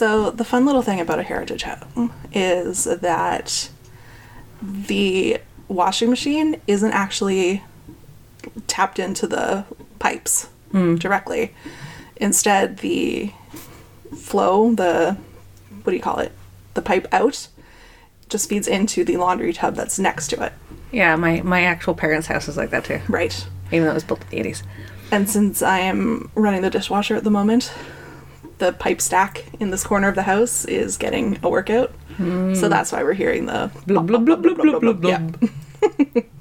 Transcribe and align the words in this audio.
So 0.00 0.30
the 0.30 0.44
fun 0.44 0.64
little 0.64 0.80
thing 0.80 0.98
about 0.98 1.18
a 1.18 1.22
heritage 1.22 1.62
home 1.62 2.10
is 2.32 2.84
that 2.84 3.68
the 4.62 5.42
washing 5.68 6.08
machine 6.08 6.58
isn't 6.66 6.92
actually 6.92 7.62
tapped 8.66 8.98
into 8.98 9.26
the 9.26 9.66
pipes 9.98 10.48
hmm. 10.72 10.94
directly. 10.94 11.54
Instead, 12.16 12.78
the 12.78 13.30
flow, 14.16 14.74
the 14.74 15.18
what 15.82 15.90
do 15.90 15.96
you 15.98 16.02
call 16.02 16.18
it? 16.20 16.32
The 16.72 16.80
pipe 16.80 17.06
out 17.12 17.48
just 18.30 18.48
feeds 18.48 18.66
into 18.66 19.04
the 19.04 19.18
laundry 19.18 19.52
tub 19.52 19.74
that's 19.74 19.98
next 19.98 20.28
to 20.28 20.42
it. 20.42 20.54
Yeah, 20.92 21.14
my, 21.16 21.42
my 21.42 21.64
actual 21.64 21.92
parents' 21.92 22.26
house 22.26 22.48
is 22.48 22.56
like 22.56 22.70
that 22.70 22.86
too, 22.86 23.02
Right. 23.06 23.46
even 23.70 23.84
though 23.84 23.90
it 23.90 23.94
was 23.96 24.04
built 24.04 24.22
in 24.22 24.42
the 24.42 24.48
80s. 24.50 24.62
And 25.12 25.28
since 25.28 25.60
I 25.60 25.80
am 25.80 26.30
running 26.34 26.62
the 26.62 26.70
dishwasher 26.70 27.16
at 27.16 27.24
the 27.24 27.30
moment, 27.30 27.70
the 28.60 28.72
pipe 28.72 29.00
stack 29.00 29.44
in 29.58 29.70
this 29.70 29.82
corner 29.82 30.08
of 30.08 30.14
the 30.14 30.22
house 30.22 30.64
is 30.66 30.96
getting 30.96 31.38
a 31.42 31.48
workout. 31.48 31.92
So 32.18 32.24
hmm. 32.24 32.52
that's 32.68 32.92
why 32.92 33.02
we're 33.02 33.14
hearing 33.14 33.46
the 33.46 33.70
Blub, 33.86 34.06
blub, 34.06 34.26
blub, 34.26 34.42
blub, 34.42 34.56
blub, 34.58 34.80
blub, 34.80 35.04
Yeah. 35.04 35.18
blub. 35.18 35.50
Hello, 35.80 36.22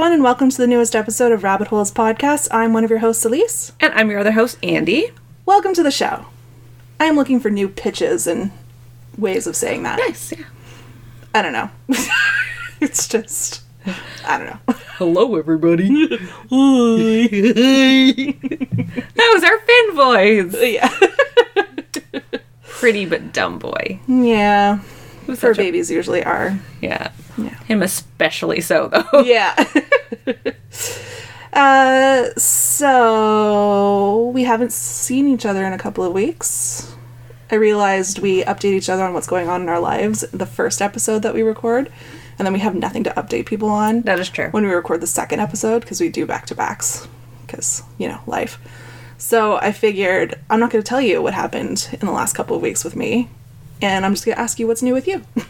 everyone, 0.00 0.14
and 0.14 0.22
welcome 0.22 0.48
to 0.48 0.56
the 0.56 0.66
newest 0.66 0.96
episode 0.96 1.30
of 1.30 1.42
Rabbit 1.42 1.68
Holes 1.68 1.92
Podcast. 1.92 2.48
I'm 2.50 2.72
one 2.72 2.84
of 2.84 2.90
your 2.90 3.00
hosts, 3.00 3.22
Elise. 3.26 3.72
And 3.80 3.92
I'm 3.92 4.10
your 4.10 4.20
other 4.20 4.32
host, 4.32 4.58
Andi. 4.62 5.12
Welcome 5.44 5.74
to 5.74 5.82
the 5.82 5.90
show. 5.90 6.24
I 6.98 7.04
am 7.04 7.16
looking 7.16 7.38
for 7.38 7.50
new 7.50 7.68
pitches 7.68 8.26
and 8.26 8.50
ways 9.18 9.46
of 9.46 9.54
saying 9.54 9.82
that. 9.82 9.98
Nice, 9.98 10.32
yeah. 10.32 10.46
I 11.34 11.42
don't 11.42 11.52
know. 11.52 11.68
it's 12.80 13.08
just, 13.08 13.60
I 14.24 14.38
don't 14.38 14.46
know. 14.46 14.74
Hello, 14.96 15.36
everybody. 15.36 16.06
that 16.16 16.20
was 19.34 19.44
our 19.44 19.58
Finn 19.58 19.96
voice. 19.96 20.72
yeah. 20.72 20.98
Pretty 22.62 23.04
but 23.04 23.34
dumb 23.34 23.58
boy. 23.58 24.00
Yeah. 24.08 24.78
Fur 25.26 25.36
such 25.36 25.58
a- 25.58 25.60
babies 25.60 25.90
usually 25.90 26.24
are. 26.24 26.58
Yeah. 26.80 27.10
Yeah. 27.44 27.58
Him 27.64 27.82
especially 27.82 28.60
so, 28.60 28.88
though. 29.12 29.20
Yeah. 29.22 29.54
uh, 31.52 32.28
so 32.36 34.30
we 34.34 34.44
haven't 34.44 34.72
seen 34.72 35.28
each 35.28 35.46
other 35.46 35.64
in 35.64 35.72
a 35.72 35.78
couple 35.78 36.04
of 36.04 36.12
weeks. 36.12 36.94
I 37.50 37.56
realized 37.56 38.20
we 38.20 38.44
update 38.44 38.74
each 38.74 38.88
other 38.88 39.02
on 39.04 39.12
what's 39.14 39.26
going 39.26 39.48
on 39.48 39.62
in 39.62 39.68
our 39.68 39.80
lives 39.80 40.20
the 40.32 40.46
first 40.46 40.80
episode 40.80 41.22
that 41.22 41.34
we 41.34 41.42
record, 41.42 41.90
and 42.38 42.46
then 42.46 42.52
we 42.52 42.60
have 42.60 42.76
nothing 42.76 43.02
to 43.04 43.10
update 43.10 43.46
people 43.46 43.68
on 43.68 44.02
That 44.02 44.20
is 44.20 44.28
true. 44.28 44.48
when 44.52 44.64
we 44.64 44.70
record 44.72 45.00
the 45.00 45.06
second 45.08 45.40
episode 45.40 45.80
because 45.80 46.00
we 46.00 46.08
do 46.08 46.26
back 46.26 46.46
to 46.46 46.54
backs 46.54 47.08
because 47.46 47.82
you 47.98 48.06
know 48.08 48.20
life. 48.26 48.58
So 49.18 49.56
I 49.56 49.72
figured 49.72 50.38
I'm 50.48 50.60
not 50.60 50.70
going 50.70 50.82
to 50.82 50.88
tell 50.88 51.00
you 51.00 51.20
what 51.20 51.34
happened 51.34 51.88
in 51.92 52.06
the 52.06 52.12
last 52.12 52.34
couple 52.34 52.54
of 52.56 52.62
weeks 52.62 52.84
with 52.84 52.94
me, 52.94 53.28
and 53.82 54.06
I'm 54.06 54.12
just 54.14 54.24
going 54.24 54.36
to 54.36 54.40
ask 54.40 54.58
you 54.60 54.66
what's 54.68 54.82
new 54.82 54.94
with 54.94 55.08
you. 55.08 55.22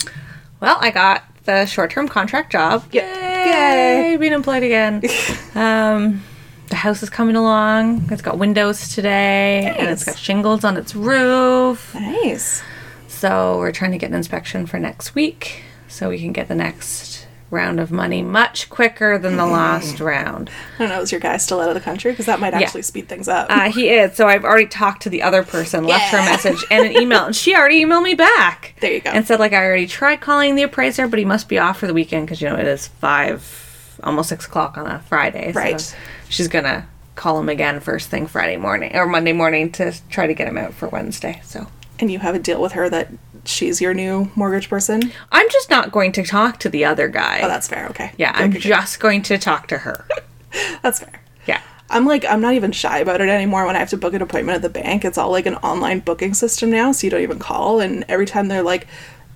Well, 0.60 0.76
I 0.78 0.90
got 0.90 1.24
the 1.50 1.66
short-term 1.66 2.08
contract 2.08 2.52
job. 2.52 2.84
Yep. 2.92 3.04
Yay! 3.04 4.16
Being 4.18 4.32
employed 4.32 4.62
again. 4.62 5.02
um, 5.54 6.22
the 6.68 6.76
house 6.76 7.02
is 7.02 7.10
coming 7.10 7.34
along. 7.34 8.06
It's 8.10 8.22
got 8.22 8.38
windows 8.38 8.94
today, 8.94 9.74
and 9.76 9.90
it's 9.90 10.04
got 10.04 10.16
shingles 10.16 10.64
on 10.64 10.76
its 10.76 10.94
roof. 10.94 11.94
nice. 11.94 12.62
So 13.08 13.58
we're 13.58 13.72
trying 13.72 13.90
to 13.90 13.98
get 13.98 14.10
an 14.10 14.16
inspection 14.16 14.66
for 14.66 14.78
next 14.78 15.14
week, 15.14 15.64
so 15.88 16.08
we 16.08 16.18
can 16.20 16.32
get 16.32 16.48
the 16.48 16.54
next 16.54 17.19
round 17.50 17.80
of 17.80 17.90
money 17.90 18.22
much 18.22 18.70
quicker 18.70 19.18
than 19.18 19.36
the 19.36 19.46
last 19.46 20.00
round. 20.00 20.50
I 20.76 20.78
don't 20.78 20.88
know, 20.90 21.00
is 21.00 21.10
your 21.10 21.20
guy 21.20 21.36
still 21.38 21.60
out 21.60 21.68
of 21.68 21.74
the 21.74 21.80
country? 21.80 22.12
Because 22.12 22.26
that 22.26 22.40
might 22.40 22.54
actually 22.54 22.82
speed 22.82 23.08
things 23.08 23.28
up. 23.28 23.48
Uh, 23.50 23.70
he 23.70 23.88
is. 23.88 24.14
So 24.16 24.28
I've 24.28 24.44
already 24.44 24.66
talked 24.66 25.02
to 25.02 25.10
the 25.10 25.22
other 25.22 25.42
person, 25.42 25.84
left 25.84 26.12
her 26.12 26.18
a 26.18 26.24
message 26.24 26.64
and 26.70 26.86
an 26.86 26.92
email, 27.02 27.24
and 27.26 27.34
she 27.34 27.54
already 27.54 27.84
emailed 27.84 28.04
me 28.04 28.14
back. 28.14 28.74
There 28.80 28.92
you 28.92 29.00
go. 29.00 29.10
And 29.10 29.26
said 29.26 29.40
like 29.40 29.52
I 29.52 29.64
already 29.64 29.86
tried 29.86 30.20
calling 30.20 30.54
the 30.54 30.62
appraiser, 30.62 31.08
but 31.08 31.18
he 31.18 31.24
must 31.24 31.48
be 31.48 31.58
off 31.58 31.78
for 31.78 31.86
the 31.86 31.94
weekend 31.94 32.26
because 32.26 32.40
you 32.40 32.48
know 32.48 32.56
it 32.56 32.66
is 32.66 32.86
five, 32.86 33.98
almost 34.04 34.28
six 34.28 34.46
o'clock 34.46 34.78
on 34.78 34.86
a 34.86 35.00
Friday. 35.00 35.52
Right. 35.52 35.80
So 35.80 35.96
she's 36.28 36.48
gonna 36.48 36.88
call 37.16 37.38
him 37.38 37.48
again 37.48 37.80
first 37.80 38.08
thing 38.08 38.26
Friday 38.26 38.56
morning 38.56 38.96
or 38.96 39.06
Monday 39.06 39.32
morning 39.32 39.72
to 39.72 39.92
try 40.08 40.26
to 40.26 40.34
get 40.34 40.48
him 40.48 40.56
out 40.56 40.72
for 40.72 40.88
Wednesday. 40.88 41.40
So 41.44 41.66
and 41.98 42.10
you 42.10 42.18
have 42.20 42.34
a 42.34 42.38
deal 42.38 42.62
with 42.62 42.72
her 42.72 42.88
that 42.88 43.08
she's 43.44 43.80
your 43.80 43.94
new 43.94 44.30
mortgage 44.34 44.68
person. 44.68 45.12
I'm 45.32 45.48
just 45.50 45.70
not 45.70 45.92
going 45.92 46.12
to 46.12 46.22
talk 46.24 46.58
to 46.60 46.68
the 46.68 46.84
other 46.84 47.08
guy. 47.08 47.40
Oh, 47.42 47.48
that's 47.48 47.68
fair. 47.68 47.86
Okay. 47.88 48.12
yeah, 48.18 48.32
Good, 48.32 48.42
I'm 48.42 48.50
good, 48.50 48.62
good. 48.62 48.68
just 48.68 49.00
going 49.00 49.22
to 49.22 49.38
talk 49.38 49.66
to 49.68 49.78
her. 49.78 50.06
That's 50.82 50.98
fair. 51.00 51.22
Yeah. 51.46 51.60
I'm 51.88 52.06
like, 52.06 52.24
I'm 52.24 52.40
not 52.40 52.54
even 52.54 52.72
shy 52.72 52.98
about 52.98 53.20
it 53.20 53.28
anymore. 53.28 53.66
When 53.66 53.76
I 53.76 53.78
have 53.78 53.90
to 53.90 53.96
book 53.96 54.14
an 54.14 54.22
appointment 54.22 54.56
at 54.56 54.62
the 54.62 54.68
bank, 54.68 55.04
it's 55.04 55.16
all 55.16 55.30
like 55.30 55.46
an 55.46 55.54
online 55.56 56.00
booking 56.00 56.34
system 56.34 56.70
now, 56.70 56.90
so 56.92 57.06
you 57.06 57.10
don't 57.10 57.22
even 57.22 57.38
call. 57.38 57.80
And 57.80 58.04
every 58.08 58.26
time 58.26 58.48
they're 58.48 58.62
like, 58.62 58.86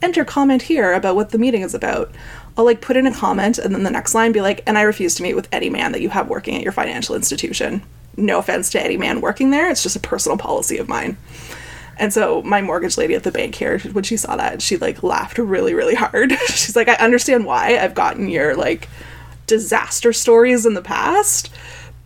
enter 0.03 0.25
comment 0.25 0.63
here 0.63 0.93
about 0.93 1.15
what 1.15 1.31
the 1.31 1.39
meeting 1.39 1.63
is 1.63 1.73
about, 1.75 2.13
I'll 2.59 2.65
like 2.65 2.81
put 2.81 2.97
in 2.97 3.07
a 3.07 3.15
comment 3.15 3.59
and 3.59 3.75
then 3.75 3.85
the 3.85 3.91
next 3.91 4.15
line 4.15 4.33
be 4.33 4.41
like, 4.41 4.63
and 4.67 4.77
I 4.77 4.83
refuse 4.83 5.15
to 5.17 5.23
meet 5.23 5.35
with 5.35 5.49
any 5.53 5.71
man 5.71 5.93
that 5.93 6.01
you 6.03 6.09
have 6.11 6.29
working 6.29 6.57
at 6.57 6.63
your 6.63 6.73
financial 6.73 7.15
institution. 7.15 7.83
No 8.17 8.39
offense 8.39 8.71
to 8.71 8.83
any 8.83 8.97
man 8.97 9.21
working 9.21 9.51
there, 9.51 9.71
it's 9.71 9.83
just 9.83 9.97
a 9.97 10.01
personal 10.01 10.37
policy 10.39 10.79
of 10.79 10.89
mine. 10.89 11.17
And 11.99 12.13
so 12.13 12.43
my 12.43 12.61
mortgage 12.61 12.97
lady 12.99 13.15
at 13.15 13.23
the 13.23 13.31
bank 13.33 13.55
here, 13.55 13.79
when 13.81 14.05
she 14.05 14.17
saw 14.17 14.37
that, 14.37 14.63
she 14.63 14.77
like 14.77 15.03
laughed 15.03 15.39
really, 15.39 15.75
really 15.75 15.95
hard. 15.95 16.33
She's 16.47 16.77
like, 16.77 16.89
I 16.89 16.95
understand 16.95 17.45
why 17.47 17.79
I've 17.79 17.95
gotten 17.95 18.29
your 18.29 18.57
like 18.57 18.89
disaster 19.47 20.13
stories 20.13 20.67
in 20.67 20.75
the 20.75 20.83
past, 20.83 21.51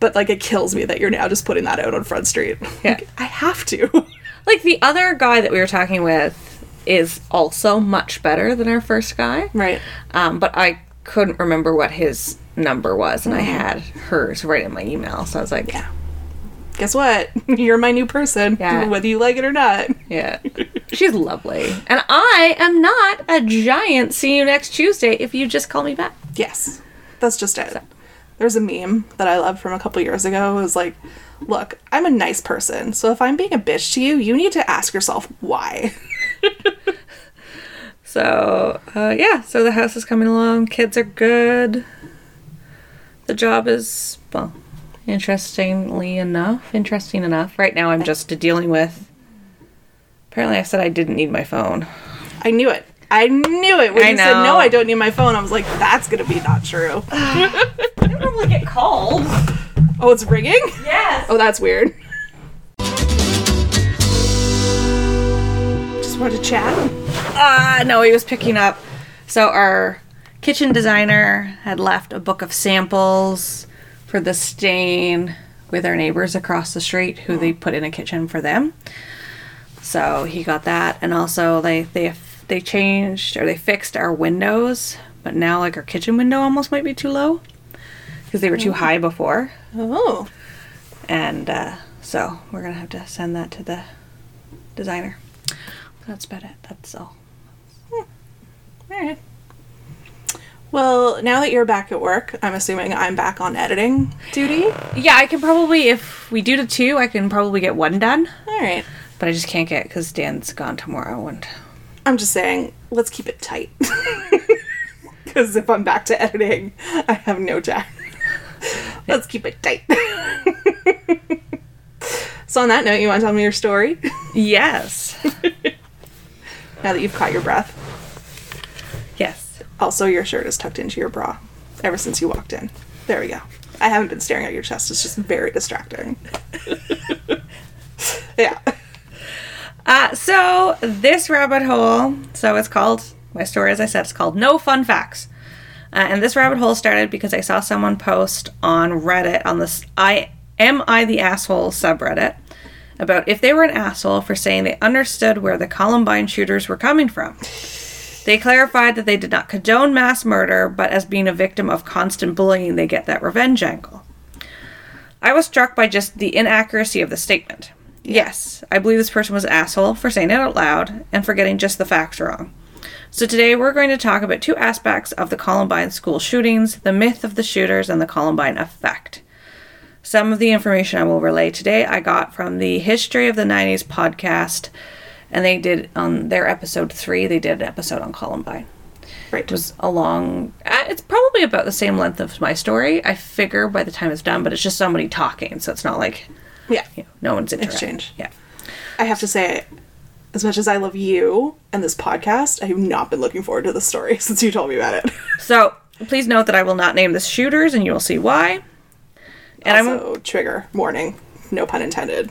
but 0.01 0.15
like 0.15 0.29
it 0.31 0.41
kills 0.41 0.75
me 0.75 0.85
that 0.85 1.01
you're 1.01 1.11
now 1.11 1.29
just 1.29 1.45
putting 1.45 1.65
that 1.65 1.79
out 1.79 1.95
on 1.95 2.05
Front 2.05 2.27
Street. 2.27 2.59
Yeah. 2.85 2.93
Like, 2.93 3.09
I 3.19 3.25
have 3.25 3.65
to. 3.67 4.07
Like 4.47 4.63
the 4.63 4.81
other 4.81 5.13
guy 5.13 5.43
that 5.43 5.51
we 5.51 5.59
were 5.59 5.67
talking 5.67 6.03
with 6.03 6.65
is 6.87 7.21
also 7.31 7.79
much 7.81 8.23
better 8.23 8.55
than 8.55 8.67
our 8.67 8.81
first 8.81 9.15
guy. 9.15 9.51
right. 9.53 9.79
Um, 10.13 10.39
but 10.39 10.57
I 10.57 10.81
couldn't 11.05 11.39
remember 11.39 11.75
what 11.77 11.91
his 11.91 12.39
number 12.57 12.97
was, 12.97 13.27
and 13.27 13.35
I 13.35 13.41
had 13.41 13.81
hers 13.81 14.47
right 14.47 14.65
in 14.65 14.73
my 14.73 14.83
email. 14.83 15.27
So 15.27 15.39
I 15.39 15.43
was 15.43 15.53
like, 15.53 15.71
Yeah. 15.71 15.87
Guess 16.79 16.95
what? 16.95 17.31
You're 17.59 17.77
my 17.79 17.91
new 17.91 18.07
person, 18.07 18.57
Yeah. 18.59 18.87
whether 18.87 19.07
you 19.07 19.19
like 19.19 19.37
it 19.37 19.45
or 19.45 19.53
not. 19.53 19.89
yeah. 20.09 20.39
She's 20.93 21.13
lovely. 21.13 21.71
And 21.89 22.03
I 22.09 22.55
am 22.59 22.81
not 22.81 23.23
a 23.29 23.41
giant 23.41 24.15
see 24.15 24.37
you 24.37 24.45
next 24.45 24.71
Tuesday 24.71 25.13
if 25.15 25.35
you 25.35 25.47
just 25.49 25.69
call 25.69 25.83
me 25.83 25.95
back. 25.95 26.15
Yes. 26.37 26.81
That's 27.21 27.37
just 27.37 27.59
it. 27.59 27.83
There's 28.39 28.55
a 28.55 28.61
meme 28.61 29.05
that 29.17 29.27
I 29.27 29.39
love 29.39 29.59
from 29.61 29.73
a 29.73 29.79
couple 29.81 30.01
years 30.01 30.25
ago. 30.25 30.57
It 30.57 30.63
was 30.63 30.77
like, 30.77 30.95
look, 31.41 31.79
I'm 31.91 32.07
a 32.07 32.11
nice 32.11 32.41
person, 32.41 32.93
so 32.93 33.11
if 33.11 33.21
I'm 33.21 33.37
being 33.37 33.53
a 33.53 33.59
bitch 33.59 33.93
to 33.95 34.01
you, 34.01 34.17
you 34.17 34.37
need 34.37 34.53
to 34.53 34.71
ask 34.71 34.95
yourself 34.95 35.27
why. 35.41 35.93
So, 38.05 38.81
uh, 38.97 39.15
yeah, 39.19 39.43
so 39.43 39.63
the 39.63 39.73
house 39.73 39.95
is 39.95 40.07
coming 40.07 40.29
along. 40.29 40.67
Kids 40.69 40.97
are 40.97 41.05
good. 41.05 41.85
The 43.27 43.35
job 43.35 43.69
is, 43.69 44.17
well, 44.33 44.55
interestingly 45.09 46.19
enough, 46.19 46.75
interesting 46.75 47.25
enough. 47.25 47.59
Right 47.59 47.75
now, 47.75 47.91
I'm 47.91 48.03
just 48.03 48.29
dealing 48.39 48.69
with. 48.69 49.11
Apparently, 50.31 50.59
I 50.59 50.63
said 50.63 50.81
I 50.81 50.91
didn't 50.91 51.17
need 51.17 51.33
my 51.33 51.45
phone. 51.45 51.87
I 52.43 52.51
knew 52.51 52.71
it. 52.71 52.87
I 53.11 53.27
knew 53.27 53.81
it. 53.81 53.95
When 53.95 54.05
I 54.05 54.11
you 54.11 54.17
said 54.19 54.35
know. 54.35 54.45
no, 54.45 54.57
I 54.57 54.69
don't 54.69 54.87
need 54.87 54.95
my 54.97 55.11
phone, 55.11 55.35
I 55.35 55.41
was 55.41 55.51
like, 55.51 55.65
that's 55.79 56.09
gonna 56.09 56.25
be 56.25 56.41
not 56.41 56.63
true. 56.63 57.03
I 57.11 57.67
don't 57.97 58.21
normally 58.21 58.49
get 58.49 58.67
called. 58.67 59.23
Oh, 59.99 60.11
it's 60.11 60.25
ringing? 60.25 60.61
Yes. 60.85 61.27
Oh, 61.29 61.39
that's 61.39 61.59
weird. 61.59 61.95
Just 66.03 66.21
wanted 66.21 66.37
to 66.37 66.43
chat. 66.43 66.91
Uh, 67.35 67.85
no, 67.85 68.03
he 68.03 68.13
was 68.13 68.25
picking 68.25 68.57
up. 68.57 68.79
So 69.27 69.49
our 69.49 70.03
kitchen 70.43 70.73
designer 70.73 71.59
had 71.63 71.81
left 71.81 72.13
a 72.13 72.21
book 72.21 72.43
of 72.43 72.53
samples 72.53 73.67
for 74.09 74.21
the 74.21 74.35
stain 74.35 75.37
with 75.71 75.85
our 75.85 75.95
neighbors 75.95 76.35
across 76.35 76.73
the 76.73 76.81
street 76.81 77.19
who 77.21 77.37
they 77.37 77.53
put 77.53 77.75
in 77.75 77.85
a 77.85 77.91
kitchen 77.91 78.27
for 78.27 78.41
them. 78.41 78.73
So 79.83 80.25
he 80.25 80.43
got 80.43 80.65
that 80.65 80.99
and 81.03 81.15
also 81.15 81.61
they 81.61 81.83
they 81.83 82.15
they 82.49 82.61
changed 82.61 83.37
or 83.37 83.45
they 83.45 83.57
fixed 83.57 83.97
our 83.97 84.13
windows, 84.13 84.97
but 85.23 85.35
now 85.35 85.61
like 85.61 85.77
our 85.77 85.83
kitchen 85.83 86.17
window 86.17 86.41
almost 86.41 86.73
might 86.73 86.85
be 86.85 86.95
too 86.95 87.11
low 87.11 87.43
because 88.25 88.41
they 88.41 88.51
were 88.51 88.57
too 88.57 88.73
high 88.73 88.97
before. 88.97 89.53
Oh. 89.77 90.27
And 91.09 91.49
uh, 91.49 91.77
so 92.01 92.39
we're 92.51 92.63
going 92.63 92.73
to 92.73 92.81
have 92.81 92.89
to 92.91 93.07
send 93.07 93.37
that 93.37 93.51
to 93.53 93.63
the 93.63 93.85
designer. 94.75 95.19
That's 96.07 96.25
about 96.25 96.43
it. 96.45 96.53
That's 96.67 96.95
all. 96.95 97.15
Alright. 98.91 99.19
Well, 100.71 101.23
now 101.23 101.41
that 101.41 101.51
you're 101.51 101.65
back 101.65 101.93
at 101.93 102.01
work, 102.01 102.37
I'm 102.43 102.55
assuming 102.55 102.93
I'm 102.93 103.17
back 103.17 103.41
on 103.41 103.57
editing 103.57 104.15
duty. 104.33 104.69
Yeah, 104.97 105.17
I 105.17 105.27
can 105.27 105.41
probably, 105.41 105.89
if 105.89 106.31
we 106.31 106.43
do 106.43 106.57
the 106.57 106.67
two, 106.67 106.99
I 106.99 107.07
can 107.07 107.31
probably 107.31 107.61
get 107.61 107.75
one 107.75 107.99
done. 107.99 108.29
All 108.47 108.61
right. 108.61 108.85
But 109.19 109.29
I 109.29 109.33
just 109.33 109.49
can't 109.49 109.69
get 109.69 109.85
because 109.85 110.13
Dan's 110.13 110.53
gone 110.53 110.77
tomorrow. 110.77 111.27
And 111.27 111.47
I'm 112.05 112.19
just 112.19 112.33
saying, 112.33 112.75
let's 112.91 113.11
keep 113.11 113.29
it 113.29 113.41
tight. 113.41 113.71
Because 115.29 115.57
if 115.57 115.69
I'm 115.69 115.85
back 115.85 116.07
to 116.07 116.21
editing, 116.21 116.73
I 117.07 117.13
have 117.13 117.39
no 117.39 117.61
time. 117.61 117.85
let's 119.09 119.27
keep 119.27 119.45
it 119.45 119.63
tight. 119.63 119.83
so, 122.47 122.63
on 122.63 122.71
that 122.71 122.87
note, 122.87 122.95
you 122.95 123.09
want 123.09 123.21
to 123.21 123.27
tell 123.27 123.35
me 123.35 123.43
your 123.43 123.53
story? 123.53 123.99
yes, 124.35 125.23
now 126.83 126.95
that 126.95 127.01
you've 127.01 127.15
caught 127.15 127.33
your 127.33 127.43
breath. 127.43 127.75
Also, 129.81 130.07
your 130.07 130.25
shirt 130.25 130.47
is 130.47 130.57
tucked 130.57 130.79
into 130.79 131.01
your 131.01 131.09
bra 131.09 131.39
ever 131.85 131.97
since 131.97 132.21
you 132.21 132.29
walked 132.29 132.53
in. 132.53 132.71
There 133.07 133.21
we 133.21 133.29
go. 133.29 133.41
I 133.81 133.89
haven't 133.89 134.09
been 134.09 134.21
staring 134.21 134.47
at 134.47 134.53
your 134.53 134.63
chest. 134.63 134.91
It's 134.91 135.03
just 135.03 135.17
very 135.17 135.51
distracting. 135.51 136.17
yeah. 138.39 138.59
Uh, 139.87 140.15
so 140.15 140.77
this 140.81 141.31
rabbit 141.31 141.63
hole, 141.63 142.15
so 142.35 142.57
it's 142.57 142.69
called 142.69 143.03
my 143.35 143.45
story, 143.45 143.71
as 143.71 143.81
I 143.81 143.87
said, 143.87 144.03
it's 144.03 144.13
called 144.13 144.37
No 144.37 144.59
Fun 144.59 144.85
Facts. 144.85 145.29
Uh, 145.93 146.07
and 146.11 146.23
this 146.23 146.37
rabbit 146.37 146.59
hole 146.59 146.75
started 146.75 147.09
because 147.09 147.33
I 147.33 147.41
saw 147.41 147.61
someone 147.61 147.97
post 147.97 148.51
on 148.63 148.91
Reddit 148.91 149.43
on 149.47 149.59
this 149.59 149.87
I 149.97 150.33
am 150.59 150.83
I 150.87 151.05
the 151.05 151.21
asshole 151.21 151.71
subreddit 151.71 152.37
about 152.99 153.29
if 153.29 153.41
they 153.41 153.55
were 153.55 153.65
an 153.65 153.71
asshole 153.71 154.21
for 154.21 154.35
saying 154.35 154.65
they 154.65 154.79
understood 154.81 155.39
where 155.39 155.57
the 155.57 155.67
Columbine 155.67 156.27
shooters 156.27 156.69
were 156.69 156.77
coming 156.77 157.09
from. 157.09 157.39
They 158.29 158.37
clarified 158.37 158.95
that 158.97 159.07
they 159.07 159.17
did 159.17 159.31
not 159.31 159.49
condone 159.49 159.95
mass 159.95 160.23
murder, 160.23 160.69
but 160.69 160.91
as 160.91 161.07
being 161.07 161.27
a 161.27 161.33
victim 161.33 161.71
of 161.71 161.87
constant 161.87 162.35
bullying, 162.35 162.77
they 162.77 162.87
get 162.87 163.07
that 163.07 163.23
revenge 163.23 163.63
angle. 163.63 164.03
I 165.23 165.33
was 165.33 165.47
struck 165.47 165.75
by 165.75 165.89
just 165.89 166.19
the 166.19 166.37
inaccuracy 166.37 167.01
of 167.01 167.09
the 167.09 167.17
statement. 167.17 167.73
Yes, 168.05 168.63
I 168.71 168.81
believe 168.81 168.99
this 168.99 169.09
person 169.09 169.33
was 169.33 169.45
an 169.45 169.53
asshole 169.53 169.95
for 169.95 170.11
saying 170.11 170.31
it 170.31 170.35
out 170.35 170.55
loud 170.55 171.07
and 171.11 171.25
for 171.25 171.33
getting 171.33 171.57
just 171.57 171.79
the 171.79 171.87
facts 171.87 172.21
wrong. 172.21 172.53
So 173.11 173.25
today 173.25 173.57
we're 173.57 173.73
going 173.73 173.89
to 173.89 173.97
talk 173.97 174.21
about 174.21 174.43
two 174.43 174.57
aspects 174.57 175.13
of 175.13 175.31
the 175.31 175.37
Columbine 175.39 175.91
school 175.91 176.19
shootings 176.19 176.81
the 176.81 176.93
myth 176.93 177.25
of 177.25 177.35
the 177.35 177.43
shooters 177.43 177.89
and 177.89 177.99
the 177.99 178.07
Columbine 178.07 178.59
effect. 178.59 179.23
Some 180.03 180.35
of 180.35 180.39
the 180.39 180.51
information 180.51 181.01
I 181.01 181.05
will 181.05 181.23
relay 181.23 181.51
today 181.51 181.87
I 181.87 182.01
got 182.01 182.35
from 182.35 182.59
the 182.59 182.79
History 182.79 183.27
of 183.27 183.37
the 183.37 183.45
90s 183.45 183.85
podcast, 183.85 184.69
and 185.31 185.45
they 185.45 185.59
did 185.59 185.91
on 185.95 186.29
their 186.29 186.49
episode 186.49 186.93
three, 186.93 187.27
they 187.27 187.39
did 187.39 187.63
an 187.63 187.69
episode 187.69 188.03
on 188.03 188.13
Columbine. 188.13 188.67
Right. 189.31 189.45
It 189.45 189.53
was 189.53 189.75
a 189.81 189.91
long, 189.91 190.53
uh, 190.65 190.85
it's 190.89 191.03
probably 191.03 191.43
about 191.43 191.65
the 191.65 191.73
same 191.73 191.99
length 191.99 192.21
of 192.21 192.41
my 192.41 192.55
story, 192.55 193.05
I 193.05 193.15
figure, 193.15 193.69
by 193.69 193.85
the 193.85 193.91
time 193.91 194.11
it's 194.11 194.23
done, 194.23 194.43
but 194.43 194.53
it's 194.53 194.63
just 194.63 194.79
somebody 194.79 195.09
talking, 195.09 195.61
so 195.61 195.71
it's 195.73 195.85
not 195.85 195.99
like 195.99 196.29
yeah. 196.69 196.87
you 196.97 197.03
know, 197.03 197.09
no 197.23 197.35
one's 197.35 197.53
interested. 197.53 197.75
Exchange. 197.75 198.15
Yeah. 198.17 198.31
I 198.99 199.05
have 199.05 199.21
to 199.21 199.27
say, 199.27 199.65
as 200.35 200.45
much 200.45 200.59
as 200.59 200.69
I 200.69 200.77
love 200.77 200.97
you 200.97 201.57
and 201.73 201.83
this 201.83 201.95
podcast, 201.95 202.63
I 202.63 202.67
have 202.67 202.79
not 202.79 203.11
been 203.11 203.21
looking 203.21 203.43
forward 203.43 203.65
to 203.65 203.73
this 203.73 203.87
story 203.87 204.19
since 204.19 204.43
you 204.43 204.51
told 204.51 204.71
me 204.71 204.77
about 204.77 204.95
it. 204.95 205.13
So 205.39 205.75
please 206.09 206.27
note 206.27 206.47
that 206.47 206.55
I 206.55 206.63
will 206.63 206.75
not 206.75 206.95
name 206.95 207.13
the 207.13 207.21
shooters, 207.21 207.73
and 207.73 207.87
you 207.87 207.93
will 207.93 208.01
see 208.01 208.19
why. 208.19 208.63
And 209.63 209.89
I'm 209.89 210.21
trigger 210.21 210.69
warning, 210.75 211.19
no 211.51 211.65
pun 211.65 211.81
intended. 211.81 212.31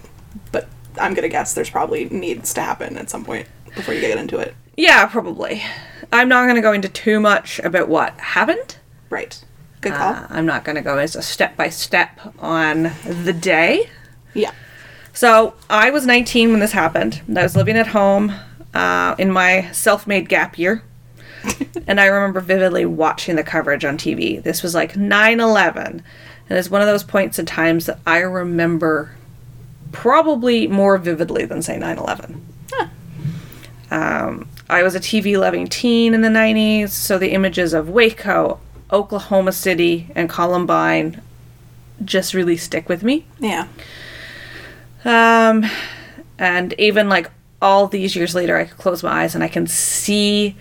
But 0.52 0.68
I'm 1.00 1.14
gonna 1.14 1.30
guess 1.30 1.54
there's 1.54 1.70
probably 1.70 2.06
needs 2.06 2.54
to 2.56 2.62
happen 2.62 2.98
at 2.98 3.10
some 3.10 3.24
point 3.26 3.48
before 3.76 3.94
you 3.94 4.02
get 4.02 4.18
into 4.18 4.40
it. 4.40 4.56
yeah, 4.76 5.06
probably. 5.06 5.64
I'm 6.12 6.30
not 6.30 6.44
going 6.44 6.56
to 6.56 6.62
go 6.62 6.72
into 6.72 6.88
too 6.90 7.20
much 7.20 7.60
about 7.60 7.90
what 7.90 8.18
happened. 8.20 8.78
Right. 9.10 9.44
Good 9.82 9.94
call. 9.94 10.14
Uh, 10.14 10.28
I'm 10.30 10.46
not 10.46 10.64
going 10.64 10.76
to 10.78 10.82
go 10.82 10.98
as 10.98 11.16
a 11.16 11.22
step 11.22 11.56
by 11.58 11.70
step 11.70 12.20
on 12.40 12.92
the 13.06 13.34
day. 13.34 13.90
yeah. 14.34 14.52
So 15.14 15.56
I 15.70 15.90
was 15.90 16.06
19 16.06 16.52
when 16.52 16.60
this 16.60 16.72
happened. 16.72 17.22
I 17.36 17.44
was 17.44 17.56
living 17.56 17.76
at 17.76 17.88
home 17.88 18.34
uh, 18.74 19.16
in 19.18 19.32
my 19.32 19.70
self-made 19.72 20.30
gap 20.30 20.58
year. 20.60 20.84
and 21.88 22.00
I 22.00 22.06
remember 22.06 22.40
vividly 22.40 22.86
watching 22.86 23.36
the 23.36 23.44
coverage 23.44 23.84
on 23.84 23.98
TV. 23.98 24.42
This 24.42 24.62
was 24.62 24.76
like 24.76 24.96
9 24.96 25.40
11. 25.40 26.04
And 26.50 26.58
it's 26.58 26.70
one 26.70 26.82
of 26.82 26.88
those 26.88 27.04
points 27.04 27.40
in 27.40 27.46
times 27.46 27.88
that 27.88 28.00
I 28.06 28.20
remember 28.20 29.16
probably 29.92 30.68
more 30.68 30.98
vividly 30.98 31.46
than, 31.46 31.62
say, 31.62 31.78
9 31.78 31.98
11. 31.98 32.44
Um, 33.90 34.50
I 34.70 34.84
was 34.84 34.96
a 34.96 35.00
TV 35.00 35.40
loving 35.40 35.68
teen 35.68 36.14
in 36.14 36.22
the 36.22 36.28
90s, 36.28 36.90
so 36.90 37.18
the 37.18 37.32
images 37.32 37.74
of 37.74 37.88
Waco, 37.90 38.60
Oklahoma 38.92 39.54
City, 39.54 40.10
and 40.14 40.30
Columbine 40.30 41.22
just 42.04 42.34
really 42.34 42.58
stick 42.58 42.90
with 42.90 43.02
me. 43.02 43.26
Yeah. 43.40 43.68
Um, 45.06 45.66
and 46.38 46.74
even 46.78 47.08
like 47.08 47.32
all 47.62 47.88
these 47.88 48.14
years 48.16 48.36
later, 48.36 48.58
I 48.58 48.66
could 48.66 48.78
close 48.78 49.04
my 49.04 49.24
eyes 49.24 49.36
and 49.36 49.44
I 49.44 49.48
can 49.48 49.68
see 49.68 50.58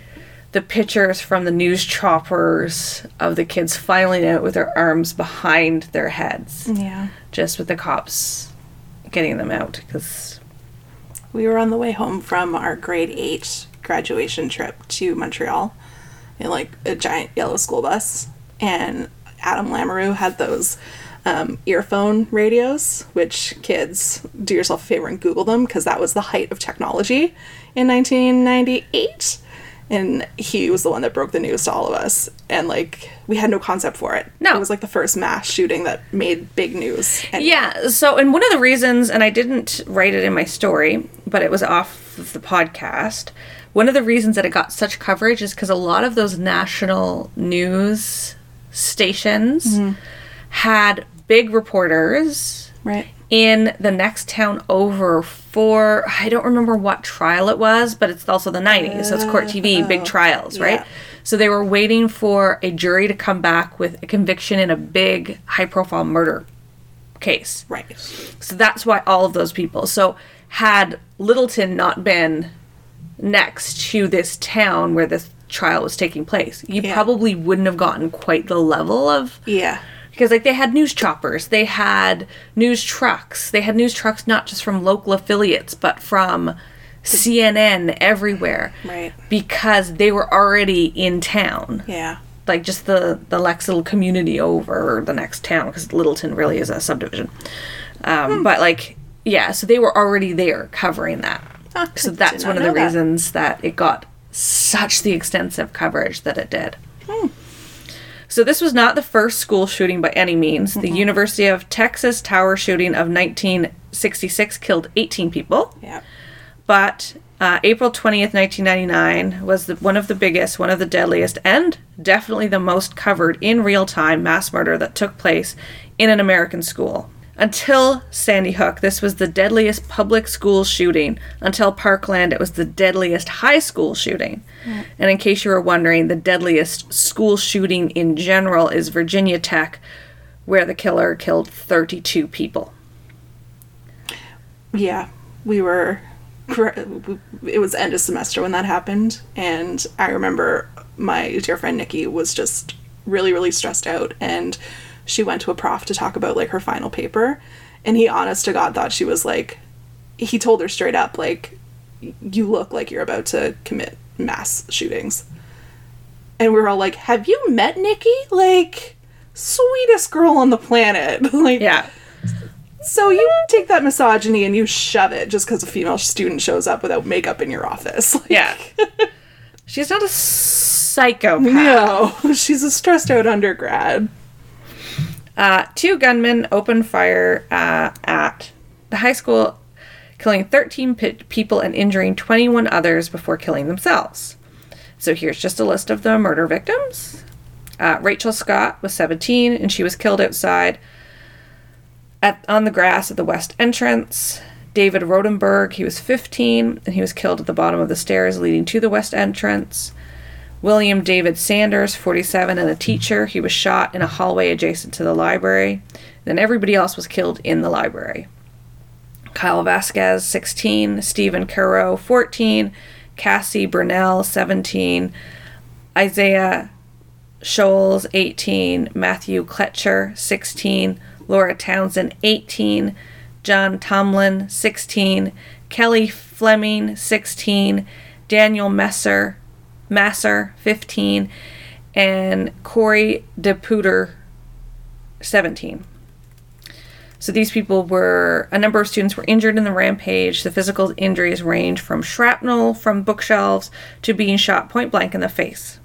the 0.52 0.62
pictures 0.62 1.20
from 1.20 1.44
the 1.44 1.50
news 1.50 1.84
choppers 1.84 3.04
of 3.18 3.34
the 3.34 3.44
kids 3.44 3.76
filing 3.76 4.24
out 4.24 4.42
with 4.42 4.54
their 4.54 4.76
arms 4.78 5.12
behind 5.12 5.82
their 5.92 6.10
heads, 6.10 6.70
Yeah. 6.72 7.08
just 7.32 7.58
with 7.58 7.66
the 7.68 7.76
cops 7.76 8.45
getting 9.16 9.38
them 9.38 9.50
out. 9.50 9.80
Because 9.86 10.40
We 11.32 11.48
were 11.48 11.56
on 11.56 11.70
the 11.70 11.78
way 11.78 11.92
home 11.92 12.20
from 12.20 12.54
our 12.54 12.76
grade 12.76 13.08
eight 13.10 13.66
graduation 13.82 14.50
trip 14.50 14.86
to 14.88 15.14
Montreal 15.14 15.74
in 16.38 16.50
like 16.50 16.72
a 16.84 16.94
giant 16.94 17.30
yellow 17.34 17.56
school 17.56 17.80
bus. 17.80 18.28
And 18.60 19.08
Adam 19.40 19.68
Lamoureux 19.68 20.16
had 20.16 20.36
those 20.36 20.76
um, 21.24 21.58
earphone 21.64 22.28
radios, 22.30 23.06
which 23.14 23.54
kids 23.62 24.20
do 24.44 24.54
yourself 24.54 24.82
a 24.82 24.86
favor 24.86 25.08
and 25.08 25.18
Google 25.18 25.44
them 25.44 25.64
because 25.64 25.84
that 25.84 25.98
was 25.98 26.12
the 26.12 26.20
height 26.20 26.52
of 26.52 26.58
technology 26.58 27.34
in 27.74 27.88
1998. 27.88 29.38
And 29.88 30.26
he 30.36 30.70
was 30.70 30.82
the 30.82 30.90
one 30.90 31.02
that 31.02 31.14
broke 31.14 31.30
the 31.30 31.40
news 31.40 31.64
to 31.64 31.72
all 31.72 31.86
of 31.86 31.94
us. 31.94 32.28
And 32.48 32.66
like, 32.66 33.10
we 33.26 33.36
had 33.36 33.50
no 33.50 33.58
concept 33.58 33.96
for 33.96 34.14
it. 34.16 34.30
No. 34.40 34.56
It 34.56 34.58
was 34.58 34.70
like 34.70 34.80
the 34.80 34.88
first 34.88 35.16
mass 35.16 35.48
shooting 35.48 35.84
that 35.84 36.02
made 36.12 36.54
big 36.56 36.74
news. 36.74 37.24
And 37.32 37.44
Yeah, 37.44 37.88
so 37.88 38.16
and 38.16 38.32
one 38.32 38.44
of 38.44 38.50
the 38.50 38.58
reasons, 38.58 39.10
and 39.10 39.22
I 39.22 39.30
didn't 39.30 39.80
write 39.86 40.14
it 40.14 40.24
in 40.24 40.34
my 40.34 40.44
story, 40.44 41.08
but 41.26 41.42
it 41.42 41.50
was 41.50 41.62
off 41.62 42.18
of 42.18 42.32
the 42.32 42.40
podcast. 42.40 43.30
One 43.72 43.88
of 43.88 43.94
the 43.94 44.02
reasons 44.02 44.36
that 44.36 44.44
it 44.44 44.50
got 44.50 44.72
such 44.72 44.98
coverage 44.98 45.42
is 45.42 45.54
because 45.54 45.70
a 45.70 45.74
lot 45.74 46.02
of 46.02 46.14
those 46.14 46.38
national 46.38 47.30
news 47.36 48.34
stations 48.70 49.78
mm-hmm. 49.78 49.92
had 50.48 51.06
big 51.28 51.50
reporters 51.50 52.66
Right. 52.86 53.08
In 53.28 53.76
the 53.80 53.90
next 53.90 54.28
town 54.28 54.62
over 54.68 55.22
for 55.22 56.04
I 56.08 56.28
don't 56.28 56.44
remember 56.44 56.76
what 56.76 57.02
trial 57.02 57.48
it 57.48 57.58
was, 57.58 57.94
but 57.94 58.10
it's 58.10 58.28
also 58.28 58.50
the 58.50 58.60
90s, 58.60 59.06
so 59.06 59.16
it's 59.16 59.24
court 59.24 59.44
TV, 59.44 59.86
big 59.86 60.00
uh-huh. 60.00 60.06
trials, 60.06 60.58
right? 60.60 60.80
yeah. 60.80 60.86
So 61.24 61.36
they 61.36 61.48
were 61.48 61.64
waiting 61.64 62.06
for 62.06 62.60
a 62.62 62.70
jury 62.70 63.08
to 63.08 63.14
come 63.14 63.40
back 63.40 63.80
with 63.80 64.00
a 64.00 64.06
conviction 64.06 64.60
in 64.60 64.70
a 64.70 64.76
big 64.76 65.40
high 65.46 65.66
profile 65.66 66.04
murder 66.04 66.46
case. 67.18 67.64
Right. 67.68 67.98
So 67.98 68.54
that's 68.54 68.86
why 68.86 69.02
all 69.06 69.24
of 69.24 69.32
those 69.32 69.52
people. 69.52 69.88
So 69.88 70.14
had 70.48 71.00
Littleton 71.18 71.74
not 71.74 72.04
been 72.04 72.50
next 73.18 73.90
to 73.90 74.06
this 74.06 74.36
town 74.36 74.94
where 74.94 75.06
this 75.06 75.30
trial 75.48 75.82
was 75.82 75.96
taking 75.96 76.24
place, 76.24 76.64
you 76.68 76.82
Yeah. 76.82 76.94
probably 76.94 77.34
wouldn't 77.34 77.66
have 77.66 77.76
gotten 77.76 78.10
quite 78.10 78.46
the 78.46 78.60
level 78.60 79.08
of 79.08 79.40
Yeah. 79.46 79.78
Because 80.16 80.30
like 80.30 80.44
they 80.44 80.54
had 80.54 80.72
news 80.72 80.94
choppers 80.94 81.48
they 81.48 81.66
had 81.66 82.26
news 82.56 82.82
trucks 82.82 83.50
they 83.50 83.60
had 83.60 83.76
news 83.76 83.92
trucks 83.92 84.26
not 84.26 84.46
just 84.46 84.64
from 84.64 84.82
local 84.82 85.12
affiliates 85.12 85.74
but 85.74 86.00
from 86.00 86.56
cnn 87.04 87.96
everywhere. 88.00 88.72
Right. 88.84 89.12
because 89.28 89.94
they 89.94 90.10
were 90.10 90.32
already 90.32 90.86
in 90.86 91.20
town. 91.20 91.84
Yeah. 91.86 92.18
like 92.48 92.62
just 92.64 92.86
the 92.86 93.20
the 93.28 93.38
next 93.38 93.68
little 93.68 93.84
community 93.84 94.40
over 94.40 95.02
the 95.04 95.12
next 95.12 95.44
town 95.44 95.66
because 95.66 95.92
littleton 95.92 96.34
really 96.34 96.58
is 96.58 96.70
a 96.70 96.80
subdivision. 96.80 97.30
Um, 98.02 98.42
but 98.42 98.58
like 98.58 98.96
yeah 99.24 99.52
so 99.52 99.66
they 99.66 99.78
were 99.78 99.96
already 99.96 100.32
there 100.32 100.68
covering 100.72 101.20
that. 101.20 101.42
Huh, 101.74 101.88
so 101.94 102.10
that's 102.10 102.44
one 102.44 102.56
of 102.56 102.62
the 102.62 102.72
that. 102.72 102.84
reasons 102.86 103.32
that 103.32 103.62
it 103.62 103.76
got 103.76 104.06
such 104.32 105.02
the 105.02 105.12
extensive 105.12 105.72
coverage 105.74 106.22
that 106.22 106.38
it 106.38 106.48
did 106.50 106.76
so 108.36 108.44
this 108.44 108.60
was 108.60 108.74
not 108.74 108.94
the 108.94 109.02
first 109.02 109.38
school 109.38 109.66
shooting 109.66 110.02
by 110.02 110.10
any 110.10 110.36
means. 110.36 110.74
The 110.74 110.90
University 110.90 111.46
of 111.46 111.66
Texas 111.70 112.20
Tower 112.20 112.54
shooting 112.54 112.88
of 112.88 113.08
1966 113.08 114.58
killed 114.58 114.90
18 114.94 115.30
people, 115.30 115.74
Yeah. 115.82 116.02
but 116.66 117.16
uh, 117.40 117.60
April 117.64 117.90
20th, 117.90 118.34
1999 118.34 119.46
was 119.46 119.64
the, 119.64 119.76
one 119.76 119.96
of 119.96 120.06
the 120.06 120.14
biggest, 120.14 120.58
one 120.58 120.68
of 120.68 120.78
the 120.78 120.84
deadliest, 120.84 121.38
and 121.44 121.78
definitely 122.02 122.46
the 122.46 122.60
most 122.60 122.94
covered 122.94 123.38
in 123.40 123.62
real 123.62 123.86
time 123.86 124.22
mass 124.22 124.52
murder 124.52 124.76
that 124.76 124.94
took 124.94 125.16
place 125.16 125.56
in 125.96 126.10
an 126.10 126.20
American 126.20 126.60
school. 126.60 127.08
Until 127.38 128.02
Sandy 128.10 128.52
Hook, 128.52 128.80
this 128.80 129.02
was 129.02 129.16
the 129.16 129.26
deadliest 129.26 129.88
public 129.88 130.26
school 130.26 130.64
shooting. 130.64 131.18
Until 131.40 131.70
Parkland, 131.70 132.32
it 132.32 132.40
was 132.40 132.52
the 132.52 132.64
deadliest 132.64 133.28
high 133.28 133.58
school 133.58 133.94
shooting. 133.94 134.42
And 134.98 135.10
in 135.10 135.18
case 135.18 135.44
you 135.44 135.50
were 135.50 135.60
wondering, 135.60 136.08
the 136.08 136.16
deadliest 136.16 136.92
school 136.92 137.36
shooting 137.36 137.90
in 137.90 138.16
general 138.16 138.68
is 138.68 138.88
Virginia 138.88 139.38
Tech, 139.38 139.78
where 140.46 140.64
the 140.64 140.74
killer 140.74 141.14
killed 141.14 141.48
32 141.48 142.26
people. 142.26 142.72
Yeah, 144.72 145.08
we 145.44 145.60
were. 145.60 146.00
It 146.48 147.60
was 147.60 147.74
end 147.74 147.92
of 147.92 148.00
semester 148.00 148.40
when 148.40 148.52
that 148.52 148.64
happened, 148.64 149.20
and 149.34 149.84
I 149.98 150.10
remember 150.10 150.70
my 150.96 151.38
dear 151.38 151.56
friend 151.56 151.76
Nikki 151.76 152.06
was 152.06 152.32
just 152.32 152.74
really, 153.04 153.32
really 153.32 153.50
stressed 153.50 153.86
out, 153.86 154.14
and 154.20 154.56
she 155.06 155.22
went 155.22 155.40
to 155.42 155.50
a 155.50 155.54
prof 155.54 155.84
to 155.86 155.94
talk 155.94 156.16
about 156.16 156.36
like 156.36 156.50
her 156.50 156.60
final 156.60 156.90
paper, 156.90 157.40
and 157.84 157.96
he, 157.96 158.06
honest 158.08 158.44
to 158.44 158.52
God, 158.52 158.74
thought 158.74 158.92
she 158.92 159.04
was 159.06 159.24
like, 159.24 159.58
he 160.18 160.38
told 160.38 160.60
her 160.60 160.68
straight 160.68 160.94
up, 160.94 161.16
like, 161.18 161.58
you 162.20 162.50
look 162.50 162.72
like 162.72 162.90
you're 162.90 163.02
about 163.02 163.26
to 163.26 163.54
commit 163.64 163.96
mass 164.18 164.66
shootings, 164.70 165.24
and 166.38 166.52
we 166.52 166.60
were 166.60 166.68
all 166.68 166.76
like, 166.76 166.94
have 166.96 167.26
you 167.28 167.42
met 167.48 167.76
Nikki? 167.78 168.10
Like, 168.30 168.96
sweetest 169.34 170.10
girl 170.10 170.36
on 170.36 170.50
the 170.50 170.58
planet, 170.58 171.32
like, 171.32 171.60
Yeah. 171.60 171.88
so 172.82 173.10
you 173.10 173.30
take 173.48 173.68
that 173.68 173.84
misogyny 173.84 174.44
and 174.44 174.54
you 174.56 174.66
shove 174.66 175.12
it 175.12 175.28
just 175.28 175.46
because 175.46 175.62
a 175.62 175.66
female 175.66 175.98
student 175.98 176.40
shows 176.42 176.66
up 176.66 176.82
without 176.82 177.06
makeup 177.06 177.40
in 177.40 177.50
your 177.50 177.66
office. 177.66 178.14
Like, 178.20 178.30
Yeah. 178.30 178.56
She's 179.68 179.90
not 179.90 180.02
a 180.02 180.08
psychopath. 180.08 181.42
No, 182.22 182.32
she's 182.34 182.62
a 182.62 182.70
stressed 182.70 183.10
out 183.10 183.26
undergrad. 183.26 184.08
Uh, 185.36 185.66
two 185.74 185.98
gunmen 185.98 186.48
opened 186.50 186.86
fire 186.86 187.44
uh, 187.50 187.90
at 188.04 188.52
the 188.90 188.98
high 188.98 189.12
school, 189.12 189.58
killing 190.18 190.44
13 190.44 190.94
pe- 190.94 191.12
people 191.28 191.60
and 191.60 191.74
injuring 191.74 192.16
21 192.16 192.66
others 192.68 193.08
before 193.08 193.36
killing 193.36 193.68
themselves. 193.68 194.36
So 194.98 195.14
here's 195.14 195.38
just 195.38 195.60
a 195.60 195.64
list 195.64 195.90
of 195.90 196.02
the 196.02 196.18
murder 196.18 196.46
victims. 196.46 197.22
Uh, 197.78 197.98
Rachel 198.00 198.32
Scott 198.32 198.82
was 198.82 198.94
17 198.94 199.52
and 199.52 199.70
she 199.70 199.82
was 199.82 199.96
killed 199.96 200.20
outside 200.20 200.78
at, 202.22 202.42
on 202.48 202.64
the 202.64 202.70
grass 202.70 203.10
at 203.10 203.16
the 203.16 203.24
west 203.24 203.54
entrance. 203.58 204.40
David 204.72 205.02
Rodenberg, 205.02 205.74
he 205.74 205.84
was 205.84 206.00
15 206.00 206.80
and 206.84 206.94
he 206.94 207.00
was 207.00 207.12
killed 207.12 207.40
at 207.40 207.46
the 207.46 207.52
bottom 207.52 207.80
of 207.80 207.88
the 207.88 207.96
stairs 207.96 208.40
leading 208.40 208.64
to 208.66 208.80
the 208.80 208.88
west 208.88 209.12
entrance. 209.14 209.92
William 210.66 211.00
David 211.00 211.38
Sanders, 211.38 211.94
47, 211.94 212.58
and 212.58 212.68
a 212.68 212.74
teacher. 212.74 213.26
He 213.26 213.40
was 213.40 213.52
shot 213.52 213.94
in 213.94 214.02
a 214.02 214.08
hallway 214.08 214.50
adjacent 214.50 214.92
to 214.94 215.04
the 215.04 215.14
library. 215.14 215.80
Then 216.24 216.40
everybody 216.40 216.74
else 216.74 216.96
was 216.96 217.06
killed 217.06 217.40
in 217.44 217.60
the 217.60 217.70
library. 217.70 218.26
Kyle 219.32 219.62
Vasquez, 219.62 220.26
16, 220.26 221.02
Stephen 221.02 221.46
Caro, 221.46 221.96
14, 221.96 222.72
Cassie 223.14 223.68
Bernall, 223.68 224.24
17, 224.24 225.12
Isaiah 225.96 226.68
Shoels, 227.40 228.08
18, 228.12 228.88
Matthew 228.92 229.46
Kletcher, 229.46 230.18
16, 230.18 230.98
Laura 231.28 231.54
Townsend, 231.54 232.16
18, 232.24 232.96
John 233.44 233.78
Tomlin, 233.78 234.48
16, 234.48 235.30
Kelly 235.68 236.08
Fleming, 236.08 236.96
16, 236.96 237.86
Daniel 238.26 238.68
Messer, 238.68 239.36
Masser, 239.88 240.54
15, 240.58 241.30
and 241.94 242.62
Corey 242.62 243.24
DePooter, 243.40 244.12
17. 245.20 245.84
So 247.18 247.32
these 247.32 247.50
people 247.50 247.82
were, 247.82 248.48
a 248.52 248.58
number 248.58 248.80
of 248.80 248.88
students 248.88 249.16
were 249.16 249.24
injured 249.26 249.56
in 249.56 249.64
the 249.64 249.72
rampage. 249.72 250.42
The 250.42 250.50
physical 250.50 250.92
injuries 250.96 251.42
range 251.42 251.80
from 251.80 252.02
shrapnel 252.02 252.74
from 252.74 253.02
bookshelves 253.02 253.70
to 254.02 254.12
being 254.12 254.36
shot 254.36 254.68
point 254.68 254.92
blank 254.92 255.14
in 255.14 255.20
the 255.22 255.28
face. 255.28 255.80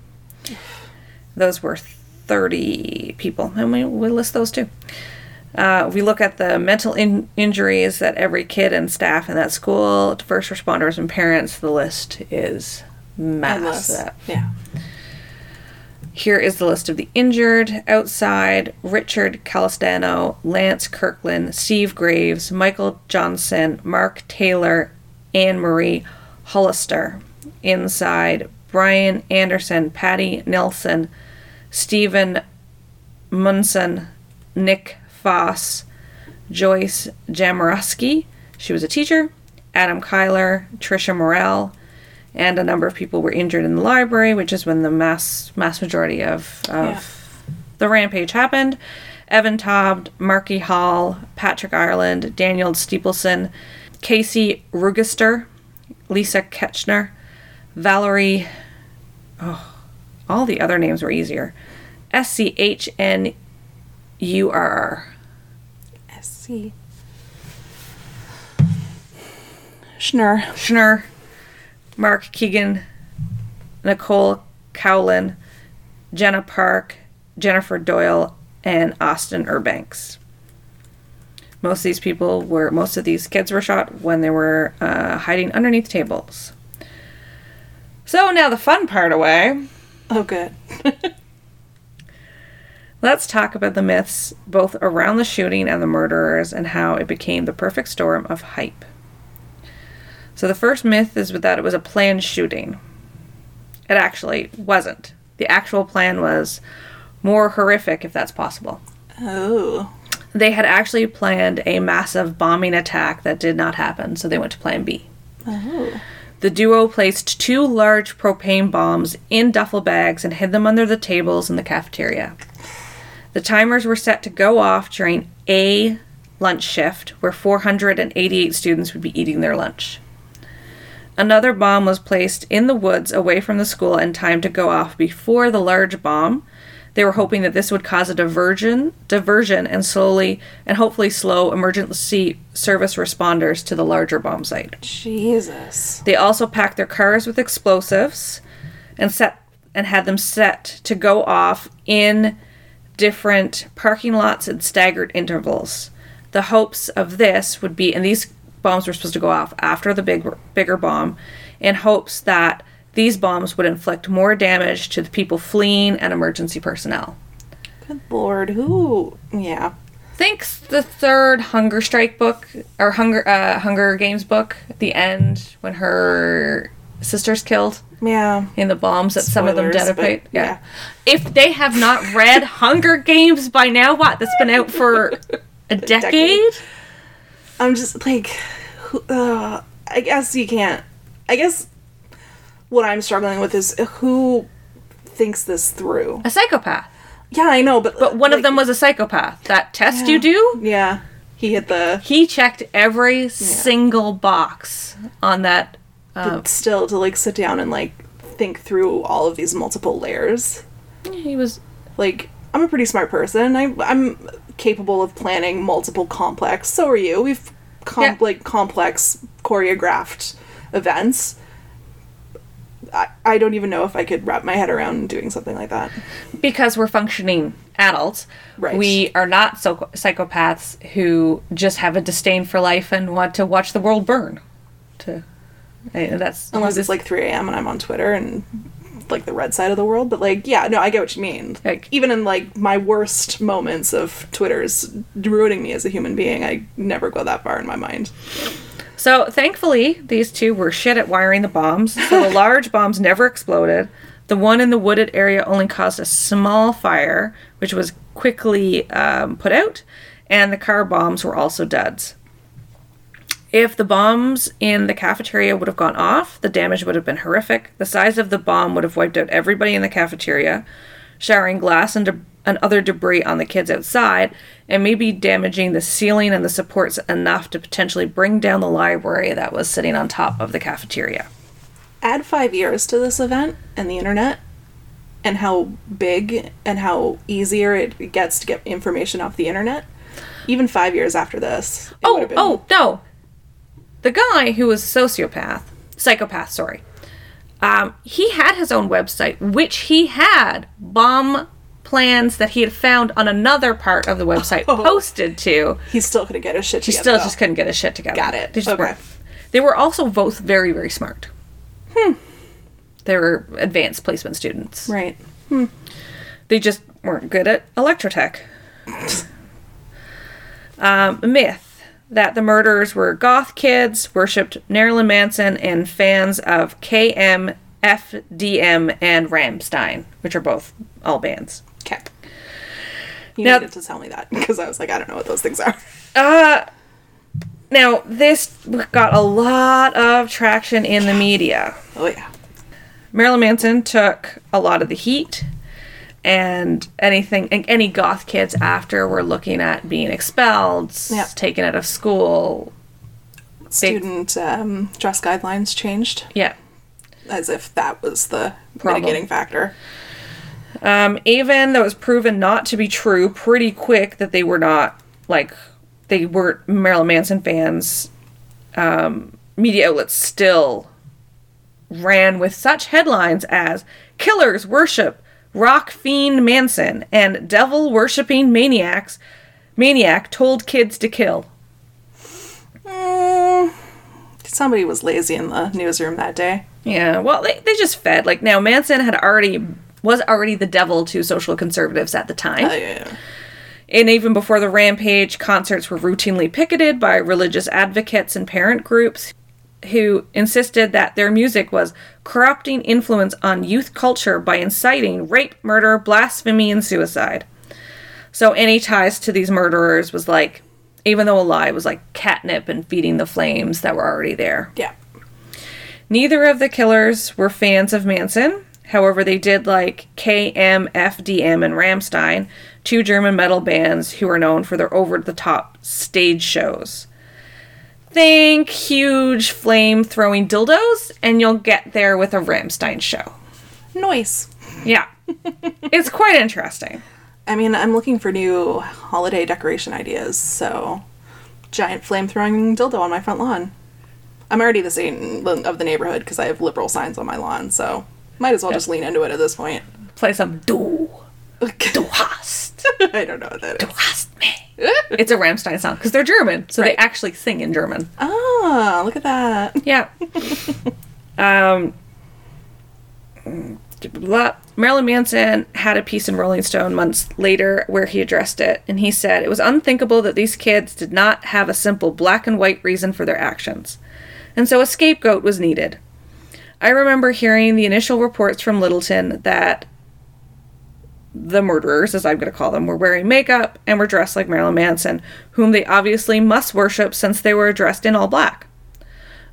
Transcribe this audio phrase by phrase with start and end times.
[1.35, 4.69] Those were 30 people, and we, we list those too.
[5.55, 9.51] Uh, we look at the mental in- injuries that every kid and staff in that
[9.51, 12.83] school, first responders and parents, the list is
[13.17, 14.13] massive.
[14.27, 14.51] Yeah.
[16.13, 22.99] Here is the list of the injured outside Richard Calistano, Lance Kirklin, Steve Graves, Michael
[23.07, 24.91] Johnson, Mark Taylor,
[25.33, 26.03] Anne Marie
[26.45, 27.21] Hollister.
[27.63, 31.09] Inside Brian Anderson, Patty Nelson,
[31.69, 32.41] Stephen
[33.29, 34.07] Munson,
[34.55, 35.85] Nick Foss,
[36.49, 38.25] Joyce Jamorowski,
[38.57, 39.31] she was a teacher,
[39.73, 41.73] Adam Kyler, Trisha Morell,
[42.33, 45.51] and a number of people were injured in the library, which is when the mass
[45.55, 47.01] mass majority of, of Yeah.
[47.79, 48.77] the rampage happened.
[49.27, 53.49] Evan Todd, Marky Hall, Patrick Ireland, Daniel Steepleton,
[54.01, 55.45] Casey Rugister,
[56.09, 57.11] Lisa Ketchner,
[57.75, 58.47] Valerie.
[59.41, 59.73] Oh,
[60.29, 61.53] all the other names were easier.
[62.11, 63.33] S C H N
[64.19, 65.15] U R R.
[66.21, 66.71] SC.
[69.99, 70.41] Schnurr.
[70.55, 71.03] Schnurr,
[71.97, 72.81] Mark Keegan,
[73.83, 74.43] Nicole
[74.73, 75.35] Cowlin,
[76.13, 76.97] Jenna Park,
[77.37, 80.17] Jennifer Doyle, and Austin Eubanks.
[81.61, 85.17] Most of these people were, most of these kids were shot when they were uh,
[85.17, 86.53] hiding underneath tables.
[88.05, 89.67] So now the fun part away.
[90.09, 90.53] Oh, good.
[93.01, 97.07] Let's talk about the myths both around the shooting and the murderers and how it
[97.07, 98.85] became the perfect storm of hype.
[100.41, 102.79] So the first myth is that it was a planned shooting.
[103.87, 105.13] It actually wasn't.
[105.37, 106.61] The actual plan was
[107.21, 108.81] more horrific, if that's possible.
[109.19, 109.93] Oh.
[110.33, 114.53] They had actually planned a massive bombing attack that did not happen, so they went
[114.53, 115.05] to plan B.
[115.45, 116.01] Oh.
[116.39, 120.97] The duo placed two large propane bombs in duffel bags and hid them under the
[120.97, 122.35] tables in the cafeteria.
[123.33, 125.99] The timers were set to go off during a
[126.39, 129.99] lunch shift where 488 students would be eating their lunch.
[131.17, 134.69] Another bomb was placed in the woods away from the school and timed to go
[134.69, 136.45] off before the large bomb.
[136.93, 141.51] They were hoping that this would cause a diversion, diversion and slowly and hopefully slow
[141.51, 144.81] emergency service responders to the larger bomb site.
[144.81, 145.99] Jesus.
[145.99, 148.41] They also packed their cars with explosives
[148.97, 149.37] and set
[149.73, 152.37] and had them set to go off in
[152.97, 155.91] different parking lots at staggered intervals.
[156.31, 159.93] The hopes of this would be and these bombs were supposed to go off after
[159.93, 161.17] the big bigger bomb
[161.59, 162.63] in hopes that
[162.93, 167.15] these bombs would inflict more damage to the people fleeing and emergency personnel.
[167.87, 168.49] Good lord.
[168.51, 169.17] Who?
[169.33, 169.73] Yeah.
[170.15, 175.75] think the third Hunger Strike book or Hunger uh, Hunger Games book, the end when
[175.75, 178.45] her sister's killed Yeah.
[178.55, 180.23] in the bombs that some of them Spoilers, detonate.
[180.31, 180.43] Yeah.
[180.43, 180.57] yeah.
[181.13, 184.19] If they have not read Hunger Games by now, what?
[184.19, 185.13] That's been out for
[185.69, 185.89] a decade?
[186.01, 186.53] decade.
[187.61, 188.37] I'm just like,
[189.09, 190.83] uh, I guess you can't.
[191.29, 191.67] I guess
[192.69, 194.47] what I'm struggling with is who
[195.05, 196.21] thinks this through.
[196.25, 196.87] A psychopath.
[197.29, 199.43] Yeah, I know, but But one of them was a psychopath.
[199.45, 200.11] That test Yeah.
[200.13, 200.99] you do, Yeah,
[201.35, 201.99] he hit the.
[202.03, 205.77] he checked every single box on that.
[206.15, 209.99] Uh, But still, to like sit down and like think through all of these multiple
[209.99, 210.63] layers.
[211.11, 211.59] he was
[211.97, 213.55] Like, I'm a pretty smart person.
[213.55, 214.17] I, I'm
[214.61, 216.69] capable of planning multiple complex.
[216.69, 217.21] So are you.
[217.23, 217.51] We've
[217.83, 218.17] com- Yeah.
[218.21, 220.35] like complex choreographed
[220.71, 221.35] events.
[222.93, 225.69] I, I don't even know if I could wrap my head around doing something like
[225.69, 225.91] that.
[226.41, 228.27] because we're functioning adults.
[228.57, 228.77] Right.
[228.77, 233.45] We are not so psychopaths who just have a disdain for life and want to
[233.45, 234.39] watch the world burn.
[234.99, 235.23] To
[235.95, 237.47] eh, that's Unless it's like 3 a.m.
[237.47, 238.43] and I'm on Twitter and
[239.11, 240.09] like the red side of the world.
[240.09, 241.57] But like, yeah, no, I get what you mean.
[241.63, 246.43] Like- even in like my worst moments of Twitter's ruining me as a human being,
[246.43, 248.11] I never go that far in my mind.
[248.97, 251.93] So thankfully, these two were shit at wiring the bombs.
[252.09, 253.89] So the large bombs never exploded.
[254.27, 259.35] The one in the wooded area only caused a small fire, which was quickly um,
[259.37, 259.83] put out,
[260.27, 262.15] and the car bombs were also duds.
[263.51, 267.17] If the bombs in the cafeteria would have gone off, the damage would have been
[267.17, 267.71] horrific.
[267.77, 270.65] The size of the bomb would have wiped out everybody in the cafeteria,
[271.17, 274.33] showering glass and, de- and other debris on the kids outside,
[274.69, 279.33] and maybe damaging the ceiling and the supports enough to potentially bring down the library
[279.33, 281.27] that was sitting on top of the cafeteria.
[282.01, 284.39] Add five years to this event and the internet,
[285.25, 285.65] and how
[285.99, 289.85] big and how easier it gets to get information off the internet.
[290.47, 291.91] Even five years after this.
[291.91, 293.01] it oh, would Oh, have been- oh, no.
[294.01, 295.63] The guy who was a sociopath,
[295.97, 296.81] psychopath, sorry,
[297.61, 301.47] um, he had his own website, which he had bomb
[301.83, 304.77] plans that he had found on another part of the website Oh.
[304.77, 305.77] posted to.
[305.91, 306.97] He still couldn't get his shit together.
[306.97, 307.23] He still though.
[307.23, 308.15] just couldn't get his shit together.
[308.15, 308.53] Got it.
[308.53, 308.81] They, just Okay.
[308.83, 308.97] weren't-
[309.51, 311.27] they were also both very, very smart.
[311.95, 312.13] Hmm.
[313.05, 314.87] They were advanced placement students.
[314.87, 315.17] Right.
[315.49, 315.65] Hmm.
[316.47, 318.37] They just weren't good at electrotech.
[320.79, 321.67] um, myth
[322.11, 329.29] that the murderers were goth kids, worshipped Marilyn Manson, and fans of KM, FDM, and
[329.29, 331.63] Rammstein, which are both all bands.
[331.85, 331.99] Okay.
[333.37, 335.25] You Now- needed to tell me that because I was like, I don't know what
[335.25, 335.75] those things are.
[336.15, 336.65] Uh,
[337.71, 338.57] now, this
[338.91, 341.73] got a lot of traction in the media.
[341.95, 342.29] Oh yeah.
[343.13, 345.45] Marilyn Manson took a lot of the heat,
[346.23, 351.25] and anything, and any goth kids after were looking at being expelled, Yeah.
[351.35, 352.71] taken out of school.
[353.69, 356.53] Student um, dress guidelines changed Yeah.
[357.29, 359.01] as if that was the Problem.
[359.03, 359.75] mitigating factor.
[360.81, 364.57] Um, even though it was proven not to be true pretty quick that they were
[364.57, 365.53] not like
[366.07, 368.09] they weren't Marilyn Manson fans,
[368.75, 370.87] um, media outlets still
[371.89, 373.85] ran with such headlines as
[374.17, 375.20] "Killers worship
[375.53, 379.19] rock fiend Manson" and "Devil worshipping maniacs
[379.75, 381.45] maniac told kids to kill."
[382.85, 383.73] Mm,
[384.43, 386.65] somebody was lazy in the newsroom that day.
[386.83, 389.65] Yeah, well, they, they just fed like now Manson had already
[390.03, 392.65] was already the devil to social conservatives at the time.
[392.65, 393.15] Uh, yeah.
[393.89, 399.33] And even before the rampage, concerts were routinely picketed by religious advocates and parent groups
[399.89, 405.97] who insisted that their music was corrupting influence on youth culture by inciting rape, murder,
[405.97, 407.45] blasphemy, and suicide.
[408.31, 410.61] So any ties to these murderers was like,
[411.03, 414.71] even though a lie was like catnip and feeding the flames that were already there.
[414.75, 414.93] Yeah.
[416.09, 418.65] Neither of the killers were fans of Manson.
[418.87, 422.49] However, they did like KMFDM, and Rammstein,
[422.83, 427.07] two German metal bands who are known for their over the top stage shows.
[428.11, 433.33] Think huge flame throwing dildos, and you'll get there with a Rammstein show.
[433.95, 434.53] Noise.
[434.83, 435.07] Yeah.
[435.81, 437.01] it's quite interesting.
[437.47, 441.03] I mean, I'm looking for new holiday decoration ideas, so
[441.71, 443.71] giant flame throwing dildo on my front lawn.
[444.49, 447.71] I'm already the Satan of the neighborhood because I have liberal signs on my lawn,
[447.71, 448.05] so
[448.39, 449.83] might as well just lean into it at this point.
[450.15, 451.09] Play some Du,
[451.93, 452.70] Du hast,
[453.13, 453.89] I don't know what that is.
[453.97, 454.47] hast me.
[455.11, 458.09] It's a Rammstein song because they're German, so they actually sing in German.
[458.17, 459.85] Ah, look at that.
[459.85, 460.09] Yeah.
[461.37, 461.93] um,
[464.13, 464.55] blah.
[464.75, 468.99] Marilyn Manson had a piece in Rolling Stone months later where he addressed it, and
[468.99, 472.57] he said it was unthinkable that these kids did not have a simple black and
[472.57, 473.99] white reason for their actions,
[474.55, 475.99] and so a scapegoat was needed.
[476.81, 479.85] I remember hearing the initial reports from Littleton that
[481.33, 484.49] the murderers, as I'm going to call them, were wearing makeup and were dressed like
[484.49, 488.67] Marilyn Manson, whom they obviously must worship since they were dressed in all black.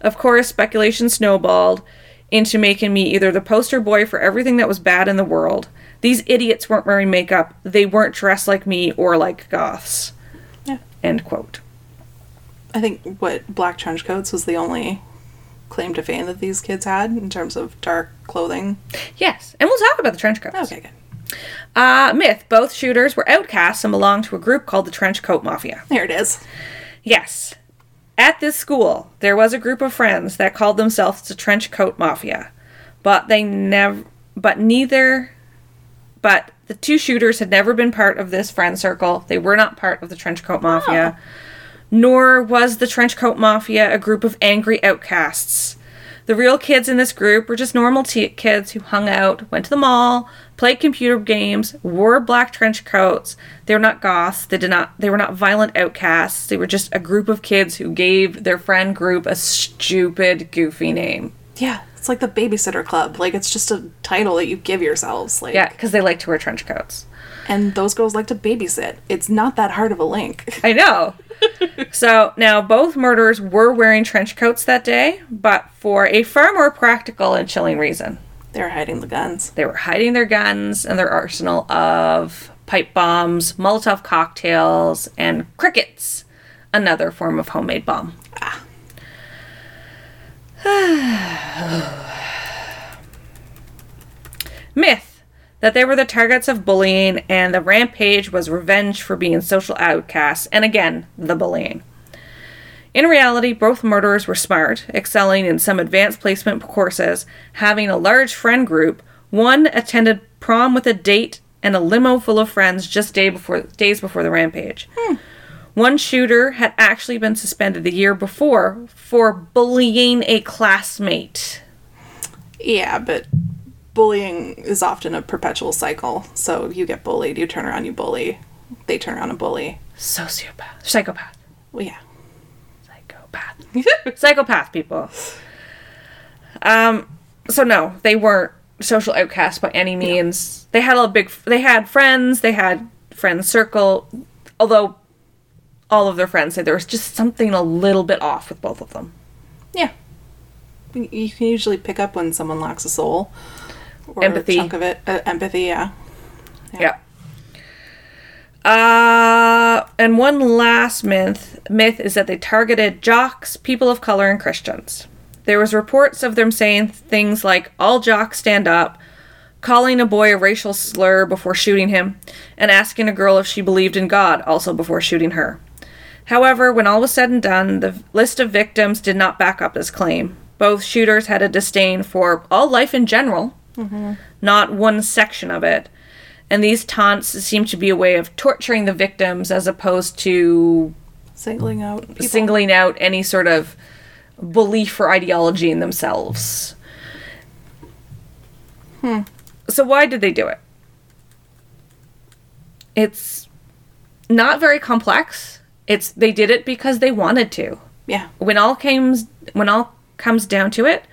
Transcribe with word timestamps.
Of 0.00 0.18
course, 0.18 0.48
speculation 0.48 1.08
snowballed 1.08 1.82
into 2.30 2.58
making 2.58 2.92
me 2.92 3.14
either 3.14 3.32
the 3.32 3.40
poster 3.40 3.80
boy 3.80 4.06
for 4.06 4.20
everything 4.20 4.56
that 4.58 4.68
was 4.68 4.78
bad 4.78 5.08
in 5.08 5.16
the 5.16 5.24
world. 5.24 5.68
These 6.00 6.22
idiots 6.26 6.68
weren't 6.68 6.86
wearing 6.86 7.10
makeup, 7.10 7.54
they 7.64 7.86
weren't 7.86 8.14
dressed 8.14 8.46
like 8.46 8.66
me 8.66 8.92
or 8.92 9.16
like 9.16 9.48
goths. 9.48 10.12
Yeah. 10.64 10.78
End 11.02 11.24
quote. 11.24 11.60
I 12.74 12.80
think 12.80 13.18
what 13.18 13.52
black 13.52 13.78
trench 13.78 14.04
coats 14.04 14.32
was 14.32 14.44
the 14.44 14.56
only 14.56 15.00
claim 15.68 15.94
to 15.94 16.02
fame 16.02 16.26
that 16.26 16.40
these 16.40 16.60
kids 16.60 16.84
had 16.84 17.10
in 17.10 17.30
terms 17.30 17.56
of 17.56 17.80
dark 17.80 18.10
clothing. 18.24 18.78
Yes, 19.16 19.56
and 19.58 19.68
we'll 19.68 19.78
talk 19.78 19.98
about 19.98 20.12
the 20.12 20.18
trench 20.18 20.40
coats. 20.40 20.72
Okay, 20.72 20.80
good. 20.80 20.90
Uh, 21.76 22.12
myth 22.14 22.44
both 22.48 22.72
shooters 22.72 23.16
were 23.16 23.28
outcasts 23.28 23.84
and 23.84 23.92
belonged 23.92 24.24
to 24.24 24.36
a 24.36 24.40
group 24.40 24.66
called 24.66 24.86
the 24.86 24.90
Trench 24.90 25.22
Coat 25.22 25.44
Mafia. 25.44 25.84
There 25.88 26.04
it 26.04 26.10
is. 26.10 26.44
Yes. 27.02 27.54
At 28.16 28.40
this 28.40 28.56
school, 28.56 29.12
there 29.20 29.36
was 29.36 29.52
a 29.52 29.58
group 29.58 29.80
of 29.80 29.92
friends 29.92 30.36
that 30.38 30.54
called 30.54 30.76
themselves 30.76 31.22
the 31.22 31.34
Trench 31.34 31.70
Coat 31.70 31.98
Mafia, 31.98 32.50
but 33.02 33.28
they 33.28 33.44
never, 33.44 34.04
but 34.36 34.58
neither, 34.58 35.30
but 36.20 36.50
the 36.66 36.74
two 36.74 36.98
shooters 36.98 37.38
had 37.38 37.48
never 37.48 37.74
been 37.74 37.92
part 37.92 38.18
of 38.18 38.30
this 38.30 38.50
friend 38.50 38.78
circle. 38.78 39.24
They 39.28 39.38
were 39.38 39.56
not 39.56 39.76
part 39.76 40.02
of 40.02 40.08
the 40.08 40.16
Trench 40.16 40.42
Coat 40.42 40.62
Mafia, 40.62 41.16
nor 41.90 42.42
was 42.42 42.78
the 42.78 42.86
Trench 42.86 43.16
Coat 43.16 43.38
Mafia 43.38 43.94
a 43.94 43.98
group 43.98 44.24
of 44.24 44.36
angry 44.42 44.82
outcasts. 44.82 45.77
The 46.28 46.34
real 46.34 46.58
kids 46.58 46.90
in 46.90 46.98
this 46.98 47.14
group 47.14 47.48
were 47.48 47.56
just 47.56 47.74
normal 47.74 48.02
t- 48.02 48.28
kids 48.28 48.72
who 48.72 48.80
hung 48.80 49.08
out, 49.08 49.50
went 49.50 49.64
to 49.64 49.70
the 49.70 49.78
mall, 49.78 50.28
played 50.58 50.78
computer 50.78 51.18
games, 51.18 51.74
wore 51.82 52.20
black 52.20 52.52
trench 52.52 52.84
coats. 52.84 53.34
They 53.64 53.72
were 53.72 53.80
not 53.80 54.02
goths. 54.02 54.44
They 54.44 54.58
did 54.58 54.68
not. 54.68 54.92
They 54.98 55.08
were 55.08 55.16
not 55.16 55.32
violent 55.32 55.74
outcasts. 55.74 56.46
They 56.46 56.58
were 56.58 56.66
just 56.66 56.94
a 56.94 56.98
group 56.98 57.30
of 57.30 57.40
kids 57.40 57.76
who 57.76 57.90
gave 57.90 58.44
their 58.44 58.58
friend 58.58 58.94
group 58.94 59.24
a 59.24 59.34
stupid, 59.34 60.50
goofy 60.50 60.92
name. 60.92 61.32
Yeah, 61.56 61.80
it's 61.96 62.10
like 62.10 62.20
the 62.20 62.28
babysitter 62.28 62.84
club. 62.84 63.18
Like 63.18 63.32
it's 63.32 63.50
just 63.50 63.70
a 63.70 63.88
title 64.02 64.36
that 64.36 64.48
you 64.48 64.58
give 64.58 64.82
yourselves. 64.82 65.40
Like 65.40 65.54
Yeah, 65.54 65.70
because 65.70 65.92
they 65.92 66.02
like 66.02 66.18
to 66.18 66.28
wear 66.28 66.36
trench 66.36 66.66
coats. 66.66 67.06
And 67.48 67.74
those 67.74 67.94
girls 67.94 68.14
like 68.14 68.26
to 68.28 68.34
babysit. 68.34 68.98
It's 69.08 69.28
not 69.28 69.56
that 69.56 69.72
hard 69.72 69.90
of 69.90 69.98
a 69.98 70.04
link. 70.04 70.60
I 70.64 70.72
know. 70.74 71.14
so 71.90 72.32
now 72.36 72.60
both 72.60 72.96
murderers 72.96 73.40
were 73.40 73.72
wearing 73.72 74.04
trench 74.04 74.36
coats 74.36 74.64
that 74.64 74.84
day, 74.84 75.22
but 75.30 75.70
for 75.78 76.06
a 76.06 76.22
far 76.22 76.52
more 76.52 76.70
practical 76.70 77.34
and 77.34 77.48
chilling 77.48 77.78
reason. 77.78 78.18
They 78.52 78.62
were 78.62 78.68
hiding 78.68 79.00
the 79.00 79.06
guns. 79.06 79.50
They 79.50 79.64
were 79.64 79.74
hiding 79.74 80.12
their 80.12 80.26
guns 80.26 80.84
and 80.84 80.98
their 80.98 81.10
arsenal 81.10 81.70
of 81.70 82.50
pipe 82.66 82.92
bombs, 82.92 83.54
Molotov 83.54 84.02
cocktails, 84.02 85.08
and 85.16 85.46
crickets, 85.56 86.24
another 86.72 87.10
form 87.10 87.38
of 87.38 87.48
homemade 87.48 87.86
bomb. 87.86 88.14
Ah. 88.40 88.64
Myth 94.74 95.07
that 95.60 95.74
they 95.74 95.84
were 95.84 95.96
the 95.96 96.04
targets 96.04 96.48
of 96.48 96.64
bullying 96.64 97.18
and 97.28 97.54
the 97.54 97.60
rampage 97.60 98.30
was 98.30 98.48
revenge 98.48 99.02
for 99.02 99.16
being 99.16 99.40
social 99.40 99.76
outcasts, 99.78 100.46
and 100.52 100.64
again, 100.64 101.06
the 101.16 101.34
bullying. 101.34 101.82
In 102.94 103.06
reality, 103.06 103.52
both 103.52 103.84
murderers 103.84 104.26
were 104.26 104.34
smart, 104.34 104.86
excelling 104.88 105.46
in 105.46 105.58
some 105.58 105.78
advanced 105.78 106.20
placement 106.20 106.62
courses, 106.62 107.26
having 107.54 107.88
a 107.88 107.96
large 107.96 108.34
friend 108.34 108.66
group. 108.66 109.02
One 109.30 109.66
attended 109.66 110.20
prom 110.40 110.74
with 110.74 110.86
a 110.86 110.94
date 110.94 111.40
and 111.62 111.76
a 111.76 111.80
limo 111.80 112.18
full 112.18 112.38
of 112.38 112.48
friends 112.48 112.86
just 112.86 113.14
day 113.14 113.28
before 113.28 113.62
days 113.62 114.00
before 114.00 114.22
the 114.22 114.30
rampage. 114.30 114.88
Hmm. 114.96 115.16
One 115.74 115.98
shooter 115.98 116.52
had 116.52 116.74
actually 116.76 117.18
been 117.18 117.36
suspended 117.36 117.84
the 117.84 117.94
year 117.94 118.14
before 118.14 118.86
for 118.88 119.32
bullying 119.32 120.24
a 120.26 120.40
classmate. 120.40 121.62
Yeah, 122.58 122.98
but 122.98 123.26
bullying 123.94 124.54
is 124.54 124.82
often 124.82 125.14
a 125.14 125.22
perpetual 125.22 125.72
cycle. 125.72 126.24
So 126.34 126.70
you 126.70 126.86
get 126.86 127.04
bullied, 127.04 127.38
you 127.38 127.46
turn 127.46 127.66
around, 127.66 127.84
you 127.84 127.92
bully, 127.92 128.38
they 128.86 128.98
turn 128.98 129.18
around 129.18 129.30
and 129.30 129.38
bully. 129.38 129.80
Sociopath. 129.96 130.84
Psychopath. 130.84 131.36
Well, 131.72 131.84
yeah. 131.84 131.98
Psychopath. 132.86 134.18
Psychopath 134.18 134.72
people. 134.72 135.10
Um 136.62 137.08
so 137.50 137.64
no, 137.64 137.94
they 138.02 138.14
weren't 138.16 138.52
social 138.80 139.14
outcasts 139.14 139.58
by 139.58 139.70
any 139.70 139.96
means. 139.96 140.66
They 140.72 140.80
had 140.80 140.96
a 140.96 141.08
big 141.08 141.30
they 141.44 141.60
had 141.60 141.88
friends, 141.88 142.40
they 142.40 142.52
had 142.52 142.88
friend 143.10 143.44
circle, 143.44 144.08
although 144.60 144.96
all 145.90 146.08
of 146.08 146.16
their 146.16 146.26
friends 146.26 146.54
said 146.54 146.64
there 146.64 146.74
was 146.74 146.84
just 146.84 147.14
something 147.14 147.54
a 147.54 147.62
little 147.62 148.04
bit 148.04 148.20
off 148.20 148.48
with 148.48 148.60
both 148.60 148.80
of 148.80 148.90
them. 148.90 149.12
Yeah. 149.72 149.92
You 150.94 151.28
can 151.28 151.46
usually 151.46 151.76
pick 151.76 151.98
up 151.98 152.14
when 152.14 152.32
someone 152.32 152.60
lacks 152.60 152.84
a 152.84 152.88
soul. 152.88 153.30
Or 154.18 154.24
Empathy. 154.24 154.54
A 154.54 154.56
chunk 154.56 154.72
of 154.72 154.82
it. 154.82 155.00
Uh, 155.06 155.20
empathy, 155.24 155.62
yeah. 155.62 155.92
Yeah. 156.78 156.96
Uh, 158.64 159.86
and 159.98 160.18
one 160.18 160.40
last 160.40 161.04
myth 161.04 161.60
myth 161.70 162.00
is 162.00 162.14
that 162.14 162.26
they 162.26 162.36
targeted 162.36 163.00
jocks, 163.00 163.56
people 163.56 163.88
of 163.88 164.00
color, 164.00 164.28
and 164.28 164.40
Christians. 164.40 165.06
There 165.44 165.60
was 165.60 165.72
reports 165.72 166.22
of 166.22 166.34
them 166.34 166.50
saying 166.50 166.88
things 166.88 167.44
like 167.44 167.70
"all 167.78 168.00
jocks 168.00 168.38
stand 168.40 168.66
up," 168.66 168.98
calling 169.60 170.00
a 170.00 170.06
boy 170.06 170.34
a 170.34 170.36
racial 170.36 170.74
slur 170.74 171.24
before 171.24 171.54
shooting 171.54 171.88
him, 171.88 172.18
and 172.56 172.70
asking 172.70 173.08
a 173.08 173.12
girl 173.12 173.38
if 173.38 173.46
she 173.46 173.60
believed 173.60 173.96
in 173.96 174.08
God 174.08 174.42
also 174.42 174.74
before 174.74 175.00
shooting 175.00 175.30
her. 175.30 175.60
However, 176.24 176.72
when 176.72 176.86
all 176.86 177.00
was 177.00 177.12
said 177.12 177.30
and 177.30 177.42
done, 177.42 177.80
the 177.80 178.02
list 178.12 178.40
of 178.40 178.50
victims 178.50 179.00
did 179.00 179.16
not 179.16 179.38
back 179.38 179.62
up 179.62 179.72
this 179.72 179.90
claim. 179.90 180.36
Both 180.58 180.82
shooters 180.82 181.28
had 181.28 181.40
a 181.40 181.48
disdain 181.48 182.02
for 182.02 182.44
all 182.50 182.68
life 182.68 182.92
in 182.92 183.06
general, 183.06 183.54
not 184.42 184.72
one 184.72 185.02
section 185.02 185.50
of 185.50 185.62
it. 185.64 185.88
And 186.50 186.64
these 186.64 186.84
taunts 186.84 187.28
seem 187.28 187.64
to 187.66 187.76
be 187.76 187.88
a 187.90 187.96
way 187.96 188.14
of 188.16 188.34
torturing 188.36 188.86
the 188.86 188.92
victims 188.94 189.50
as 189.50 189.66
opposed 189.66 190.18
to 190.20 190.94
Singling 191.34 191.82
out 191.82 192.08
people. 192.08 192.26
singling 192.26 192.72
out 192.72 192.96
any 192.98 193.22
sort 193.22 193.46
of 193.46 193.76
belief 194.50 194.98
or 194.98 195.10
ideology 195.10 195.70
in 195.70 195.78
themselves. 195.80 196.74
Hmm. 199.02 199.20
So 199.68 199.84
why 199.84 200.06
did 200.06 200.20
they 200.20 200.32
do 200.32 200.48
it? 200.48 200.58
It's 202.96 203.48
not 204.28 204.58
very 204.60 204.78
complex. 204.78 205.60
It's 205.86 206.10
they 206.12 206.32
did 206.32 206.50
it 206.50 206.64
because 206.64 206.98
they 206.98 207.10
wanted 207.12 207.52
to. 207.52 207.78
yeah. 208.06 208.28
When 208.38 208.58
all 208.58 208.74
comes 208.74 209.26
when 209.52 209.68
all 209.68 209.94
comes 210.16 210.46
down 210.46 210.70
to 210.72 210.84
it, 210.86 211.04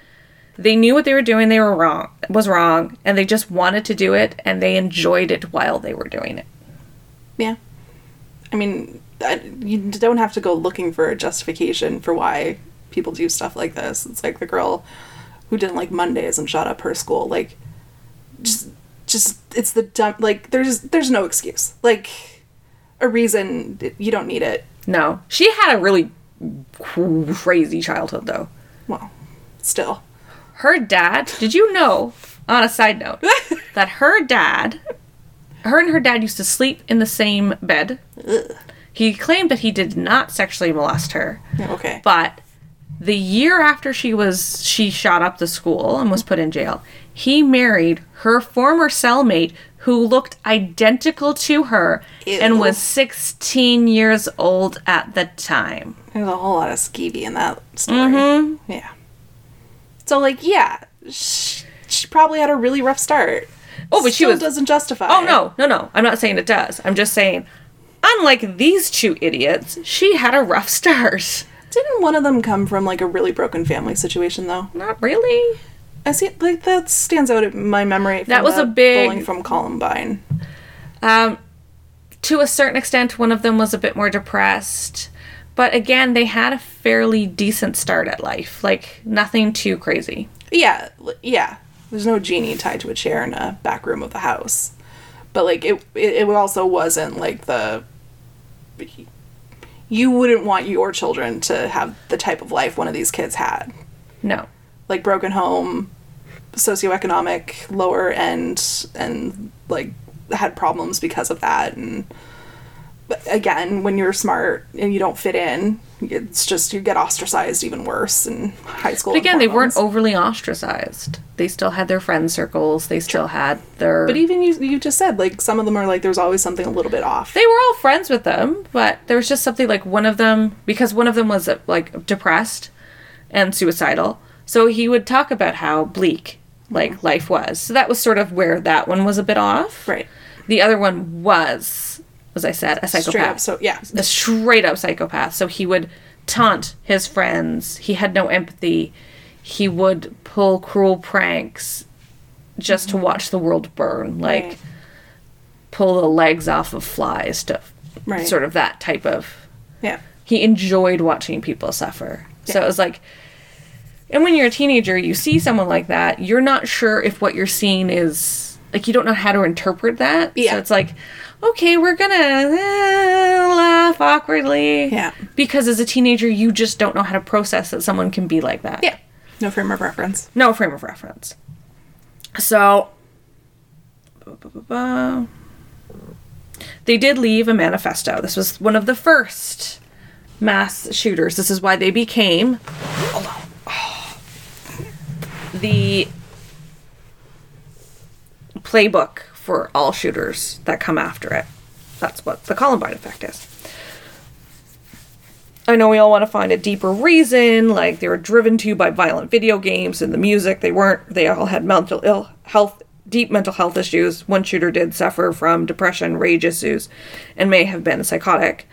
they 0.57 0.75
knew 0.75 0.93
what 0.93 1.05
they 1.05 1.13
were 1.13 1.21
doing 1.21 1.49
they 1.49 1.59
were 1.59 1.75
wrong 1.75 2.09
was 2.29 2.47
wrong 2.47 2.97
and 3.03 3.17
they 3.17 3.25
just 3.25 3.51
wanted 3.51 3.85
to 3.85 3.95
do 3.95 4.13
it 4.13 4.41
and 4.45 4.61
they 4.61 4.77
enjoyed 4.77 5.31
it 5.31 5.51
while 5.51 5.79
they 5.79 5.93
were 5.93 6.07
doing 6.07 6.37
it. 6.37 6.45
Yeah. 7.37 7.55
I 8.51 8.55
mean, 8.55 9.01
you 9.59 9.91
don't 9.91 10.17
have 10.17 10.33
to 10.33 10.41
go 10.41 10.53
looking 10.53 10.93
for 10.93 11.09
a 11.09 11.15
justification 11.15 11.99
for 11.99 12.13
why 12.13 12.57
people 12.91 13.11
do 13.11 13.27
stuff 13.27 13.55
like 13.55 13.75
this. 13.75 14.05
It's 14.05 14.23
like 14.23 14.39
the 14.39 14.45
girl 14.45 14.85
who 15.49 15.57
didn't 15.57 15.75
like 15.75 15.91
Mondays 15.91 16.39
and 16.39 16.49
shot 16.49 16.67
up 16.67 16.81
her 16.81 16.93
school. 16.93 17.27
Like, 17.27 17.57
just, 18.41 18.69
just 19.05 19.39
it's 19.55 19.73
the 19.73 19.83
dumb. 19.83 20.15
Like, 20.19 20.51
there's 20.51 20.81
there's 20.81 21.11
no 21.11 21.25
excuse. 21.25 21.73
Like, 21.81 22.09
a 23.01 23.07
reason 23.07 23.79
you 23.97 24.11
don't 24.11 24.27
need 24.27 24.41
it. 24.41 24.65
No. 24.87 25.21
She 25.27 25.51
had 25.51 25.75
a 25.75 25.79
really 25.79 26.11
crazy 26.79 27.81
childhood 27.81 28.25
though. 28.25 28.49
Well, 28.87 29.11
still. 29.61 30.03
Her 30.55 30.79
dad 30.79 31.31
did 31.39 31.53
you 31.53 31.71
know 31.73 32.13
on 32.47 32.63
a 32.63 32.69
side 32.69 32.99
note 32.99 33.19
that 33.73 33.89
her 33.89 34.23
dad 34.23 34.79
her 35.63 35.79
and 35.79 35.89
her 35.89 35.99
dad 35.99 36.21
used 36.21 36.37
to 36.37 36.43
sleep 36.43 36.81
in 36.87 36.99
the 36.99 37.05
same 37.05 37.55
bed 37.61 37.99
he 38.93 39.13
claimed 39.13 39.51
that 39.51 39.59
he 39.59 39.71
did 39.71 39.97
not 39.97 40.31
sexually 40.31 40.71
molest 40.71 41.11
her 41.13 41.41
Okay. 41.59 42.01
but 42.03 42.39
the 42.99 43.15
year 43.17 43.59
after 43.61 43.91
she 43.93 44.13
was 44.13 44.63
she 44.65 44.89
shot 44.89 45.21
up 45.21 45.37
the 45.37 45.47
school 45.47 45.99
and 45.99 46.09
was 46.11 46.23
put 46.23 46.39
in 46.39 46.51
jail 46.51 46.81
he 47.13 47.41
married 47.43 48.01
her 48.23 48.39
former 48.39 48.87
cellmate 48.89 49.53
who 49.79 50.03
looked 50.07 50.37
identical 50.45 51.33
to 51.33 51.65
her 51.65 52.01
and 52.25 52.59
was 52.59 52.77
16 52.77 53.87
years 53.87 54.27
old 54.37 54.81
at 54.87 55.13
the 55.13 55.25
time 55.37 55.95
There's 56.13 56.27
a 56.27 56.35
whole 56.35 56.55
lot 56.55 56.71
of 56.71 56.77
skeevy 56.77 57.21
in 57.23 57.33
that 57.35 57.61
story. 57.77 57.99
Mm-hmm. 57.99 58.71
Yeah. 58.71 58.89
So, 60.05 60.19
like, 60.19 60.39
yeah, 60.41 60.79
sh- 61.09 61.63
she 61.87 62.07
probably 62.07 62.39
had 62.39 62.49
a 62.49 62.55
really 62.55 62.81
rough 62.81 62.99
start. 62.99 63.47
Oh, 63.91 64.01
but 64.03 64.13
she 64.13 64.25
was- 64.25 64.39
doesn't 64.39 64.65
justify. 64.65 65.07
Oh 65.09 65.23
no, 65.23 65.53
no, 65.57 65.65
no. 65.67 65.89
I'm 65.93 66.03
not 66.03 66.19
saying 66.19 66.37
it 66.37 66.45
does. 66.45 66.81
I'm 66.85 66.95
just 66.95 67.13
saying, 67.13 67.45
unlike 68.03 68.57
these 68.57 68.89
two 68.89 69.17
idiots, 69.21 69.77
she 69.83 70.15
had 70.15 70.33
a 70.35 70.41
rough 70.41 70.69
start. 70.81 71.45
Didn't 71.71 72.01
one 72.01 72.15
of 72.15 72.23
them 72.23 72.41
come 72.41 72.65
from 72.67 72.85
like 72.85 73.01
a 73.01 73.05
really 73.05 73.31
broken 73.31 73.65
family 73.65 73.95
situation 73.95 74.47
though? 74.47 74.69
Not 74.73 75.01
really. 75.01 75.59
I 76.05 76.11
see 76.13 76.29
like 76.39 76.63
that 76.63 76.89
stands 76.89 77.29
out 77.31 77.43
in 77.43 77.67
my 77.69 77.83
memory. 77.83 78.23
That 78.23 78.43
was 78.43 78.57
a 78.57 78.65
big- 78.65 79.23
from 79.25 79.43
Columbine. 79.43 80.23
Um, 81.01 81.37
to 82.23 82.39
a 82.39 82.47
certain 82.47 82.77
extent, 82.77 83.19
one 83.19 83.31
of 83.31 83.41
them 83.41 83.57
was 83.57 83.73
a 83.73 83.77
bit 83.77 83.95
more 83.95 84.09
depressed. 84.09 85.09
But 85.55 85.73
again, 85.73 86.13
they 86.13 86.25
had 86.25 86.51
a 86.53 86.59
fairly 86.59 87.25
decent 87.25 87.77
start 87.77 88.07
at 88.07 88.21
life. 88.23 88.63
Like, 88.63 89.01
nothing 89.05 89.53
too 89.53 89.77
crazy. 89.77 90.27
Yeah, 90.51 90.89
yeah. 91.23 91.57
There's 91.91 92.05
no 92.05 92.19
genie 92.19 92.57
tied 92.57 92.81
to 92.81 92.89
a 92.89 92.93
chair 92.93 93.23
in 93.23 93.33
a 93.33 93.57
back 93.63 93.85
room 93.85 94.03
of 94.03 94.11
the 94.11 94.19
house, 94.19 94.73
but 95.33 95.45
like 95.45 95.63
it, 95.63 95.75
it, 95.93 96.13
it 96.15 96.29
also 96.29 96.65
wasn't 96.65 97.17
like 97.17 97.45
the. 97.45 97.83
You 99.87 100.11
wouldn't 100.11 100.43
want 100.45 100.67
your 100.67 100.91
children 100.91 101.39
to 101.41 101.67
have 101.67 101.95
the 102.09 102.17
type 102.17 102.41
of 102.41 102.51
life 102.51 102.77
one 102.77 102.87
of 102.87 102.93
these 102.93 103.11
kids 103.11 103.35
had, 103.35 103.71
No. 104.23 104.47
like 104.89 105.03
broken 105.03 105.31
home, 105.31 105.91
socioeconomic, 106.53 107.69
lower 107.69 108.09
end, 108.09 108.87
and 108.95 109.51
like 109.69 109.91
had 110.31 110.55
problems 110.55 110.99
because 110.99 111.29
of 111.29 111.39
that. 111.41 111.77
And 111.77 112.05
again, 113.29 113.83
when 113.83 113.97
you're 113.97 114.13
smart 114.13 114.67
and 114.77 114.93
you 114.93 114.99
don't 114.99 115.17
fit 115.17 115.35
in, 115.35 115.79
it's 116.01 116.45
just 116.45 116.73
you 116.73 116.81
get 116.81 116.97
ostracized 116.97 117.63
even 117.63 117.83
worse 117.83 118.25
in 118.27 118.51
high 118.63 118.93
school. 118.93 119.13
But 119.13 119.19
again, 119.19 119.39
they 119.39 119.47
weren't 119.47 119.77
overly 119.77 120.15
ostracized. 120.15 121.19
They 121.37 121.47
still 121.47 121.71
had 121.71 121.87
their 121.87 121.99
friend 121.99 122.31
circles. 122.31 122.87
They 122.87 122.99
still 122.99 123.27
had 123.27 123.61
their. 123.77 124.05
But 124.05 124.17
even 124.17 124.41
you, 124.41 124.53
you 124.55 124.79
just 124.79 124.97
said 124.97 125.19
like 125.19 125.41
some 125.41 125.59
of 125.59 125.65
them 125.65 125.77
are 125.77 125.87
like 125.87 126.01
there's 126.01 126.17
always 126.17 126.41
something 126.41 126.65
a 126.65 126.71
little 126.71 126.91
bit 126.91 127.03
off. 127.03 127.33
they 127.33 127.45
were 127.45 127.59
all 127.59 127.73
friends 127.75 128.09
with 128.09 128.23
them, 128.23 128.65
but 128.71 128.99
there 129.07 129.17
was 129.17 129.29
just 129.29 129.43
something 129.43 129.67
like 129.67 129.85
one 129.85 130.05
of 130.05 130.17
them 130.17 130.55
because 130.65 130.93
one 130.93 131.07
of 131.07 131.15
them 131.15 131.27
was 131.27 131.49
like 131.67 132.05
depressed 132.05 132.69
and 133.29 133.53
suicidal. 133.55 134.19
So 134.45 134.67
he 134.67 134.87
would 134.87 135.07
talk 135.07 135.31
about 135.31 135.55
how 135.55 135.85
bleak 135.85 136.39
like 136.69 137.03
life 137.03 137.29
was. 137.29 137.59
So 137.59 137.73
that 137.73 137.89
was 137.89 137.99
sort 137.99 138.17
of 138.17 138.31
where 138.31 138.59
that 138.59 138.87
one 138.87 139.05
was 139.05 139.17
a 139.17 139.23
bit 139.23 139.37
off. 139.37 139.87
right. 139.87 140.07
The 140.47 140.61
other 140.61 140.77
one 140.77 141.23
was, 141.23 141.94
as 142.35 142.45
I 142.45 142.51
said, 142.51 142.79
a 142.81 142.87
psychopath. 142.87 143.11
Straight 143.11 143.27
up. 143.27 143.39
So 143.39 143.57
yeah. 143.61 143.79
a 143.93 144.03
straight 144.03 144.65
up 144.65 144.77
psychopath. 144.77 145.33
So 145.33 145.47
he 145.47 145.65
would 145.65 145.89
taunt 146.27 146.75
his 146.83 147.07
friends. 147.07 147.77
He 147.77 147.93
had 147.95 148.13
no 148.13 148.27
empathy. 148.27 148.93
He 149.41 149.67
would 149.67 150.15
pull 150.23 150.59
cruel 150.59 150.97
pranks 150.97 151.85
just 152.59 152.89
to 152.89 152.95
mm-hmm. 152.95 153.05
watch 153.05 153.29
the 153.29 153.39
world 153.39 153.73
burn, 153.75 154.19
like 154.19 154.43
Right. 154.43 154.57
pull 155.71 156.01
the 156.01 156.07
legs 156.07 156.47
off 156.47 156.73
of 156.73 156.83
flies 156.83 157.43
to 157.45 157.61
Right. 158.05 158.27
sort 158.27 158.43
of 158.43 158.53
that 158.53 158.79
type 158.79 159.05
of. 159.05 159.47
Yeah. 159.81 159.99
He 160.23 160.41
enjoyed 160.43 161.01
watching 161.01 161.41
people 161.41 161.71
suffer. 161.71 162.27
So 162.45 162.61
it 162.61 162.65
was 162.65 162.77
like 162.77 163.01
and 164.09 164.23
when 164.23 164.35
you're 164.35 164.47
a 164.47 164.51
teenager, 164.51 164.97
you 164.97 165.13
see 165.15 165.39
someone 165.39 165.67
like 165.67 165.87
that, 165.87 166.19
you're 166.19 166.41
not 166.41 166.67
sure 166.67 167.01
if 167.01 167.21
what 167.21 167.33
you're 167.33 167.47
seeing 167.47 167.89
is 167.89 168.57
like 168.71 168.87
you 168.87 168.93
don't 168.93 169.05
know 169.05 169.13
how 169.13 169.31
to 169.31 169.43
interpret 169.43 169.97
that. 169.97 170.33
Yeah. 170.35 170.51
So 170.51 170.57
it's 170.59 170.69
like, 170.69 170.93
okay, 171.43 171.77
we're 171.77 171.95
gonna 171.95 172.13
eh, 172.13 173.53
laugh 173.55 174.01
awkwardly. 174.01 174.85
Yeah. 174.85 175.13
Because 175.35 175.67
as 175.67 175.79
a 175.79 175.85
teenager, 175.85 176.27
you 176.27 176.51
just 176.51 176.79
don't 176.79 176.95
know 176.95 177.03
how 177.03 177.13
to 177.13 177.21
process 177.21 177.71
that 177.71 177.81
someone 177.81 178.11
can 178.11 178.27
be 178.27 178.41
like 178.41 178.61
that. 178.63 178.81
Yeah. 178.83 178.97
No 179.41 179.51
frame 179.51 179.71
of 179.71 179.81
reference. 179.81 180.29
No 180.35 180.53
frame 180.53 180.73
of 180.73 180.83
reference. 180.83 181.35
So. 182.37 182.89
They 186.85 186.97
did 186.97 187.17
leave 187.17 187.47
a 187.47 187.53
manifesto. 187.53 188.21
This 188.21 188.35
was 188.35 188.59
one 188.59 188.75
of 188.75 188.85
the 188.85 188.95
first 188.95 189.79
mass 190.39 190.93
shooters. 190.95 191.35
This 191.35 191.51
is 191.51 191.61
why 191.61 191.75
they 191.75 191.91
became 191.91 192.59
the 195.53 196.07
playbook 198.59 199.19
for 199.45 199.69
all 199.75 199.91
shooters 199.91 200.60
that 200.65 200.79
come 200.79 200.97
after 200.97 201.31
it. 201.31 201.45
That's 201.99 202.25
what 202.25 202.43
the 202.45 202.55
Columbine 202.55 202.93
effect 202.93 203.23
is. 203.23 203.47
I 205.67 205.75
know 205.75 205.88
we 205.88 205.99
all 205.99 206.10
want 206.10 206.23
to 206.23 206.27
find 206.27 206.51
a 206.51 206.58
deeper 206.58 206.91
reason, 206.91 207.69
like 207.69 207.99
they 207.99 208.08
were 208.08 208.17
driven 208.17 208.58
to 208.60 208.73
by 208.73 208.89
violent 208.89 209.29
video 209.29 209.60
games 209.60 210.01
and 210.01 210.12
the 210.12 210.17
music. 210.17 210.62
They 210.62 210.71
weren't. 210.71 211.08
They 211.08 211.27
all 211.27 211.45
had 211.45 211.63
mental 211.63 212.01
ill 212.03 212.29
health, 212.43 212.81
deep 213.08 213.29
mental 213.29 213.53
health 213.53 213.77
issues. 213.77 214.27
One 214.27 214.43
shooter 214.43 214.71
did 214.71 214.95
suffer 214.95 215.31
from 215.31 215.67
depression, 215.67 216.17
rage 216.17 216.43
issues, 216.43 216.89
and 217.38 217.49
may 217.49 217.65
have 217.65 217.84
been 217.84 218.03
psychotic. 218.03 218.67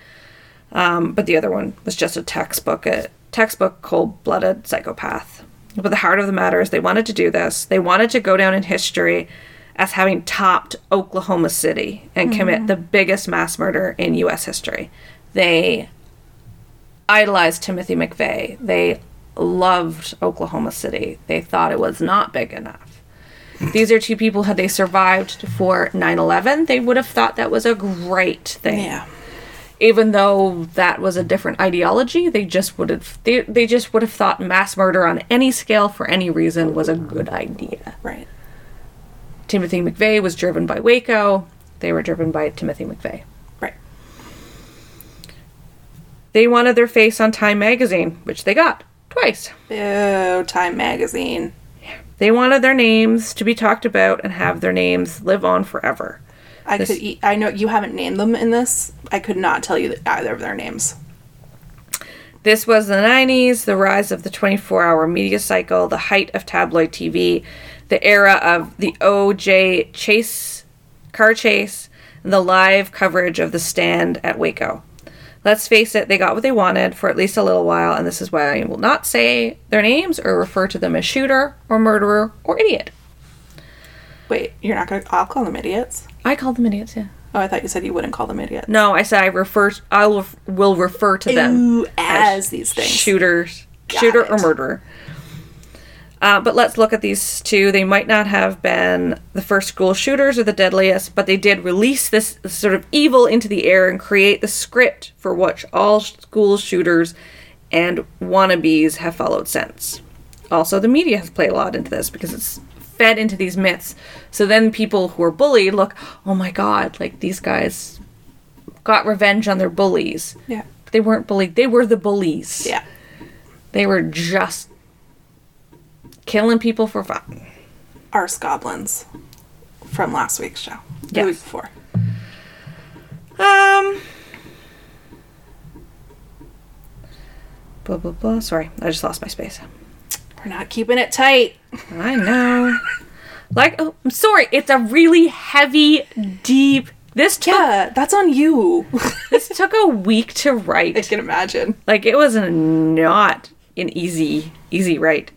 Um, 0.73 1.13
but 1.13 1.27
the 1.27 1.37
other 1.37 1.51
one 1.51 1.75
was 1.85 1.97
just 1.97 2.17
a 2.17 2.23
textbook, 2.23 2.87
a 2.87 3.09
textbook 3.31 3.83
cold-blooded 3.83 4.67
psychopath. 4.67 5.45
But 5.77 5.91
the 5.91 5.97
heart 5.97 6.19
of 6.19 6.27
the 6.27 6.33
matter 6.33 6.63
is, 6.63 6.71
they 6.71 6.81
wanted 6.81 7.05
to 7.07 7.13
do 7.13 7.31
this. 7.31 7.67
They 7.67 7.79
wanted 7.79 8.09
to 8.11 8.21
go 8.21 8.39
down 8.39 8.55
in 8.55 8.63
history 8.63 9.29
as 9.77 9.93
having 9.93 10.23
topped 10.23 10.77
Oklahoma 10.91 11.49
City 11.49 12.11
and 12.15 12.31
mm-hmm. 12.31 12.39
commit 12.39 12.67
the 12.67 12.77
biggest 12.77 13.29
mass 13.29 13.59
murder 13.59 13.95
in 13.99 14.15
U.S. 14.15 14.45
history. 14.45 14.91
They 15.33 15.89
idolized 17.09 17.63
Timothy 17.63 17.95
McVeigh. 17.95 18.59
They 18.61 19.01
loved 19.37 20.15
Oklahoma 20.23 20.73
City. 20.73 21.19
They 21.27 21.41
thought 21.41 21.73
it 21.73 21.79
was 21.81 22.01
not 22.01 22.33
big 22.33 22.53
enough. 22.53 22.93
These 23.73 23.93
are 23.93 24.01
two 24.01 24.17
people, 24.17 24.45
had 24.45 24.57
they 24.57 24.67
survived 24.67 25.47
for 25.49 25.91
9 25.95 26.19
11, 26.19 26.67
they 26.67 26.81
would 26.81 26.97
have 26.97 27.07
thought 27.07 27.37
that 27.37 27.51
was 27.51 27.65
a 27.65 27.75
great 27.75 28.49
thing. 28.49 28.81
Yeah. 28.81 29.07
Even 29.79 30.13
though 30.13 30.65
that 30.75 31.01
was 31.01 31.17
a 31.17 31.25
different 31.25 31.61
ideology, 31.61 32.29
they 32.29 32.45
just 32.45 32.77
would 32.79 32.91
have 32.91 33.19
they, 33.25 33.41
they 33.43 33.67
just 33.67 33.93
would 33.93 34.03
have 34.03 34.13
thought 34.13 34.41
mass 34.41 34.77
murder 34.77 35.07
on 35.07 35.23
any 35.31 35.51
scale 35.51 35.89
for 35.89 36.09
any 36.09 36.31
reason 36.31 36.75
was 36.75 36.89
a 36.89 36.97
good 36.97 37.29
idea. 37.29 37.95
Right. 38.03 38.29
Timothy 39.53 39.83
McVeigh 39.83 40.23
was 40.23 40.35
driven 40.35 40.65
by 40.65 40.81
Waco. 40.81 41.47
They 41.81 41.93
were 41.93 42.01
driven 42.03 42.31
by 42.33 42.49
Timothy 42.49 42.87
McVeigh. 42.87 43.25
Right. 43.61 43.75
They 46.33 46.47
wanted 46.49 46.75
their 46.75 46.87
face 46.87 47.21
on 47.21 47.33
Time 47.33 47.59
magazine, 47.59 48.13
which 48.25 48.45
they 48.45 48.55
got 48.55 48.83
twice. 49.11 49.51
Oh, 49.71 50.43
Time 50.45 50.75
Magazine. 50.79 51.53
They 52.17 52.31
wanted 52.31 52.63
their 52.63 52.73
names 52.73 53.35
to 53.35 53.45
be 53.45 53.55
talked 53.55 53.85
about 53.85 54.23
and 54.25 54.33
have 54.33 54.63
their 54.63 54.73
names 54.73 55.23
live 55.23 55.45
on 55.45 55.65
forever. 55.65 56.23
I 56.65 56.79
This- 56.79 56.89
could. 56.89 56.97
E- 57.03 57.21
I 57.23 57.35
know 57.35 57.49
you 57.51 57.69
haven't 57.69 57.93
named 57.95 58.19
them 58.19 58.35
in 58.35 58.53
this. 58.53 58.93
I 59.13 59.19
could 59.19 59.37
not 59.37 59.63
tell 59.63 59.77
you 59.77 59.95
either 60.07 60.33
of 60.33 60.41
their 60.41 60.55
names. 60.55 60.95
This 62.43 62.67
was 62.67 62.87
the 62.87 62.95
90s, 63.03 63.67
the 63.67 63.77
rise 63.77 64.11
of 64.11 64.23
the 64.23 64.31
24 64.31 64.83
hour 64.83 65.07
media 65.07 65.39
cycle, 65.39 65.89
the 65.89 65.99
height 66.09 66.31
of 66.33 66.47
tabloid 66.47 66.91
TV, 66.91 67.45
the 67.93 68.03
era 68.03 68.41
of 68.43 68.75
the 68.79 68.97
OJ 69.03 69.93
chase, 69.93 70.65
car 71.13 71.35
chase, 71.35 71.91
and 72.25 72.33
the 72.33 72.41
live 72.41 72.91
coverage 72.91 73.39
of 73.39 73.53
the 73.53 73.59
stand 73.59 74.19
at 74.25 74.39
Waco. 74.39 74.83
Let's 75.45 75.69
face 75.69 75.95
it, 75.95 76.09
they 76.09 76.17
got 76.17 76.33
what 76.33 76.43
they 76.43 76.53
wanted 76.53 76.95
for 76.95 77.11
at 77.11 77.19
least 77.19 77.37
a 77.37 77.43
little 77.43 77.67
while, 77.67 77.93
and 77.93 78.07
this 78.07 78.23
is 78.23 78.33
why 78.33 78.59
I 78.63 78.65
will 78.65 78.79
not 78.79 79.07
say 79.07 79.59
their 79.69 79.83
names 79.83 80.19
or 80.19 80.39
refer 80.39 80.69
to 80.69 80.79
them 80.79 80.97
as 80.97 81.05
shooter 81.05 81.55
or 81.69 81.79
murderer 81.79 82.33
or 82.45 82.59
idiot. 82.59 82.91
Wait, 84.31 84.55
you're 84.63 84.75
not 84.77 84.89
gonna. 84.89 85.03
I'll 85.11 85.27
call 85.27 85.45
them 85.45 85.57
idiots. 85.57 86.09
I 86.25 86.35
call 86.35 86.55
them 86.55 86.65
idiots, 86.65 86.97
yeah. 86.97 87.09
Oh, 87.35 87.41
I 87.41 87.47
thought 87.49 87.63
you 87.63 87.69
said 87.69 87.85
you 87.85 87.93
wouldn't 87.93 88.15
call 88.15 88.27
them 88.27 88.41
idiots. 88.41 88.69
No, 88.69 88.95
I 88.95 89.03
said 89.03 89.23
I 89.23 89.27
refer. 89.27 89.71
I 89.91 90.07
will 90.07 90.25
will 90.47 90.77
refer 90.77 91.19
to 91.19 91.31
them 91.35 91.57
Ooh, 91.57 91.87
as 91.99 92.49
these 92.49 92.73
things. 92.73 92.89
shooters, 92.89 93.67
Got 93.89 94.01
shooter 94.01 94.27
or 94.27 94.39
murderer. 94.39 94.83
Uh, 96.23 96.41
but 96.41 96.55
let's 96.55 96.79
look 96.79 96.93
at 96.93 97.01
these 97.01 97.41
two. 97.41 97.73
They 97.73 97.83
might 97.83 98.07
not 98.07 98.29
have 98.29 98.63
been 98.63 99.19
the 99.33 99.43
first 99.43 99.67
school 99.67 99.93
shooters 99.93 100.39
or 100.39 100.45
the 100.45 100.53
deadliest, 100.53 101.17
but 101.17 101.27
they 101.27 101.37
did 101.37 101.65
release 101.65 102.09
this 102.09 102.39
sort 102.47 102.75
of 102.75 102.87
evil 102.93 103.27
into 103.27 103.49
the 103.49 103.67
air 103.67 103.89
and 103.89 103.99
create 103.99 104.41
the 104.41 104.47
script 104.47 105.13
for 105.17 105.35
which 105.35 105.67
all 105.73 105.99
school 105.99 106.57
shooters 106.57 107.15
and 107.73 108.07
wannabes 108.21 108.99
have 108.99 109.17
followed 109.17 109.49
since. 109.49 110.01
Also, 110.49 110.79
the 110.79 110.87
media 110.87 111.19
has 111.19 111.29
played 111.29 111.51
a 111.51 111.55
lot 111.55 111.75
into 111.75 111.91
this 111.91 112.09
because 112.09 112.33
it's 112.33 112.61
fed 112.79 113.19
into 113.19 113.35
these 113.35 113.57
myths. 113.57 113.97
So 114.31 114.47
then 114.47 114.71
people 114.71 115.09
who 115.09 115.25
are 115.25 115.33
bullied 115.33 115.75
look, 115.75 115.97
oh 116.25 116.37
my 116.37 116.53
god, 116.53 117.01
like 117.01 117.19
these 117.19 117.41
guys 117.41 117.99
got 118.85 119.07
revenge 119.07 119.49
on 119.49 119.59
their 119.59 119.71
bullies. 119.71 120.37
Yeah. 120.47 120.63
They 120.93 121.01
weren't 121.01 121.27
bullied, 121.27 121.57
they 121.57 121.67
were 121.67 121.85
the 121.85 121.97
bullies. 121.97 122.65
Yeah. 122.65 122.85
They 123.73 123.87
were 123.87 124.03
just 124.03 124.69
killing 126.27 126.59
people 126.59 126.87
for 126.87 127.05
fun. 127.05 127.47
Arse 128.13 128.39
goblins 128.39 129.07
from 129.87 130.13
last 130.13 130.41
week's 130.41 130.61
show. 130.61 130.77
The 131.13 131.25
week 131.25 131.35
before. 131.35 131.71
Um. 133.39 134.01
Blah 137.85 137.97
blah 137.97 138.13
blah. 138.13 138.41
Sorry, 138.41 138.71
I 138.81 138.87
just 138.87 139.03
lost 139.03 139.23
my 139.23 139.29
space. 139.29 139.61
We're 140.39 140.51
not 140.51 140.71
keeping 140.71 140.99
it 140.99 141.13
tight. 141.13 141.57
I 141.91 142.17
know. 142.17 142.79
Like, 143.55 143.77
oh, 143.79 143.95
I'm 144.05 144.11
sorry, 144.11 144.47
it's 144.51 144.71
a 144.71 144.79
really 144.79 145.27
heavy, 145.29 146.05
deep. 146.43 146.89
This 147.15 147.37
took 147.37 147.55
Yeah, 147.55 147.93
that's 147.95 148.15
on 148.15 148.33
you. 148.33 148.87
this 149.31 149.49
took 149.49 149.73
a 149.75 149.89
week 149.89 150.33
to 150.35 150.55
write. 150.55 150.97
I 150.97 151.03
can 151.03 151.21
imagine. 151.21 151.75
Like 151.87 152.07
it 152.07 152.17
was 152.17 152.35
not 152.35 153.51
an 153.77 153.91
easy, 153.97 154.53
easy 154.71 154.99
write. 154.99 155.33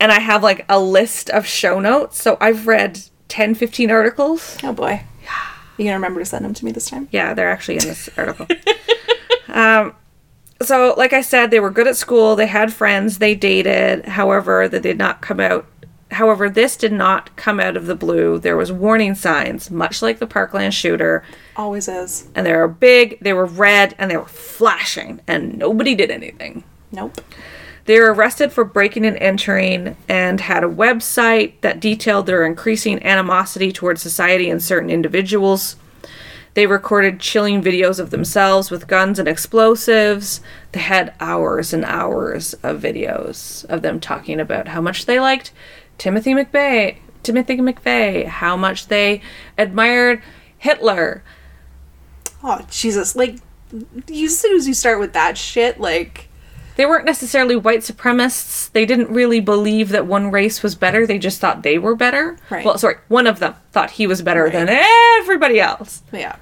And 0.00 0.10
I 0.10 0.18
have 0.18 0.42
like 0.42 0.64
a 0.68 0.80
list 0.80 1.30
of 1.30 1.46
show 1.46 1.78
notes. 1.78 2.20
So 2.20 2.36
I've 2.40 2.66
read 2.66 3.00
10, 3.28 3.54
15 3.54 3.90
articles. 3.90 4.56
Oh 4.64 4.72
boy. 4.72 5.02
You 5.76 5.84
gonna 5.84 5.96
remember 5.96 6.20
to 6.20 6.26
send 6.26 6.44
them 6.44 6.52
to 6.54 6.64
me 6.64 6.72
this 6.72 6.90
time? 6.90 7.08
Yeah, 7.10 7.32
they're 7.32 7.50
actually 7.50 7.76
in 7.76 7.84
this 7.84 8.10
article. 8.16 8.46
um, 9.48 9.94
so, 10.60 10.94
like 10.98 11.14
I 11.14 11.22
said, 11.22 11.50
they 11.50 11.60
were 11.60 11.70
good 11.70 11.86
at 11.88 11.96
school. 11.96 12.36
They 12.36 12.48
had 12.48 12.70
friends. 12.70 13.16
They 13.16 13.34
dated. 13.34 14.04
However, 14.04 14.68
they 14.68 14.78
did 14.78 14.98
not 14.98 15.22
come 15.22 15.40
out. 15.40 15.64
However, 16.10 16.50
this 16.50 16.76
did 16.76 16.92
not 16.92 17.34
come 17.36 17.58
out 17.60 17.78
of 17.78 17.86
the 17.86 17.94
blue. 17.94 18.38
There 18.38 18.58
was 18.58 18.70
warning 18.70 19.14
signs, 19.14 19.70
much 19.70 20.02
like 20.02 20.18
the 20.18 20.26
Parkland 20.26 20.74
shooter, 20.74 21.24
Always 21.56 21.88
is. 21.88 22.28
and 22.34 22.44
they 22.44 22.54
were 22.54 22.68
big. 22.68 23.18
They 23.20 23.32
were 23.32 23.46
red, 23.46 23.94
and 23.96 24.10
they 24.10 24.18
were 24.18 24.26
flashing, 24.26 25.20
and 25.26 25.56
nobody 25.56 25.94
did 25.94 26.10
anything. 26.10 26.64
Nope. 26.92 27.22
They 27.90 27.98
were 27.98 28.14
arrested 28.14 28.52
for 28.52 28.62
breaking 28.62 29.04
and 29.04 29.16
entering 29.16 29.96
and 30.08 30.40
had 30.40 30.62
a 30.62 30.68
website 30.68 31.54
that 31.62 31.80
detailed 31.80 32.26
their 32.26 32.46
increasing 32.46 33.02
animosity 33.04 33.72
towards 33.72 34.00
society 34.00 34.48
and 34.48 34.62
certain 34.62 34.90
individuals. 34.90 35.74
They 36.54 36.68
recorded 36.68 37.18
chilling 37.18 37.60
videos 37.60 37.98
of 37.98 38.10
themselves 38.10 38.70
with 38.70 38.86
guns 38.86 39.18
and 39.18 39.26
explosives. 39.26 40.40
They 40.70 40.78
had 40.78 41.14
hours 41.18 41.72
and 41.72 41.84
hours 41.84 42.54
of 42.62 42.80
videos 42.80 43.64
of 43.64 43.82
them 43.82 43.98
talking 43.98 44.38
about 44.38 44.68
how 44.68 44.80
much 44.80 45.06
they 45.06 45.18
liked 45.18 45.50
Timothy 45.98 46.32
McVeigh, 46.32 46.98
Timothy 47.24 47.56
McVeigh, 47.56 48.26
how 48.26 48.56
much 48.56 48.86
they 48.86 49.20
admired 49.58 50.22
Hitler. 50.56 51.24
Oh 52.44 52.64
Jesus! 52.70 53.16
Like, 53.16 53.38
you 54.06 54.26
as 54.26 54.38
soon 54.38 54.56
as 54.56 54.68
you 54.68 54.74
start 54.74 55.00
with 55.00 55.12
that 55.14 55.36
shit, 55.36 55.80
like, 55.80 56.28
They 56.76 56.86
weren't 56.86 57.04
necessarily 57.04 57.56
white 57.56 57.80
supremacists. 57.80 58.70
They 58.72 58.86
didn't 58.86 59.10
really 59.10 59.40
believe 59.40 59.90
that 59.90 60.06
one 60.06 60.30
race 60.30 60.62
was 60.62 60.74
better. 60.74 61.06
They 61.06 61.18
just 61.18 61.40
thought 61.40 61.62
they 61.62 61.78
were 61.78 61.94
better. 61.94 62.38
Right. 62.48 62.64
Well, 62.64 62.78
sorry, 62.78 62.96
one 63.08 63.26
of 63.26 63.38
them 63.38 63.54
thought 63.72 63.92
he 63.92 64.06
was 64.06 64.22
better 64.22 64.44
Right. 64.44 64.52
than 64.52 64.68
everybody 64.70 65.60
else. 65.60 66.02
yeah. 66.12 66.36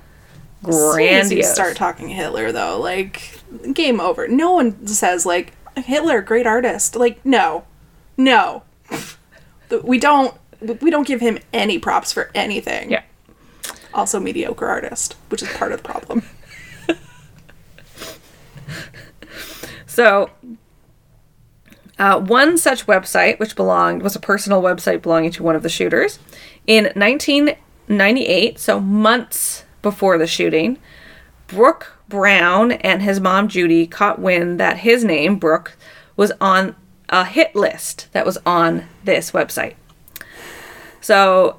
Soon 0.64 1.00
as 1.00 1.32
you 1.32 1.42
start 1.44 1.76
talking 1.76 2.08
Hitler, 2.08 2.50
though, 2.52 2.80
like, 2.80 3.40
game 3.72 4.00
over. 4.00 4.26
No 4.26 4.52
one 4.52 4.86
says 4.88 5.24
like 5.24 5.52
Hitler, 5.76 6.20
great 6.20 6.46
artist. 6.46 6.96
Like, 6.96 7.24
no, 7.24 7.64
no. 8.16 8.64
we 9.82 9.98
don't. 9.98 10.34
We 10.80 10.90
don't 10.90 11.06
give 11.06 11.20
him 11.20 11.38
any 11.52 11.78
props 11.78 12.12
for 12.12 12.30
anything. 12.34 12.90
Yeah. 12.90 13.02
Also, 13.94 14.18
mediocre 14.18 14.66
artist, 14.66 15.14
which 15.28 15.42
is 15.42 15.48
part 15.50 15.70
of 15.72 15.80
the 15.82 15.88
problem. 15.88 16.22
So, 19.98 20.30
uh, 21.98 22.20
one 22.20 22.56
such 22.56 22.86
website, 22.86 23.40
which 23.40 23.56
belonged, 23.56 24.00
was 24.00 24.14
a 24.14 24.20
personal 24.20 24.62
website 24.62 25.02
belonging 25.02 25.32
to 25.32 25.42
one 25.42 25.56
of 25.56 25.64
the 25.64 25.68
shooters. 25.68 26.20
In 26.68 26.84
1998, 26.94 28.60
so 28.60 28.78
months 28.78 29.64
before 29.82 30.16
the 30.16 30.28
shooting, 30.28 30.78
Brooks 31.48 31.88
Brown 32.08 32.70
and 32.70 33.02
his 33.02 33.18
mom 33.18 33.48
Judy 33.48 33.88
caught 33.88 34.20
wind 34.20 34.60
that 34.60 34.76
his 34.76 35.02
name, 35.02 35.36
Brooks, 35.36 35.72
was 36.16 36.30
on 36.40 36.76
a 37.08 37.24
hit 37.24 37.56
list 37.56 38.06
that 38.12 38.24
was 38.24 38.38
on 38.46 38.84
this 39.02 39.32
website. 39.32 39.74
So, 41.00 41.58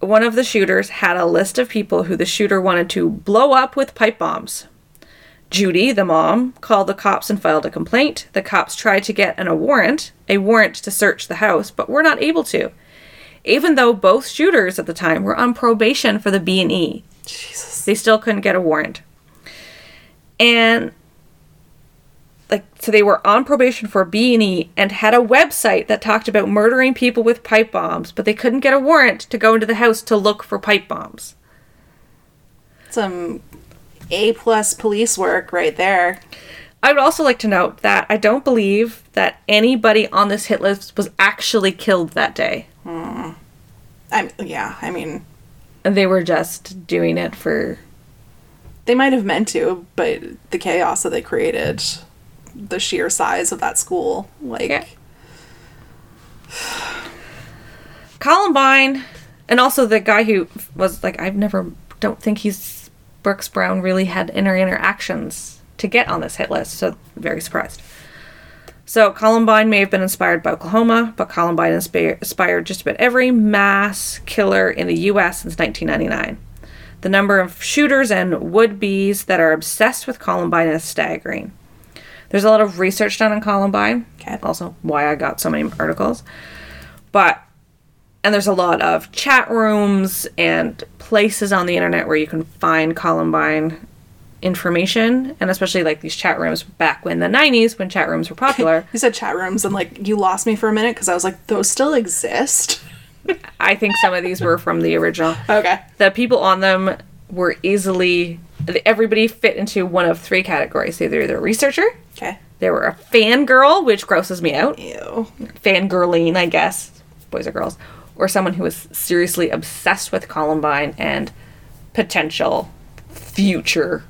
one 0.00 0.22
of 0.22 0.36
the 0.36 0.42
shooters 0.42 0.88
had 0.88 1.18
a 1.18 1.26
list 1.26 1.58
of 1.58 1.68
people 1.68 2.04
who 2.04 2.16
the 2.16 2.24
shooter 2.24 2.62
wanted 2.62 2.88
to 2.88 3.10
blow 3.10 3.52
up 3.52 3.76
with 3.76 3.94
pipe 3.94 4.18
bombs. 4.18 4.68
Judy, 5.50 5.92
the 5.92 6.04
mom, 6.04 6.52
called 6.60 6.88
the 6.88 6.94
cops 6.94 7.30
and 7.30 7.40
filed 7.40 7.64
a 7.64 7.70
complaint. 7.70 8.28
The 8.32 8.42
cops 8.42 8.76
tried 8.76 9.04
to 9.04 9.12
get 9.12 9.38
an, 9.38 9.48
a 9.48 9.54
warrant, 9.54 10.12
a 10.28 10.38
warrant 10.38 10.74
to 10.76 10.90
search 10.90 11.26
the 11.26 11.36
house, 11.36 11.70
but 11.70 11.88
were 11.88 12.02
not 12.02 12.22
able 12.22 12.44
to. 12.44 12.70
Even 13.44 13.74
though 13.74 13.94
both 13.94 14.26
shooters 14.26 14.78
at 14.78 14.86
the 14.86 14.92
time 14.92 15.22
were 15.22 15.36
on 15.36 15.54
probation 15.54 16.18
for 16.18 16.30
the 16.30 16.40
B&E, 16.40 17.02
Jesus. 17.24 17.84
they 17.84 17.94
still 17.94 18.18
couldn't 18.18 18.42
get 18.42 18.56
a 18.56 18.60
warrant. 18.60 19.02
And 20.38 20.92
like 22.50 22.64
so 22.78 22.90
they 22.90 23.02
were 23.02 23.26
on 23.26 23.44
probation 23.44 23.88
for 23.88 24.04
B&E 24.04 24.70
and 24.76 24.92
had 24.92 25.14
a 25.14 25.18
website 25.18 25.86
that 25.86 26.00
talked 26.00 26.28
about 26.28 26.48
murdering 26.48 26.94
people 26.94 27.22
with 27.22 27.42
pipe 27.42 27.72
bombs, 27.72 28.12
but 28.12 28.24
they 28.24 28.34
couldn't 28.34 28.60
get 28.60 28.74
a 28.74 28.78
warrant 28.78 29.20
to 29.22 29.38
go 29.38 29.54
into 29.54 29.66
the 29.66 29.74
house 29.76 30.02
to 30.02 30.16
look 30.16 30.42
for 30.42 30.58
pipe 30.58 30.88
bombs. 30.88 31.34
Some 32.90 33.42
A 34.10 34.32
plus 34.32 34.74
police 34.74 35.18
work 35.18 35.52
right 35.52 35.76
there. 35.76 36.20
I 36.82 36.92
would 36.92 37.00
also 37.00 37.24
like 37.24 37.38
to 37.40 37.48
note 37.48 37.78
that 37.78 38.06
I 38.08 38.16
don't 38.16 38.44
believe 38.44 39.02
that 39.12 39.40
anybody 39.48 40.08
on 40.08 40.28
this 40.28 40.46
hit 40.46 40.60
list 40.60 40.96
was 40.96 41.10
actually 41.18 41.72
killed 41.72 42.10
that 42.10 42.34
day. 42.34 42.66
Hmm. 42.84 43.30
I'm 44.10 44.30
yeah. 44.38 44.76
I 44.80 44.90
mean, 44.90 45.24
And 45.84 45.96
they 45.96 46.06
were 46.06 46.22
just 46.22 46.86
doing 46.86 47.18
it 47.18 47.34
for 47.34 47.78
they 48.86 48.94
might 48.94 49.12
have 49.12 49.24
meant 49.24 49.48
to, 49.48 49.84
but 49.96 50.22
the 50.50 50.56
chaos 50.56 51.02
that 51.02 51.10
they 51.10 51.20
created, 51.20 51.82
the 52.54 52.80
sheer 52.80 53.10
size 53.10 53.52
of 53.52 53.60
that 53.60 53.76
school, 53.76 54.30
like, 54.40 54.70
Yeah. 54.70 54.86
Columbine, 58.18 59.04
and 59.48 59.60
also 59.60 59.84
the 59.84 60.00
guy 60.00 60.24
who 60.24 60.48
was 60.74 61.02
like, 61.04 61.20
I've 61.20 61.36
never, 61.36 61.70
don't 62.00 62.20
think 62.20 62.38
he's 62.38 62.56
Brooks 63.28 63.48
Brown 63.50 63.82
really 63.82 64.06
had 64.06 64.30
inner 64.30 64.56
interactions 64.56 65.60
to 65.76 65.86
get 65.86 66.08
on 66.08 66.22
this 66.22 66.36
hit 66.36 66.50
list, 66.50 66.78
so 66.78 66.96
very 67.14 67.42
surprised. 67.42 67.82
So 68.86 69.10
Columbine 69.10 69.68
may 69.68 69.80
have 69.80 69.90
been 69.90 70.00
inspired 70.00 70.42
by 70.42 70.52
Oklahoma, 70.52 71.12
but 71.14 71.28
Columbine 71.28 71.74
inspired 71.74 72.64
just 72.64 72.80
about 72.80 72.96
every 72.96 73.30
mass 73.30 74.20
killer 74.24 74.70
in 74.70 74.86
the 74.86 74.98
U.S. 75.00 75.42
since 75.42 75.58
1999. 75.58 76.38
The 77.02 77.08
number 77.10 77.38
of 77.38 77.62
shooters 77.62 78.10
and 78.10 78.50
would-be's 78.50 79.26
that 79.26 79.40
are 79.40 79.52
obsessed 79.52 80.06
with 80.06 80.18
Columbine 80.18 80.68
is 80.68 80.82
staggering. 80.82 81.52
There's 82.30 82.44
a 82.44 82.50
lot 82.50 82.62
of 82.62 82.78
research 82.78 83.18
done 83.18 83.32
on 83.32 83.42
Columbine. 83.42 84.06
Okay. 84.22 84.38
Also, 84.42 84.74
why 84.80 85.06
I 85.06 85.16
got 85.16 85.38
so 85.38 85.50
many 85.50 85.70
articles. 85.78 86.22
But 87.12 87.42
and 88.24 88.34
there's 88.34 88.46
a 88.46 88.52
lot 88.52 88.80
of 88.82 89.10
chat 89.12 89.50
rooms 89.50 90.26
and 90.36 90.82
places 90.98 91.52
on 91.52 91.66
the 91.66 91.76
internet 91.76 92.06
where 92.06 92.16
you 92.16 92.26
can 92.26 92.42
find 92.44 92.94
Columbine 92.96 93.86
information, 94.42 95.36
and 95.40 95.50
especially 95.50 95.82
like 95.82 96.00
these 96.00 96.14
chat 96.14 96.38
rooms 96.38 96.62
back 96.62 97.04
when 97.04 97.18
the 97.18 97.26
90s 97.26 97.78
when 97.78 97.88
chat 97.88 98.08
rooms 98.08 98.30
were 98.30 98.36
popular. 98.48 98.86
you 98.92 98.98
said 98.98 99.14
chat 99.14 99.36
rooms, 99.36 99.64
and 99.64 99.74
like 99.74 100.06
you 100.06 100.16
lost 100.16 100.46
me 100.46 100.56
for 100.56 100.68
a 100.68 100.72
minute 100.72 100.94
because 100.94 101.08
I 101.08 101.14
was 101.14 101.24
like, 101.24 101.46
those 101.48 101.70
still 101.70 101.94
exist. 101.94 102.80
I 103.60 103.74
think 103.74 103.94
some 104.00 104.14
of 104.14 104.22
these 104.22 104.40
were 104.40 104.58
from 104.58 104.80
the 104.80 104.96
original. 104.96 105.34
Okay. 105.50 105.80
The 105.98 106.10
people 106.10 106.38
on 106.38 106.60
them 106.60 106.96
were 107.30 107.56
easily 107.62 108.40
everybody 108.86 109.28
fit 109.28 109.56
into 109.56 109.86
one 109.86 110.04
of 110.06 110.18
three 110.18 110.42
categories. 110.42 111.00
Either 111.00 111.26
they're 111.26 111.38
a 111.38 111.40
researcher, 111.40 111.84
Okay. 112.16 112.38
they 112.58 112.70
were 112.70 112.84
a 112.86 112.94
fangirl, 113.12 113.84
which 113.84 114.06
grosses 114.06 114.40
me 114.42 114.54
out. 114.54 114.78
Ew. 114.78 115.26
fangirling, 115.64 116.36
I 116.36 116.46
guess, 116.46 116.90
boys 117.30 117.46
or 117.46 117.52
girls, 117.52 117.76
or 118.18 118.28
someone 118.28 118.54
who 118.54 118.66
is 118.66 118.88
seriously 118.92 119.48
obsessed 119.48 120.12
with 120.12 120.28
Columbine 120.28 120.94
and 120.98 121.32
potential 121.94 122.70
future 123.08 124.04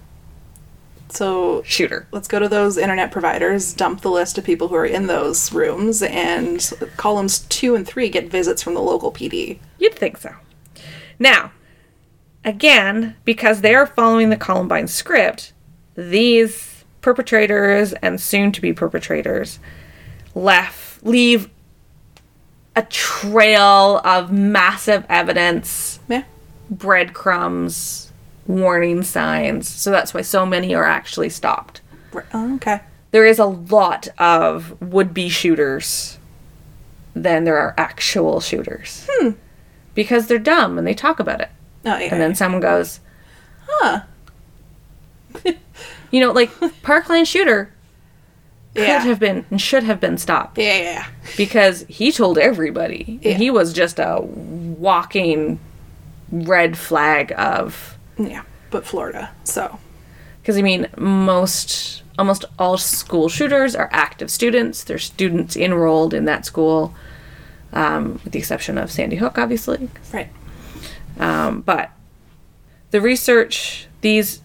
So 1.11 1.63
shooter. 1.63 2.09
let's 2.11 2.27
go 2.27 2.39
to 2.39 2.49
those 2.49 2.77
internet 2.77 3.13
providers, 3.13 3.73
dump 3.73 4.01
the 4.01 4.11
list 4.11 4.37
of 4.39 4.45
people 4.45 4.69
who 4.69 4.75
are 4.75 4.87
in 4.87 5.07
those 5.07 5.53
rooms, 5.53 6.03
and 6.03 6.73
columns 6.97 7.41
two 7.41 7.75
and 7.75 7.87
three 7.87 8.09
get 8.09 8.31
visits 8.31 8.63
from 8.63 8.75
the 8.75 8.81
local 8.81 9.13
PD. 9.13 9.59
You'd 9.79 9.95
think 9.95 10.17
so. 10.17 10.35
Now, 11.19 11.53
again, 12.45 13.17
because 13.25 13.61
they 13.61 13.75
are 13.75 13.87
following 13.87 14.31
the 14.31 14.37
Columbine 14.37 14.89
script, 14.89 15.53
these 15.95 16.85
perpetrators 17.01 17.93
and 17.95 18.21
soon 18.21 18.53
to 18.53 18.61
be 18.61 18.73
perpetrators 18.73 19.59
left 20.35 21.05
leave 21.05 21.49
a 22.79 22.83
trail 22.83 24.01
of 24.05 24.31
massive 24.31 25.05
evidence 25.09 25.99
Yeah. 26.09 26.23
breadcrumbs, 26.71 28.13
warning 28.47 29.03
signs. 29.03 29.69
So 29.69 29.91
that's 29.91 30.15
why 30.15 30.23
so 30.23 30.47
many 30.47 30.75
are 30.75 30.85
actually 30.85 31.29
stopped. 31.29 31.81
Oh, 32.33 32.55
okay. 32.57 32.81
There 33.11 33.27
is 33.27 33.39
a 33.39 33.45
lot 33.47 34.09
of 34.19 34.81
would 34.81 35.13
be 35.13 35.29
shooters 35.29 36.19
than 37.15 37.45
there 37.45 37.59
are 37.59 37.75
actual 37.77 38.41
shooters. 38.41 39.07
Hmm. 39.11 39.31
Because 39.95 40.27
they're 40.29 40.39
dumb 40.39 40.79
and 40.79 40.87
they 40.87 40.95
talk 40.95 41.19
about 41.21 41.41
it. 41.41 41.49
Oh, 41.85 41.97
yeah. 41.99 42.09
And 42.13 42.21
then 42.21 42.35
someone 42.35 42.61
goes, 42.61 43.01
huh. 43.67 44.03
you 46.11 46.21
know, 46.21 46.33
like 46.33 46.51
Parkland 46.83 47.27
shooter. 47.27 47.73
Could 48.79 48.87
Yeah. 48.89 49.01
have 49.01 49.19
been 49.21 49.45
and 49.51 49.61
should 49.61 49.83
have 49.85 50.01
been 50.01 50.19
stopped 50.19 50.59
Yeah, 50.59 50.77
yeah, 50.79 51.07
because 51.37 51.85
he 51.89 52.11
told 52.13 52.39
everybody. 52.39 53.19
Yeah. 53.23 53.35
He 53.35 53.51
was 53.51 53.73
just 53.73 53.99
a 53.99 54.21
walking 54.23 55.59
red 56.31 56.77
flag 56.77 57.33
of 57.37 57.97
yeah. 58.19 58.43
But 58.71 58.85
Florida. 58.87 59.31
So, 59.45 59.79
because 60.43 60.57
I 60.59 60.63
mean 60.63 60.89
most 60.97 62.03
almost 62.19 62.45
all 62.59 62.77
school 62.79 63.29
shooters 63.29 63.75
are 63.77 63.89
active 63.93 64.31
students. 64.31 64.85
They're 64.85 64.99
students 64.99 65.57
enrolled 65.57 66.13
in 66.15 66.25
that 66.25 66.45
school, 66.45 66.95
um, 67.73 68.21
with 68.25 68.33
the 68.33 68.39
exception 68.41 68.77
of 68.77 68.91
Sandy 68.91 69.17
Hook, 69.17 69.39
obviously. 69.39 69.89
right. 70.13 70.29
Um, 71.19 71.61
but 71.63 71.91
the 72.91 73.01
research, 73.01 73.87
these 74.01 74.41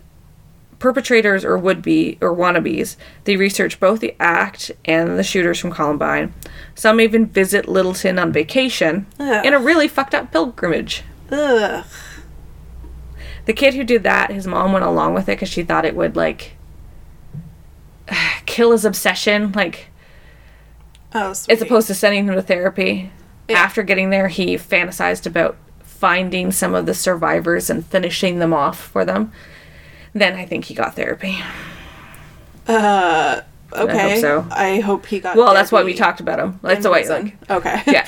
perpetrators 0.84 1.46
or 1.46 1.58
would 1.58 1.82
be 1.82 2.18
or 2.20 2.36
wannabes, 2.36 2.98
they 3.24 3.38
research 3.38 3.80
both 3.80 4.02
the 4.02 4.14
act 4.20 4.70
and 4.84 5.18
the 5.18 5.24
shooters 5.24 5.58
from 5.58 5.72
Columbine. 5.72 6.34
Some 6.76 7.00
even 7.00 7.26
visit 7.26 7.70
Littleton 7.70 8.20
on 8.20 8.34
vacation 8.34 9.08
Ugh. 9.18 9.46
in 9.46 9.54
a 9.54 9.60
really 9.60 9.88
fucked 9.88 10.14
up 10.14 10.34
pilgrimage. 10.34 11.04
Ugh. 11.32 11.86
The 13.46 13.54
kid 13.54 13.76
who 13.76 13.86
did 13.86 14.04
that, 14.04 14.30
his 14.30 14.46
mom 14.46 14.74
went 14.74 14.84
along 14.84 15.14
with 15.14 15.30
it 15.30 15.38
because 15.38 15.48
she 15.48 15.64
thought 15.64 15.86
it 15.86 15.96
would 15.96 16.18
like 16.18 16.58
kill 18.46 18.74
his 18.74 18.84
obsession, 18.84 19.54
like 19.54 19.88
Oh, 21.16 21.30
as 21.30 21.62
opposed 21.62 21.88
to 21.88 21.96
sending 21.96 22.28
him 22.28 22.36
to 22.36 22.42
therapy. 22.42 23.10
Yeah. 23.48 23.58
After 23.58 23.84
getting 23.84 24.10
there, 24.10 24.28
he 24.28 24.56
fantasized 24.56 25.26
about 25.26 25.56
finding 25.82 26.52
some 26.52 26.76
of 26.76 26.86
the 26.86 26.94
survivors 26.94 27.70
and 27.70 27.86
finishing 27.86 28.40
them 28.40 28.54
off 28.54 28.78
for 28.78 29.06
them. 29.06 29.32
Then 30.14 30.36
I 30.36 30.46
think 30.46 30.66
he 30.66 30.74
got 30.74 30.96
therapy. 30.96 31.40
Uh, 32.68 33.42
okay. 33.74 34.12
hope 34.14 34.22
so. 34.22 34.48
I 34.52 34.80
hope 34.80 35.06
he 35.08 35.20
got. 35.20 35.36
Well, 35.36 35.54
that's 35.54 35.72
why 35.72 35.84
we 35.84 35.94
talked 35.94 36.20
about 36.20 36.40
him. 36.40 36.60
That's 36.62 36.88
why, 36.88 37.02
like, 37.02 37.36
Okay. 37.50 37.82
yeah. 37.88 38.08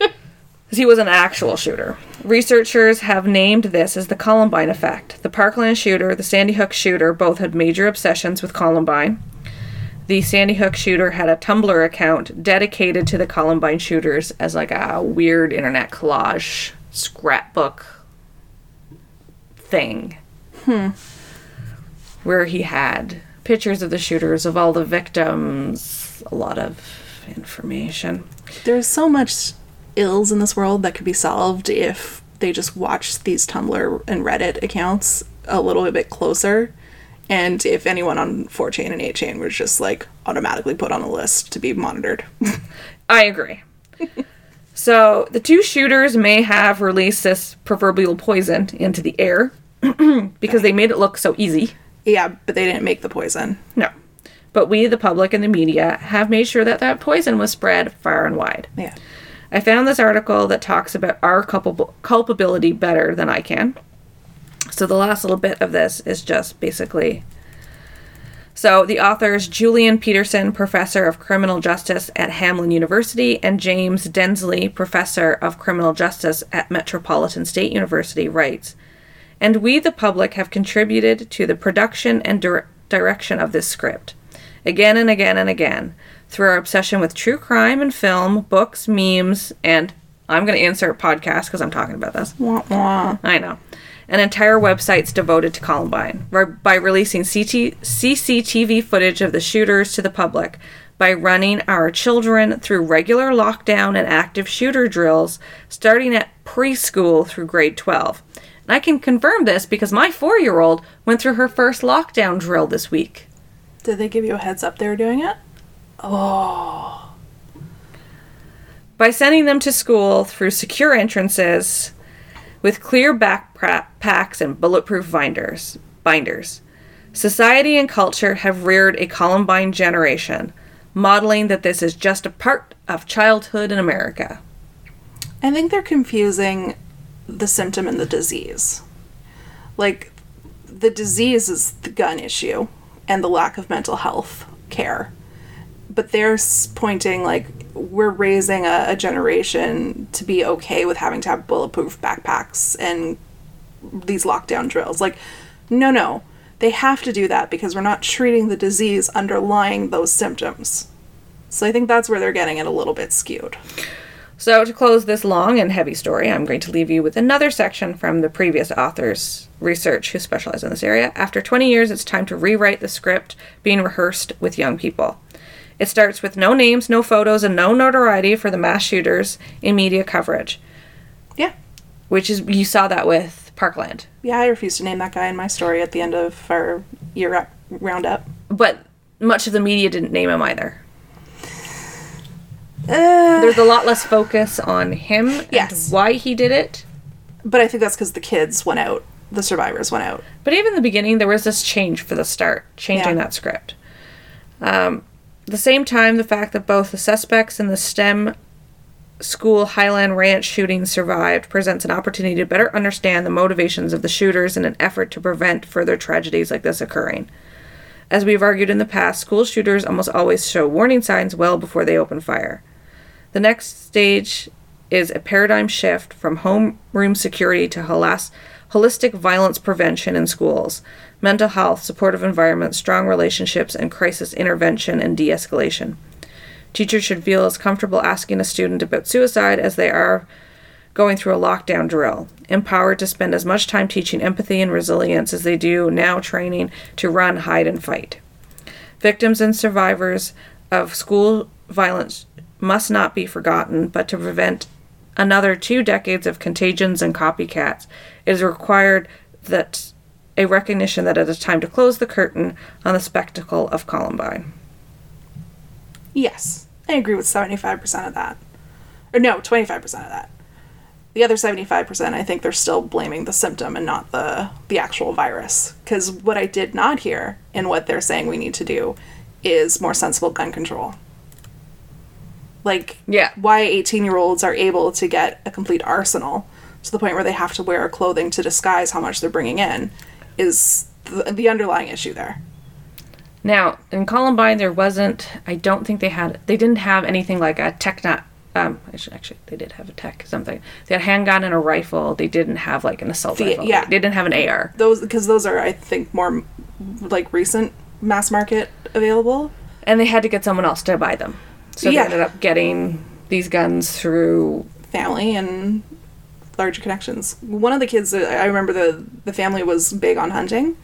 he 0.70 0.84
was 0.84 0.98
an 0.98 1.08
actual 1.08 1.56
shooter. 1.56 1.96
Researchers 2.24 3.00
have 3.00 3.26
named 3.26 3.64
this 3.64 3.96
as 3.96 4.08
the 4.08 4.16
Columbine 4.16 4.68
effect. 4.70 5.22
The 5.22 5.30
Parkland 5.30 5.78
shooter, 5.78 6.14
the 6.14 6.22
Sandy 6.22 6.54
Hook 6.54 6.72
shooter, 6.72 7.12
both 7.12 7.38
had 7.38 7.54
major 7.54 7.86
obsessions 7.86 8.42
with 8.42 8.52
Columbine. 8.52 9.22
The 10.08 10.20
Sandy 10.20 10.54
Hook 10.54 10.76
shooter 10.76 11.12
had 11.12 11.28
a 11.28 11.36
Tumblr 11.36 11.84
account 11.84 12.42
dedicated 12.42 13.06
to 13.06 13.18
the 13.18 13.26
Columbine 13.26 13.78
shooters 13.78 14.32
as 14.32 14.54
like 14.54 14.70
a 14.70 15.00
weird 15.02 15.52
internet 15.52 15.90
collage 15.90 16.72
scrapbook 16.90 17.86
thing. 19.56 20.18
Hmm. 20.64 20.90
Where 22.24 22.44
he 22.44 22.62
had 22.62 23.22
pictures 23.44 23.82
of 23.82 23.90
the 23.90 23.98
shooters, 23.98 24.46
of 24.46 24.56
all 24.56 24.72
the 24.72 24.84
victims, 24.84 26.22
a 26.30 26.34
lot 26.34 26.58
of 26.58 26.80
information. 27.36 28.24
There's 28.64 28.86
so 28.86 29.08
much 29.08 29.52
ills 29.96 30.32
in 30.32 30.38
this 30.38 30.56
world 30.56 30.82
that 30.82 30.94
could 30.94 31.04
be 31.04 31.12
solved 31.12 31.68
if 31.68 32.22
they 32.38 32.52
just 32.52 32.76
watched 32.76 33.24
these 33.24 33.46
Tumblr 33.46 34.02
and 34.06 34.24
Reddit 34.24 34.62
accounts 34.62 35.24
a 35.46 35.60
little 35.60 35.90
bit 35.90 36.10
closer. 36.10 36.74
And 37.28 37.64
if 37.64 37.86
anyone 37.86 38.18
on 38.18 38.46
4chan 38.46 38.92
and 38.92 39.00
8chan 39.00 39.38
was 39.38 39.54
just 39.54 39.80
like 39.80 40.06
automatically 40.26 40.74
put 40.74 40.92
on 40.92 41.02
a 41.02 41.10
list 41.10 41.52
to 41.52 41.58
be 41.58 41.72
monitored. 41.72 42.24
I 43.08 43.24
agree. 43.24 43.62
so 44.74 45.28
the 45.30 45.40
two 45.40 45.62
shooters 45.62 46.16
may 46.16 46.42
have 46.42 46.80
released 46.80 47.22
this 47.22 47.56
proverbial 47.64 48.16
poison 48.16 48.68
into 48.74 49.02
the 49.02 49.18
air 49.18 49.52
because 50.40 50.62
they 50.62 50.72
made 50.72 50.90
it 50.90 50.98
look 50.98 51.18
so 51.18 51.34
easy. 51.38 51.72
yeah, 52.04 52.28
but 52.46 52.54
they 52.54 52.64
didn't 52.64 52.84
make 52.84 53.02
the 53.02 53.08
poison. 53.08 53.58
No. 53.76 53.90
But 54.52 54.68
we, 54.68 54.86
the 54.86 54.98
public 54.98 55.32
and 55.32 55.42
the 55.42 55.48
media, 55.48 55.96
have 55.98 56.30
made 56.30 56.44
sure 56.44 56.64
that 56.64 56.78
that 56.80 57.00
poison 57.00 57.38
was 57.38 57.50
spread 57.50 57.92
far 57.94 58.26
and 58.26 58.36
wide. 58.36 58.68
Yeah. 58.76 58.94
I 59.50 59.60
found 59.60 59.86
this 59.86 59.98
article 59.98 60.46
that 60.48 60.62
talks 60.62 60.94
about 60.94 61.18
our 61.22 61.44
culpab- 61.44 61.92
culpability 62.02 62.72
better 62.72 63.14
than 63.14 63.28
I 63.28 63.40
can. 63.40 63.76
So 64.70 64.86
the 64.86 64.94
last 64.94 65.24
little 65.24 65.36
bit 65.36 65.60
of 65.60 65.72
this 65.72 66.00
is 66.00 66.22
just 66.22 66.60
basically. 66.60 67.24
So 68.54 68.84
the 68.84 69.00
authors 69.00 69.48
Jillian 69.48 70.00
Peterson, 70.00 70.52
professor 70.52 71.06
of 71.06 71.18
criminal 71.18 71.60
justice 71.60 72.10
at 72.16 72.30
Hamline 72.30 72.72
University, 72.72 73.42
and 73.42 73.58
James 73.58 74.06
Densley, 74.08 74.68
professor 74.68 75.32
of 75.32 75.58
criminal 75.58 75.94
justice 75.94 76.44
at 76.52 76.70
Metropolitan 76.70 77.44
State 77.44 77.72
University, 77.72 78.28
writes, 78.28 78.76
and 79.42 79.56
we, 79.56 79.80
the 79.80 79.90
public, 79.90 80.34
have 80.34 80.50
contributed 80.50 81.28
to 81.32 81.46
the 81.46 81.56
production 81.56 82.22
and 82.22 82.40
dir- 82.40 82.68
direction 82.88 83.40
of 83.40 83.50
this 83.50 83.66
script. 83.66 84.14
Again 84.64 84.96
and 84.96 85.10
again 85.10 85.36
and 85.36 85.50
again, 85.50 85.96
through 86.28 86.48
our 86.48 86.56
obsession 86.56 87.00
with 87.00 87.12
true 87.12 87.36
crime 87.36 87.82
and 87.82 87.92
film, 87.92 88.42
books, 88.42 88.86
memes, 88.86 89.52
and 89.64 89.92
I'm 90.28 90.46
going 90.46 90.56
to 90.56 90.64
insert 90.64 91.00
podcast 91.00 91.46
because 91.46 91.60
I'm 91.60 91.72
talking 91.72 91.96
about 91.96 92.12
this. 92.12 92.38
Wah, 92.38 92.62
wah. 92.70 93.18
I 93.24 93.38
know. 93.38 93.58
An 94.06 94.20
entire 94.20 94.60
websites 94.60 95.12
devoted 95.12 95.54
to 95.54 95.60
Columbine 95.60 96.24
re- 96.30 96.44
by 96.44 96.76
releasing 96.76 97.22
CT- 97.24 97.80
CCTV 97.82 98.84
footage 98.84 99.20
of 99.22 99.32
the 99.32 99.40
shooters 99.40 99.92
to 99.94 100.02
the 100.02 100.10
public, 100.10 100.60
by 100.98 101.12
running 101.12 101.62
our 101.62 101.90
children 101.90 102.60
through 102.60 102.82
regular 102.82 103.32
lockdown 103.32 103.98
and 103.98 104.06
active 104.06 104.48
shooter 104.48 104.86
drills 104.86 105.40
starting 105.68 106.14
at 106.14 106.28
preschool 106.44 107.26
through 107.26 107.46
grade 107.46 107.76
12. 107.76 108.22
And 108.66 108.74
I 108.74 108.80
can 108.80 108.98
confirm 108.98 109.44
this 109.44 109.66
because 109.66 109.92
my 109.92 110.10
four 110.10 110.38
year 110.38 110.60
old 110.60 110.82
went 111.04 111.20
through 111.20 111.34
her 111.34 111.48
first 111.48 111.82
lockdown 111.82 112.38
drill 112.38 112.66
this 112.66 112.90
week. 112.90 113.26
Did 113.82 113.98
they 113.98 114.08
give 114.08 114.24
you 114.24 114.34
a 114.34 114.38
heads 114.38 114.62
up 114.62 114.78
they 114.78 114.88
were 114.88 114.96
doing 114.96 115.20
it? 115.20 115.36
Oh. 116.00 117.14
By 118.96 119.10
sending 119.10 119.44
them 119.44 119.58
to 119.60 119.72
school 119.72 120.24
through 120.24 120.50
secure 120.50 120.94
entrances 120.94 121.92
with 122.62 122.80
clear 122.80 123.16
backpacks 123.16 124.40
and 124.40 124.60
bulletproof 124.60 125.10
binders. 125.10 125.78
Binders. 126.04 126.60
Society 127.12 127.76
and 127.76 127.88
culture 127.88 128.36
have 128.36 128.64
reared 128.64 128.96
a 128.96 129.06
Columbine 129.06 129.72
generation, 129.72 130.52
modeling 130.94 131.48
that 131.48 131.62
this 131.62 131.82
is 131.82 131.94
just 131.94 132.24
a 132.24 132.30
part 132.30 132.74
of 132.88 133.06
childhood 133.06 133.70
in 133.70 133.78
America. 133.78 134.40
I 135.42 135.50
think 135.50 135.70
they're 135.70 135.82
confusing 135.82 136.76
the 137.26 137.46
symptom 137.46 137.86
and 137.86 137.98
the 137.98 138.06
disease. 138.06 138.82
Like, 139.76 140.12
the 140.66 140.90
disease 140.90 141.48
is 141.48 141.72
the 141.72 141.90
gun 141.90 142.18
issue 142.18 142.68
and 143.08 143.22
the 143.22 143.28
lack 143.28 143.58
of 143.58 143.70
mental 143.70 143.96
health 143.96 144.46
care. 144.70 145.12
But 145.88 146.12
they're 146.12 146.38
pointing, 146.74 147.22
like, 147.22 147.46
we're 147.74 148.10
raising 148.10 148.66
a, 148.66 148.86
a 148.88 148.96
generation 148.96 150.08
to 150.12 150.24
be 150.24 150.44
okay 150.44 150.84
with 150.84 150.98
having 150.98 151.20
to 151.22 151.28
have 151.28 151.46
bulletproof 151.46 152.00
backpacks 152.00 152.76
and 152.78 153.18
these 153.92 154.24
lockdown 154.24 154.68
drills. 154.68 155.00
Like, 155.00 155.16
no, 155.68 155.90
no. 155.90 156.22
They 156.58 156.70
have 156.70 157.02
to 157.02 157.12
do 157.12 157.26
that 157.28 157.50
because 157.50 157.74
we're 157.74 157.80
not 157.80 158.02
treating 158.02 158.48
the 158.48 158.56
disease 158.56 159.08
underlying 159.10 159.90
those 159.90 160.12
symptoms. 160.12 160.88
So 161.50 161.66
I 161.66 161.72
think 161.72 161.88
that's 161.88 162.08
where 162.08 162.20
they're 162.20 162.32
getting 162.32 162.58
it 162.58 162.66
a 162.66 162.70
little 162.70 162.94
bit 162.94 163.12
skewed. 163.12 163.56
So, 164.42 164.64
to 164.64 164.72
close 164.72 165.04
this 165.04 165.24
long 165.24 165.60
and 165.60 165.70
heavy 165.70 165.94
story, 165.94 166.28
I'm 166.28 166.44
going 166.44 166.58
to 166.58 166.72
leave 166.72 166.90
you 166.90 167.00
with 167.00 167.16
another 167.16 167.48
section 167.48 167.94
from 167.94 168.22
the 168.22 168.28
previous 168.28 168.72
author's 168.72 169.46
research 169.60 170.10
who 170.10 170.18
specialized 170.18 170.64
in 170.64 170.70
this 170.70 170.82
area. 170.82 171.12
After 171.14 171.40
20 171.40 171.68
years, 171.70 171.92
it's 171.92 172.02
time 172.02 172.26
to 172.26 172.34
rewrite 172.34 172.80
the 172.80 172.88
script 172.88 173.36
being 173.62 173.84
rehearsed 173.84 174.32
with 174.40 174.58
young 174.58 174.78
people. 174.78 175.20
It 175.78 175.86
starts 175.86 176.22
with 176.22 176.36
no 176.36 176.54
names, 176.54 176.90
no 176.90 177.04
photos, 177.04 177.44
and 177.44 177.54
no 177.54 177.72
notoriety 177.72 178.34
for 178.34 178.50
the 178.50 178.58
mass 178.58 178.82
shooters 178.82 179.38
in 179.62 179.76
media 179.76 180.02
coverage, 180.02 180.60
Yeah. 181.36 181.52
which 182.08 182.28
is, 182.28 182.40
you 182.40 182.64
saw 182.64 182.88
that 182.88 183.06
with 183.06 183.52
Parkland. 183.54 184.06
Yeah, 184.24 184.40
I 184.40 184.46
refuse 184.46 184.76
to 184.78 184.82
name 184.82 184.98
that 184.98 185.12
guy 185.14 185.28
in 185.28 185.36
my 185.36 185.46
story 185.46 185.80
at 185.82 185.92
the 185.92 186.00
end 186.00 186.14
of 186.14 186.50
our 186.50 186.82
year 187.14 187.46
roundup. 187.70 188.28
But 188.48 188.78
much 189.20 189.46
of 189.46 189.52
the 189.52 189.60
media 189.60 189.88
didn't 189.88 190.10
name 190.10 190.30
him 190.30 190.42
either. 190.42 190.81
Uh, 192.88 193.40
There's 193.40 193.58
a 193.58 193.64
lot 193.64 193.86
less 193.86 194.04
focus 194.04 194.58
on 194.58 194.92
him 194.92 195.42
Yes. 195.50 195.84
and 195.86 195.92
why 195.92 196.12
he 196.14 196.34
did 196.34 196.50
it. 196.50 196.84
but 197.44 197.60
I 197.60 197.66
think 197.68 197.80
that's 197.80 197.96
because 197.96 198.12
the 198.12 198.20
kids 198.20 198.64
went 198.66 198.78
out, 198.80 199.04
the 199.30 199.42
survivors 199.42 199.90
went 199.90 200.04
out. 200.04 200.22
But 200.44 200.52
even 200.54 200.68
in 200.68 200.74
the 200.74 200.80
beginning, 200.80 201.18
there 201.18 201.28
was 201.28 201.44
this 201.44 201.62
change 201.62 202.02
for 202.02 202.14
the 202.14 202.24
start, 202.24 202.64
changing 202.76 203.16
Yeah. 203.16 203.22
that 203.24 203.34
script. 203.34 203.74
Um, 204.60 205.02
the 205.46 205.56
same 205.56 205.84
time, 205.84 206.16
the 206.18 206.24
fact 206.24 206.52
that 206.52 206.66
both 206.66 206.90
the 206.92 206.98
suspects 206.98 207.58
in 207.58 207.66
the 207.68 207.76
STEM 207.76 208.34
school 209.20 209.66
Highland 209.66 210.16
Ranch 210.16 210.44
shooting 210.44 210.84
survived 210.86 211.48
presents 211.48 211.84
an 211.84 211.90
opportunity 211.92 212.34
to 212.36 212.44
better 212.46 212.74
understand 212.74 213.24
the 213.26 213.30
motivations 213.30 213.92
of 213.92 214.02
the 214.02 214.08
shooters 214.08 214.56
in 214.56 214.64
an 214.64 214.76
effort 214.80 215.10
to 215.12 215.20
prevent 215.20 215.64
further 215.66 215.96
tragedies 215.96 216.50
like 216.50 216.62
this 216.62 216.80
occurring. 216.80 217.28
As 218.10 218.24
we've 218.24 218.42
argued 218.42 218.70
in 218.70 218.78
the 218.78 218.84
past, 218.84 219.20
school 219.20 219.44
shooters 219.44 219.84
almost 219.84 220.08
always 220.10 220.48
show 220.48 220.66
warning 220.68 221.02
signs 221.02 221.34
well 221.36 221.56
before 221.56 221.84
they 221.84 221.96
open 221.96 222.20
fire. 222.20 222.62
The 223.32 223.40
next 223.40 223.86
stage 223.86 224.50
is 224.90 225.10
a 225.10 225.18
paradigm 225.18 225.68
shift 225.68 226.12
from 226.12 226.38
homeroom 226.38 227.16
security 227.16 227.66
to 227.68 227.82
holistic 227.82 229.12
violence 229.14 229.58
prevention 229.58 230.14
in 230.16 230.26
schools, 230.26 230.82
mental 231.22 231.48
health, 231.48 231.82
supportive 231.82 232.22
environments, 232.22 232.76
strong 232.76 233.06
relationships, 233.06 233.74
and 233.74 233.90
crisis 233.90 234.34
intervention 234.34 235.00
and 235.00 235.16
de 235.16 235.28
escalation. 235.28 235.96
Teachers 236.74 237.04
should 237.04 237.24
feel 237.24 237.44
as 237.46 237.56
comfortable 237.56 238.02
asking 238.02 238.40
a 238.40 238.44
student 238.44 238.82
about 238.82 239.06
suicide 239.06 239.58
as 239.58 239.76
they 239.76 239.90
are 239.90 240.26
going 240.92 241.16
through 241.16 241.34
a 241.34 241.38
lockdown 241.38 241.88
drill, 241.88 242.28
empowered 242.50 242.98
to 242.98 243.06
spend 243.06 243.34
as 243.34 243.46
much 243.46 243.66
time 243.66 243.88
teaching 243.88 244.20
empathy 244.20 244.60
and 244.60 244.70
resilience 244.70 245.32
as 245.32 245.42
they 245.42 245.56
do 245.56 245.90
now 245.90 246.20
training 246.20 246.70
to 246.96 247.08
run, 247.08 247.38
hide, 247.38 247.66
and 247.66 247.82
fight. 247.82 248.20
Victims 249.00 249.40
and 249.40 249.56
survivors 249.56 250.34
of 250.70 250.94
school 250.94 251.48
violence 251.68 252.26
must 252.62 252.90
not 252.90 253.14
be 253.14 253.26
forgotten, 253.26 253.88
but 253.88 254.06
to 254.08 254.16
prevent 254.16 254.66
another 255.16 255.56
two 255.56 255.82
decades 255.82 256.26
of 256.26 256.38
contagions 256.38 257.02
and 257.02 257.14
copycats, 257.14 257.86
it 258.24 258.32
is 258.32 258.42
required 258.42 259.08
that 259.42 259.92
a 260.38 260.46
recognition 260.46 261.04
that 261.04 261.18
it 261.18 261.28
is 261.28 261.38
time 261.38 261.60
to 261.60 261.66
close 261.66 261.98
the 261.98 262.06
curtain 262.06 262.56
on 262.84 262.94
the 262.94 263.00
spectacle 263.00 263.68
of 263.68 263.86
Columbine. 263.86 264.52
Yes, 266.14 266.66
I 266.88 266.94
agree 266.94 267.16
with 267.16 267.26
75% 267.26 268.06
of 268.06 268.14
that. 268.14 268.36
Or 269.12 269.20
no, 269.20 269.40
25% 269.40 269.82
of 269.82 269.90
that. 269.90 270.30
The 271.14 271.24
other 271.24 271.34
75%, 271.34 272.14
I 272.14 272.22
think 272.22 272.40
they're 272.40 272.52
still 272.52 272.80
blaming 272.80 273.24
the 273.24 273.32
symptom 273.32 273.76
and 273.76 273.84
not 273.84 274.12
the 274.12 274.48
the 274.68 274.78
actual 274.78 275.12
virus. 275.12 275.74
Cuz 275.84 276.10
what 276.10 276.38
I 276.38 276.46
did 276.46 276.74
not 276.74 277.00
hear 277.00 277.36
in 277.52 277.68
what 277.68 277.86
they're 277.86 278.00
saying 278.00 278.28
we 278.28 278.38
need 278.38 278.54
to 278.54 278.64
do 278.64 278.94
is 279.42 279.80
more 279.80 279.92
sensible 279.92 280.30
gun 280.30 280.52
control. 280.52 280.94
Like 282.64 282.98
Yeah. 283.08 283.30
why 283.36 283.60
18-year-olds 283.62 284.44
are 284.44 284.54
able 284.54 284.92
to 284.92 285.08
get 285.08 285.40
a 285.44 285.50
complete 285.50 285.82
arsenal 285.84 286.46
to 286.84 286.90
the 286.92 286.98
point 286.98 287.14
where 287.14 287.24
they 287.24 287.32
have 287.32 287.52
to 287.54 287.62
wear 287.62 287.88
clothing 287.88 288.30
to 288.30 288.42
disguise 288.42 288.90
how 288.92 289.00
much 289.00 289.20
they're 289.20 289.30
bringing 289.30 289.58
in 289.58 289.90
is 290.38 290.86
the, 291.04 291.32
the 291.32 291.48
underlying 291.48 291.88
issue 291.88 292.12
there. 292.12 292.40
Now, 293.44 293.78
in 293.90 294.06
Columbine, 294.06 294.58
there 294.58 294.72
wasn't. 294.72 295.28
I 295.46 295.56
don't 295.56 295.84
think 295.84 296.00
they 296.00 296.10
had. 296.10 296.38
They 296.46 296.56
didn't 296.56 296.76
have 296.78 297.04
anything 297.04 297.38
like 297.40 297.58
a 297.58 297.72
tech. 297.72 298.04
Not. 298.04 298.24
Um, 298.54 298.80
actually, 298.92 299.16
actually, 299.16 299.38
they 299.46 299.56
did 299.56 299.72
have 299.72 299.88
a 299.88 299.92
tech 299.92 300.24
something. 300.26 300.60
They 300.86 300.94
had 300.94 301.02
a 301.02 301.04
handgun 301.04 301.42
and 301.42 301.52
a 301.54 301.58
rifle. 301.58 302.14
They 302.14 302.28
didn't 302.28 302.56
have 302.56 302.84
like 302.84 303.02
an 303.02 303.10
assault 303.10 303.38
The- 303.38 303.46
rifle. 303.46 303.64
yeah. 303.64 303.84
They 303.86 303.98
didn't 303.98 304.14
have 304.14 304.26
an 304.26 304.32
AR. 304.34 304.72
those 304.76 305.00
because 305.00 305.26
those 305.26 305.44
are 305.46 305.58
I 305.58 305.72
think 305.72 306.12
more 306.14 306.44
like 307.00 307.32
recent 307.32 307.72
mass 308.00 308.30
market 308.30 308.70
available. 308.94 309.50
and 309.84 309.98
they 309.98 310.06
had 310.06 310.22
to 310.22 310.28
get 310.28 310.44
someone 310.44 310.64
else 310.64 310.82
to 310.84 310.96
buy 310.96 311.16
them. 311.16 311.36
So 311.76 311.90
Yeah. 311.90 312.00
they 312.02 312.04
ended 312.06 312.20
up 312.20 312.40
getting 312.40 313.02
these 313.28 313.48
guns 313.48 313.98
through. 313.98 314.66
family 314.92 315.34
and 315.34 315.82
larger 316.58 316.82
connections. 316.82 317.36
One 317.40 317.72
of 317.72 317.80
the 317.80 317.86
kids, 317.86 318.12
uh, 318.12 318.18
I 318.18 318.44
remember 318.44 318.72
the 318.74 319.04
the 319.24 319.32
family 319.32 319.62
was 319.62 319.90
big 319.94 320.18
on 320.18 320.30
hunting, 320.30 320.76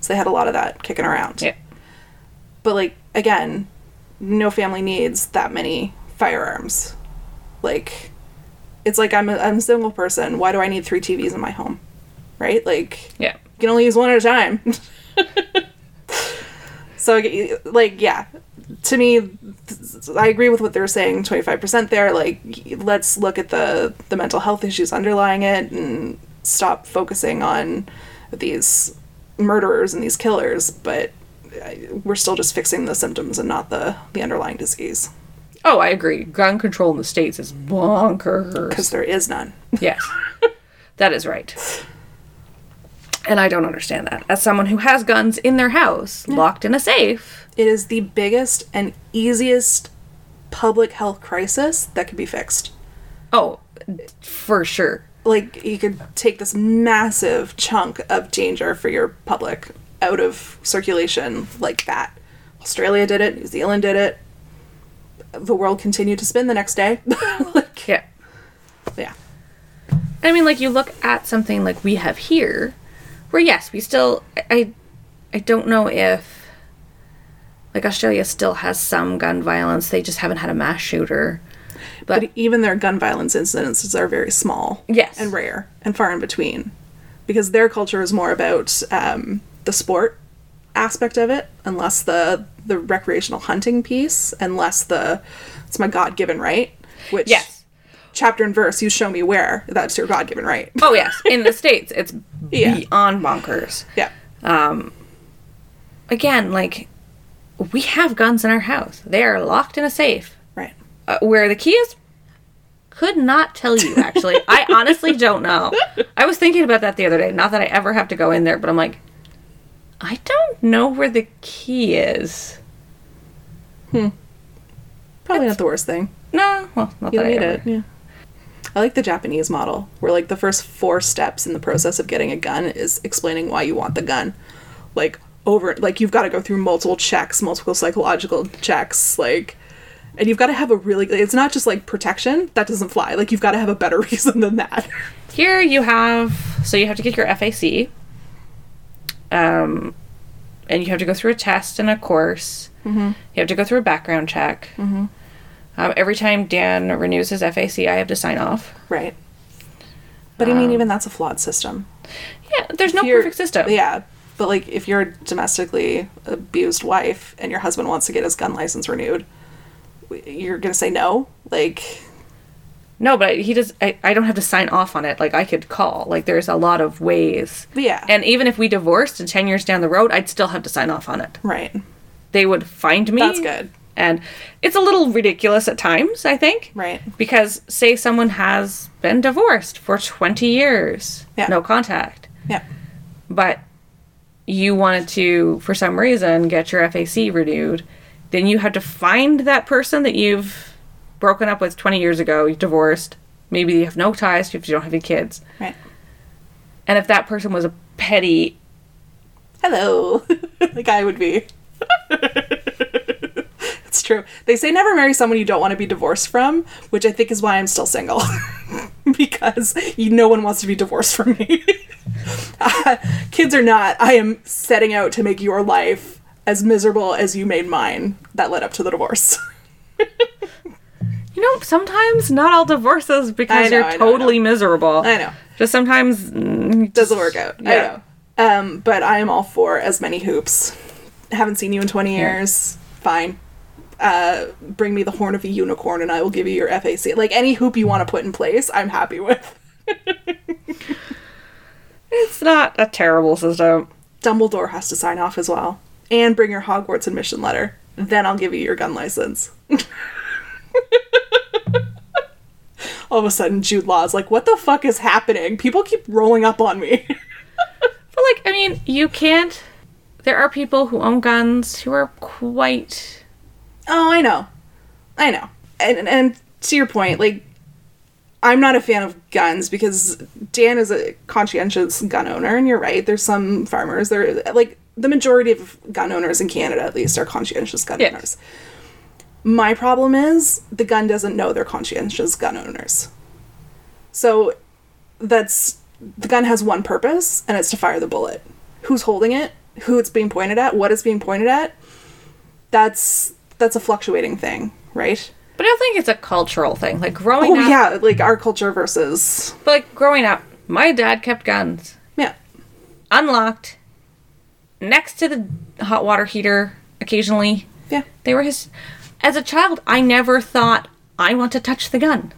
so 0.00 0.12
they 0.12 0.18
had 0.18 0.26
a 0.26 0.30
lot 0.30 0.46
of 0.48 0.52
that 0.52 0.82
kicking 0.82 1.06
around. 1.06 1.40
Yeah. 1.40 1.54
But 2.62 2.74
like 2.74 2.94
again, 3.14 3.66
no 4.20 4.50
family 4.50 4.82
needs 4.82 5.26
that 5.28 5.50
many 5.52 5.94
firearms. 6.18 6.94
Like, 7.62 8.10
it's 8.84 8.98
like 8.98 9.14
I'm 9.14 9.30
a, 9.30 9.36
I'm 9.38 9.56
a 9.56 9.60
single 9.62 9.90
person. 9.90 10.38
Why 10.38 10.52
do 10.52 10.60
I 10.60 10.68
need 10.68 10.84
three 10.84 11.00
TVs 11.00 11.32
in 11.34 11.40
my 11.40 11.50
home? 11.50 11.80
Right? 12.38 12.64
Like, 12.66 13.12
Yeah. 13.18 13.32
you 13.34 13.60
can 13.60 13.70
only 13.70 13.86
use 13.86 13.96
one 13.96 14.10
at 14.10 14.18
a 14.18 14.20
time. 14.20 14.60
so, 16.96 17.22
like, 17.64 18.00
yeah, 18.00 18.26
to 18.84 18.96
me, 18.96 19.20
th- 19.20 20.08
I 20.16 20.28
agree 20.28 20.48
with 20.48 20.60
what 20.60 20.72
they're 20.72 20.86
saying. 20.86 21.24
Twenty 21.24 21.42
five 21.42 21.60
percent 21.60 21.90
there. 21.90 22.12
Like, 22.14 22.40
let's 22.78 23.16
look 23.18 23.38
at 23.38 23.48
the 23.50 23.94
the 24.08 24.16
mental 24.16 24.40
health 24.40 24.64
issues 24.64 24.92
underlying 24.92 25.42
it 25.42 25.70
and 25.72 26.18
stop 26.42 26.86
focusing 26.86 27.42
on 27.42 27.88
these 28.32 28.96
murderers 29.38 29.92
and 29.94 30.02
these 30.02 30.16
killers. 30.16 30.70
But 30.70 31.12
I- 31.62 31.88
we're 32.04 32.14
still 32.16 32.34
just 32.36 32.54
fixing 32.54 32.84
the 32.86 32.94
symptoms 32.94 33.38
and 33.38 33.48
not 33.48 33.70
the 33.70 33.96
the 34.12 34.22
underlying 34.22 34.56
disease 34.56 35.10
Oh, 35.66 35.78
I 35.78 35.88
agree. 35.88 36.24
Gun 36.24 36.58
control 36.58 36.90
in 36.90 36.98
the 36.98 37.04
states 37.04 37.38
is 37.38 37.50
bonkers. 37.50 38.68
because 38.68 38.90
there 38.90 39.02
is 39.02 39.30
none. 39.30 39.54
Yes, 39.80 40.06
that 40.98 41.12
is 41.14 41.24
right. 41.26 41.54
And 43.26 43.40
I 43.40 43.48
don't 43.48 43.64
understand 43.64 44.06
that. 44.08 44.24
As 44.28 44.42
someone 44.42 44.66
who 44.66 44.76
has 44.78 45.02
guns 45.04 45.38
in 45.38 45.56
their 45.56 45.70
house, 45.70 46.28
locked 46.28 46.66
in 46.66 46.74
a 46.74 46.78
safe, 46.80 47.43
It 47.56 47.66
is 47.66 47.86
the 47.86 48.00
biggest 48.00 48.64
and 48.72 48.92
easiest 49.12 49.90
public 50.50 50.92
health 50.92 51.20
crisis 51.20 51.86
that 51.86 52.08
could 52.08 52.16
be 52.16 52.26
fixed. 52.26 52.72
oh, 53.32 53.60
for 54.20 54.64
sure. 54.64 55.04
like 55.24 55.62
you 55.64 55.78
could 55.78 56.00
take 56.14 56.38
this 56.38 56.54
massive 56.54 57.56
chunk 57.56 58.00
of 58.08 58.30
danger 58.30 58.74
for 58.74 58.88
your 58.88 59.08
public 59.26 59.68
out 60.00 60.20
of 60.20 60.58
circulation 60.62 61.46
like 61.60 61.84
that. 61.86 62.16
Australia 62.60 63.06
did 63.06 63.20
it, 63.20 63.36
New 63.36 63.46
Zealand 63.46 63.82
did 63.82 63.96
it. 63.96 64.18
The 65.32 65.54
world 65.54 65.78
continued 65.80 66.18
to 66.20 66.24
spin 66.24 66.46
the 66.46 66.54
next 66.54 66.74
day. 66.76 67.00
like, 67.54 67.86
Yeah. 67.88 68.04
yeah. 68.96 69.12
I 70.22 70.32
mean, 70.32 70.44
like 70.44 70.60
you 70.60 70.70
look 70.70 70.94
at 71.04 71.26
something 71.26 71.64
like 71.64 71.82
we 71.84 71.96
have 71.96 72.16
here, 72.16 72.74
where 73.30 73.42
yes, 73.42 73.72
we 73.72 73.80
still. 73.80 74.22
I, 74.50 74.72
I 75.34 75.38
don't 75.40 75.66
know 75.66 75.88
if, 75.88 76.43
like 77.74 77.84
Australia 77.84 78.24
still 78.24 78.54
has 78.54 78.80
some 78.80 79.18
gun 79.18 79.42
violence. 79.42 79.88
They 79.90 80.02
just 80.02 80.18
haven't 80.18 80.36
had 80.38 80.50
a 80.50 80.54
mass 80.54 80.80
shooter. 80.80 81.40
But, 82.06 82.20
But 82.20 82.30
even 82.34 82.60
their 82.60 82.76
gun 82.76 82.98
violence 82.98 83.34
incidences 83.34 83.98
are 83.98 84.06
very 84.08 84.30
small. 84.30 84.84
Yes. 84.88 85.18
And 85.18 85.32
rare 85.32 85.68
and 85.82 85.96
far 85.96 86.12
in 86.12 86.20
between. 86.20 86.70
Because 87.26 87.50
their 87.50 87.68
culture 87.68 88.02
is 88.02 88.12
more 88.12 88.30
about 88.30 88.82
um, 88.90 89.40
the 89.64 89.72
sport 89.72 90.18
aspect 90.76 91.16
of 91.16 91.30
it, 91.30 91.48
and 91.64 91.76
less 91.78 92.02
the 92.02 92.44
the 92.66 92.78
recreational 92.78 93.40
hunting 93.40 93.82
piece, 93.82 94.32
and 94.34 94.56
less 94.56 94.82
the 94.84 95.22
it's 95.66 95.78
my 95.78 95.86
God 95.88 96.16
given 96.16 96.38
right. 96.38 96.72
Which 97.10 97.28
yes. 97.28 97.64
chapter 98.12 98.44
and 98.44 98.54
verse, 98.54 98.82
you 98.82 98.90
show 98.90 99.08
me 99.10 99.22
where 99.22 99.64
that's 99.68 99.96
your 99.96 100.06
God 100.06 100.26
given 100.26 100.44
right. 100.44 100.70
Oh 100.82 100.92
yes, 100.94 101.14
in 101.24 101.42
the 101.44 101.52
states, 101.62 101.92
it's 101.96 102.12
Yeah. 102.50 102.74
beyond 102.76 103.22
bonkers. 103.24 103.84
Yeah. 103.96 104.10
Um, 104.42 104.92
Again, 106.10 106.52
like 106.52 106.88
we 107.72 107.82
have 107.82 108.16
guns 108.16 108.44
in 108.44 108.50
our 108.50 108.60
house. 108.60 109.02
They 109.06 109.22
are 109.22 109.42
locked 109.44 109.78
in 109.78 109.84
a 109.84 109.90
safe. 109.90 110.36
Right. 110.54 110.74
Uh, 111.06 111.18
where 111.20 111.48
the 111.48 111.54
key 111.56 111.70
is, 111.72 111.96
could 112.90 113.16
not 113.16 113.54
tell 113.54 113.76
you. 113.76 113.94
Actually, 113.96 114.36
I 114.48 114.66
honestly 114.72 115.12
don't 115.16 115.42
know. 115.42 115.72
I 116.16 116.26
was 116.26 116.38
thinking 116.38 116.62
about 116.62 116.80
that 116.82 116.96
the 116.96 117.06
other 117.06 117.18
day. 117.18 117.32
Not 117.32 117.50
that 117.50 117.60
I 117.62 117.66
ever 117.66 117.92
have 117.92 118.08
to 118.08 118.16
go 118.16 118.30
in 118.30 118.44
there, 118.44 118.58
but 118.58 118.70
I'm 118.70 118.76
like, 118.76 118.98
I 120.00 120.18
don't 120.24 120.62
know 120.62 120.88
where 120.88 121.10
the 121.10 121.26
key 121.40 121.94
is. 121.94 122.58
Hmm. 123.90 124.08
Probably 125.24 125.46
not 125.46 125.58
the 125.58 125.64
worst 125.64 125.86
thing. 125.86 126.10
No, 126.32 126.68
well, 126.74 126.92
not 127.00 127.12
You 127.14 127.20
that 127.20 127.24
don't 127.24 127.32
I 127.32 127.34
need 127.36 127.42
ever. 127.42 127.54
it. 127.54 127.72
Yeah. 127.74 127.82
I 128.76 128.80
like 128.80 128.94
the 128.94 129.02
Japanese 129.02 129.48
model, 129.50 129.88
where 130.00 130.10
like 130.12 130.28
the 130.28 130.36
first 130.36 130.64
four 130.64 131.00
steps 131.00 131.46
in 131.46 131.52
the 131.52 131.60
process 131.60 131.98
of 132.00 132.08
getting 132.08 132.32
a 132.32 132.36
gun 132.36 132.64
is 132.64 133.00
explaining 133.04 133.48
why 133.48 133.62
you 133.62 133.74
want 133.74 133.94
the 133.94 134.02
gun. 134.02 134.34
Like 134.96 135.20
over 135.46 135.74
like 135.76 136.00
you've 136.00 136.10
got 136.10 136.22
to 136.22 136.30
go 136.30 136.40
through 136.40 136.58
multiple 136.58 136.96
checks, 136.96 137.42
multiple 137.42 137.74
psychological 137.74 138.46
checks, 138.46 139.18
like 139.18 139.56
and 140.16 140.28
you've 140.28 140.38
got 140.38 140.46
to 140.46 140.52
have 140.52 140.70
a 140.70 140.76
really 140.76 141.06
it's 141.06 141.34
not 141.34 141.52
just 141.52 141.66
like 141.66 141.86
protection, 141.86 142.50
that 142.54 142.66
doesn't 142.66 142.88
fly. 142.90 143.14
Like 143.14 143.32
you've 143.32 143.40
got 143.40 143.52
to 143.52 143.58
have 143.58 143.68
a 143.68 143.74
better 143.74 144.00
reason 144.10 144.40
than 144.40 144.56
that. 144.56 144.88
Here 145.32 145.60
you 145.60 145.82
have 145.82 146.32
so 146.64 146.76
you 146.76 146.86
have 146.86 146.96
to 146.96 147.02
get 147.02 147.16
your 147.16 147.26
FAC, 147.34 147.90
um, 149.30 149.94
and 150.68 150.82
you 150.82 150.90
have 150.90 150.98
to 151.00 151.04
go 151.04 151.14
through 151.14 151.32
a 151.32 151.34
test 151.34 151.78
and 151.78 151.90
a 151.90 151.96
course. 151.96 152.70
Mm-hmm. 152.84 153.08
You 153.34 153.40
have 153.40 153.48
to 153.48 153.54
go 153.54 153.64
through 153.64 153.78
a 153.78 153.82
background 153.82 154.28
check. 154.28 154.70
Mm-hmm. 154.76 155.06
Um, 155.76 155.92
every 155.96 156.14
time 156.14 156.46
Dan 156.46 156.88
renews 156.98 157.30
his 157.30 157.40
FAC, 157.40 157.80
I 157.80 157.94
have 157.94 158.06
to 158.06 158.16
sign 158.16 158.38
off. 158.38 158.74
right. 158.88 159.14
But 160.36 160.48
I 160.48 160.54
mean 160.54 160.72
even 160.72 160.88
that's 160.88 161.06
a 161.06 161.10
flawed 161.10 161.38
system. 161.38 161.86
Yeah, 162.50 162.66
there's 162.76 162.92
no 162.92 163.02
perfect 163.02 163.36
system. 163.36 163.70
Yeah. 163.70 164.02
But 164.36 164.48
like 164.48 164.68
if 164.68 164.88
you're 164.88 165.00
a 165.02 165.12
domestically 165.24 166.08
abused 166.26 166.82
wife 166.82 167.34
and 167.38 167.50
your 167.50 167.60
husband 167.60 167.88
wants 167.88 168.06
to 168.06 168.12
get 168.12 168.24
his 168.24 168.34
gun 168.36 168.54
license 168.54 168.88
renewed, 168.88 169.24
you're 170.10 170.58
going 170.58 170.72
to 170.72 170.78
say 170.78 170.90
no? 170.90 171.28
Like 171.50 171.82
No, 172.98 173.16
but 173.16 173.38
he 173.38 173.54
does. 173.54 173.72
I, 173.80 173.96
I 174.02 174.14
don't 174.14 174.24
have 174.24 174.34
to 174.36 174.40
sign 174.42 174.68
off 174.70 174.96
on 174.96 175.04
it. 175.04 175.20
Like 175.20 175.34
I 175.34 175.44
could 175.44 175.68
call. 175.68 176.06
Like 176.08 176.24
there's 176.24 176.48
a 176.48 176.54
lot 176.56 176.80
of 176.80 177.00
ways. 177.00 177.66
Yeah. 177.74 178.04
And 178.08 178.24
even 178.24 178.46
if 178.46 178.58
we 178.58 178.68
divorced 178.68 179.20
and 179.20 179.28
ten 179.28 179.46
years 179.46 179.64
down 179.64 179.80
the 179.80 179.88
road, 179.88 180.10
I'd 180.12 180.28
still 180.28 180.48
have 180.48 180.62
to 180.64 180.68
sign 180.68 180.90
off 180.90 181.08
on 181.08 181.20
it. 181.20 181.38
right. 181.42 181.74
They 182.32 182.46
would 182.46 182.66
find 182.66 183.12
me. 183.12 183.20
That's 183.20 183.38
good. 183.40 183.70
And 183.96 184.20
it's 184.60 184.74
a 184.74 184.80
little 184.80 185.10
ridiculous 185.10 185.68
at 185.68 185.78
times. 185.78 186.24
I 186.24 186.36
think. 186.36 186.72
Right. 186.74 187.00
Because 187.16 187.62
say 187.68 187.94
someone 187.94 188.30
has 188.30 188.88
been 189.00 189.20
divorced 189.20 189.78
for 189.78 189.98
twenty 189.98 190.48
years, 190.48 191.26
Yeah. 191.36 191.46
no 191.46 191.62
contact, 191.62 192.26
Yeah. 192.48 192.64
but 193.30 193.60
you 194.46 194.74
wanted 194.74 195.08
to, 195.08 195.60
for 195.60 195.74
some 195.74 195.98
reason, 195.98 196.48
get 196.48 196.72
your 196.72 196.88
FAC 196.90 197.32
renewed, 197.32 197.84
then 198.30 198.46
you 198.46 198.58
had 198.58 198.74
to 198.74 198.80
find 198.80 199.40
that 199.40 199.66
person 199.66 200.02
that 200.02 200.14
you've 200.14 200.74
broken 201.20 201.48
up 201.48 201.60
with 201.60 201.76
20 201.76 201.98
years 202.00 202.20
ago, 202.20 202.46
you 202.46 202.56
divorced, 202.56 203.16
maybe 203.50 203.74
you 203.74 203.84
have 203.84 203.96
no 203.96 204.12
ties 204.12 204.54
if 204.54 204.68
you 204.68 204.72
don't 204.72 204.82
have 204.82 204.92
any 204.92 205.00
kids. 205.00 205.40
Right. 205.58 205.74
And 206.86 206.98
if 206.98 207.06
that 207.06 207.26
person 207.26 207.52
was 207.52 207.64
a 207.64 207.72
petty, 207.96 208.58
Hello. 209.62 210.22
like 210.74 210.90
I 210.90 211.04
would 211.04 211.18
be. 211.18 211.46
it's 213.94 214.02
true. 214.02 214.24
They 214.46 214.56
say 214.56 214.72
never 214.72 214.96
marry 214.96 215.14
someone 215.14 215.38
you 215.38 215.44
don't 215.44 215.60
want 215.60 215.70
to 215.70 215.76
be 215.76 215.86
divorced 215.86 216.26
from, 216.26 216.64
which 216.90 217.06
I 217.06 217.12
think 217.12 217.30
is 217.30 217.40
why 217.40 217.58
I'm 217.58 217.68
still 217.68 217.86
single. 217.86 218.20
because 219.16 219.76
you, 219.96 220.10
no 220.10 220.26
one 220.26 220.42
wants 220.42 220.60
to 220.62 220.66
be 220.66 220.74
divorced 220.74 221.14
from 221.14 221.34
me. 221.34 221.64
Uh, 222.60 222.96
kids 223.30 223.54
or 223.54 223.62
not, 223.62 223.96
I 224.00 224.14
am 224.14 224.44
setting 224.44 224.92
out 224.92 225.12
to 225.12 225.22
make 225.22 225.40
your 225.40 225.62
life 225.62 226.20
as 226.44 226.64
miserable 226.64 227.14
as 227.14 227.36
you 227.36 227.46
made 227.46 227.68
mine 227.68 228.18
that 228.34 228.50
led 228.50 228.64
up 228.64 228.72
to 228.72 228.82
the 228.82 228.90
divorce. 228.90 229.38
you 229.98 230.06
know, 231.36 231.60
sometimes 231.60 232.32
not 232.32 232.52
all 232.52 232.64
divorces 232.64 233.30
because 233.30 233.70
know, 233.70 233.76
you're 233.76 233.86
I 233.86 233.96
know, 233.96 234.06
I 234.06 234.10
totally 234.10 234.40
miserable. 234.40 235.02
I 235.04 235.18
know. 235.18 235.32
Just 235.56 235.70
sometimes 235.70 236.32
mm, 236.32 236.92
Doesn't 236.92 237.16
work 237.16 237.36
out. 237.36 237.60
Yeah. 237.60 237.70
I 237.70 237.76
know. 237.76 238.60
Um, 238.60 238.78
but 238.80 239.04
I 239.04 239.20
am 239.20 239.30
all 239.30 239.44
for 239.44 239.78
as 239.78 240.00
many 240.00 240.18
hoops. 240.18 240.76
Haven't 241.30 241.56
seen 241.56 241.72
you 241.72 241.80
in 241.80 241.86
20 241.86 242.16
years. 242.16 242.76
Fine. 243.00 243.38
Uh, 244.00 244.46
bring 244.60 244.94
me 244.94 245.02
the 245.02 245.12
horn 245.12 245.34
of 245.34 245.44
a 245.44 245.48
unicorn 245.48 246.02
and 246.02 246.10
I 246.10 246.20
will 246.22 246.30
give 246.30 246.46
you 246.46 246.54
your 246.54 246.68
FAC. 246.68 247.16
Like 247.16 247.32
any 247.32 247.54
hoop 247.54 247.76
you 247.76 247.86
want 247.86 248.06
to 248.06 248.10
put 248.10 248.24
in 248.24 248.32
place, 248.32 248.70
I'm 248.74 248.88
happy 248.88 249.20
with. 249.20 249.58
It's 252.16 252.40
not 252.40 252.76
a 252.78 252.86
terrible 252.86 253.34
system. 253.36 253.88
Dumbledore 254.22 254.70
has 254.70 254.88
to 254.88 254.96
sign 254.96 255.18
off 255.18 255.36
as 255.36 255.48
well. 255.48 255.80
And 256.10 256.36
bring 256.36 256.52
your 256.52 256.62
Hogwarts 256.62 257.08
admission 257.08 257.42
letter. 257.42 257.76
Then 257.96 258.24
I'll 258.24 258.38
give 258.38 258.54
you 258.54 258.60
your 258.60 258.76
gun 258.76 258.94
license. 258.94 259.50
All 263.10 263.18
of 263.18 263.24
a 263.24 263.30
sudden, 263.30 263.62
Jude 263.62 263.86
Law 263.86 264.04
is 264.04 264.14
like, 264.14 264.30
what 264.30 264.46
the 264.46 264.56
fuck 264.56 264.84
is 264.84 264.98
happening? 264.98 265.56
People 265.56 265.82
keep 265.82 266.04
rolling 266.06 266.44
up 266.44 266.60
on 266.60 266.78
me. 266.80 267.06
But 268.16 268.22
like, 268.32 268.42
I 268.46 268.52
mean, 268.52 268.80
you 268.86 269.08
can't. 269.08 269.60
There 270.22 270.36
are 270.36 270.48
people 270.48 270.86
who 270.86 271.00
own 271.02 271.18
guns 271.18 271.80
who 271.80 271.90
are 271.90 272.06
quite. 272.20 273.23
Oh, 273.88 274.10
I 274.12 274.20
know. 274.22 274.46
I 275.18 275.30
know. 275.30 275.48
And 275.80 276.08
and 276.08 276.36
to 276.62 276.76
your 276.76 276.86
point, 276.86 277.20
like 277.20 277.42
I'm 278.42 278.60
not 278.60 278.76
a 278.76 278.80
fan 278.80 279.02
of 279.02 279.16
guns 279.30 279.68
because 279.68 280.16
Dan 280.52 280.78
is 280.78 280.90
a 280.90 281.14
conscientious 281.26 282.02
gun 282.02 282.28
owner 282.28 282.56
and 282.56 282.66
you're 282.68 282.78
right. 282.78 283.04
There's 283.04 283.22
some 283.22 283.66
farmers 283.66 284.08
there 284.08 284.42
like 284.54 284.78
the 284.96 285.08
majority 285.08 285.50
of 285.50 285.76
gun 285.92 286.12
owners 286.12 286.40
in 286.40 286.48
Canada 286.48 286.82
at 286.82 286.94
least 286.94 287.18
are 287.18 287.24
conscientious 287.26 287.84
gun 287.84 288.00
Yes. 288.00 288.12
owners. 288.12 288.36
My 289.42 289.74
problem 289.74 290.14
is 290.14 290.62
the 290.72 290.84
gun 290.84 291.06
doesn't 291.06 291.36
know 291.36 291.52
they're 291.52 291.64
conscientious 291.64 292.36
gun 292.36 292.56
owners. 292.56 293.08
So 294.12 294.54
that's 295.18 295.78
the 296.18 296.28
gun 296.28 296.44
has 296.44 296.62
one 296.62 296.82
purpose 296.82 297.42
and 297.48 297.56
it's 297.58 297.70
to 297.70 297.76
fire 297.76 297.98
the 298.00 298.06
bullet. 298.06 298.42
Who's 298.82 299.02
holding 299.02 299.32
it? 299.32 299.52
Who 299.82 299.98
it's 299.98 300.10
being 300.10 300.28
pointed 300.30 300.58
at? 300.58 300.76
What 300.76 300.92
it's 300.92 301.02
being 301.02 301.18
pointed 301.20 301.48
at? 301.48 301.74
That's 302.70 303.34
that's 303.64 303.76
a 303.76 303.80
fluctuating 303.80 304.36
thing, 304.36 304.72
right? 304.92 305.32
But 305.56 305.64
I 305.64 305.68
don't 305.68 305.78
think 305.78 305.98
it's 305.98 306.08
a 306.08 306.14
cultural 306.14 306.76
thing. 306.76 307.00
Like 307.00 307.14
growing 307.14 307.52
Oh 307.56 307.60
up. 307.62 307.68
yeah, 307.68 307.98
like 308.02 308.20
our 308.20 308.36
culture 308.36 308.70
versus 308.72 309.54
But 309.64 309.70
like 309.70 309.94
growing 309.94 310.24
up, 310.24 310.42
my 310.68 310.92
dad 310.92 311.22
kept 311.22 311.44
guns 311.44 311.96
yeah. 312.16 312.34
unlocked 313.10 313.78
next 314.80 315.14
to 315.20 315.28
the 315.28 315.84
hot 315.84 316.04
water 316.04 316.24
heater 316.24 316.76
occasionally. 317.00 317.66
Yeah. 317.90 318.02
They 318.24 318.34
were 318.34 318.42
his. 318.42 318.68
As 319.22 319.36
a 319.36 319.42
child, 319.42 319.80
I 319.86 320.00
never 320.00 320.40
thought 320.40 320.88
I 321.18 321.34
want 321.34 321.52
to 321.52 321.60
touch 321.60 321.90
the 321.90 321.98
gun 321.98 322.32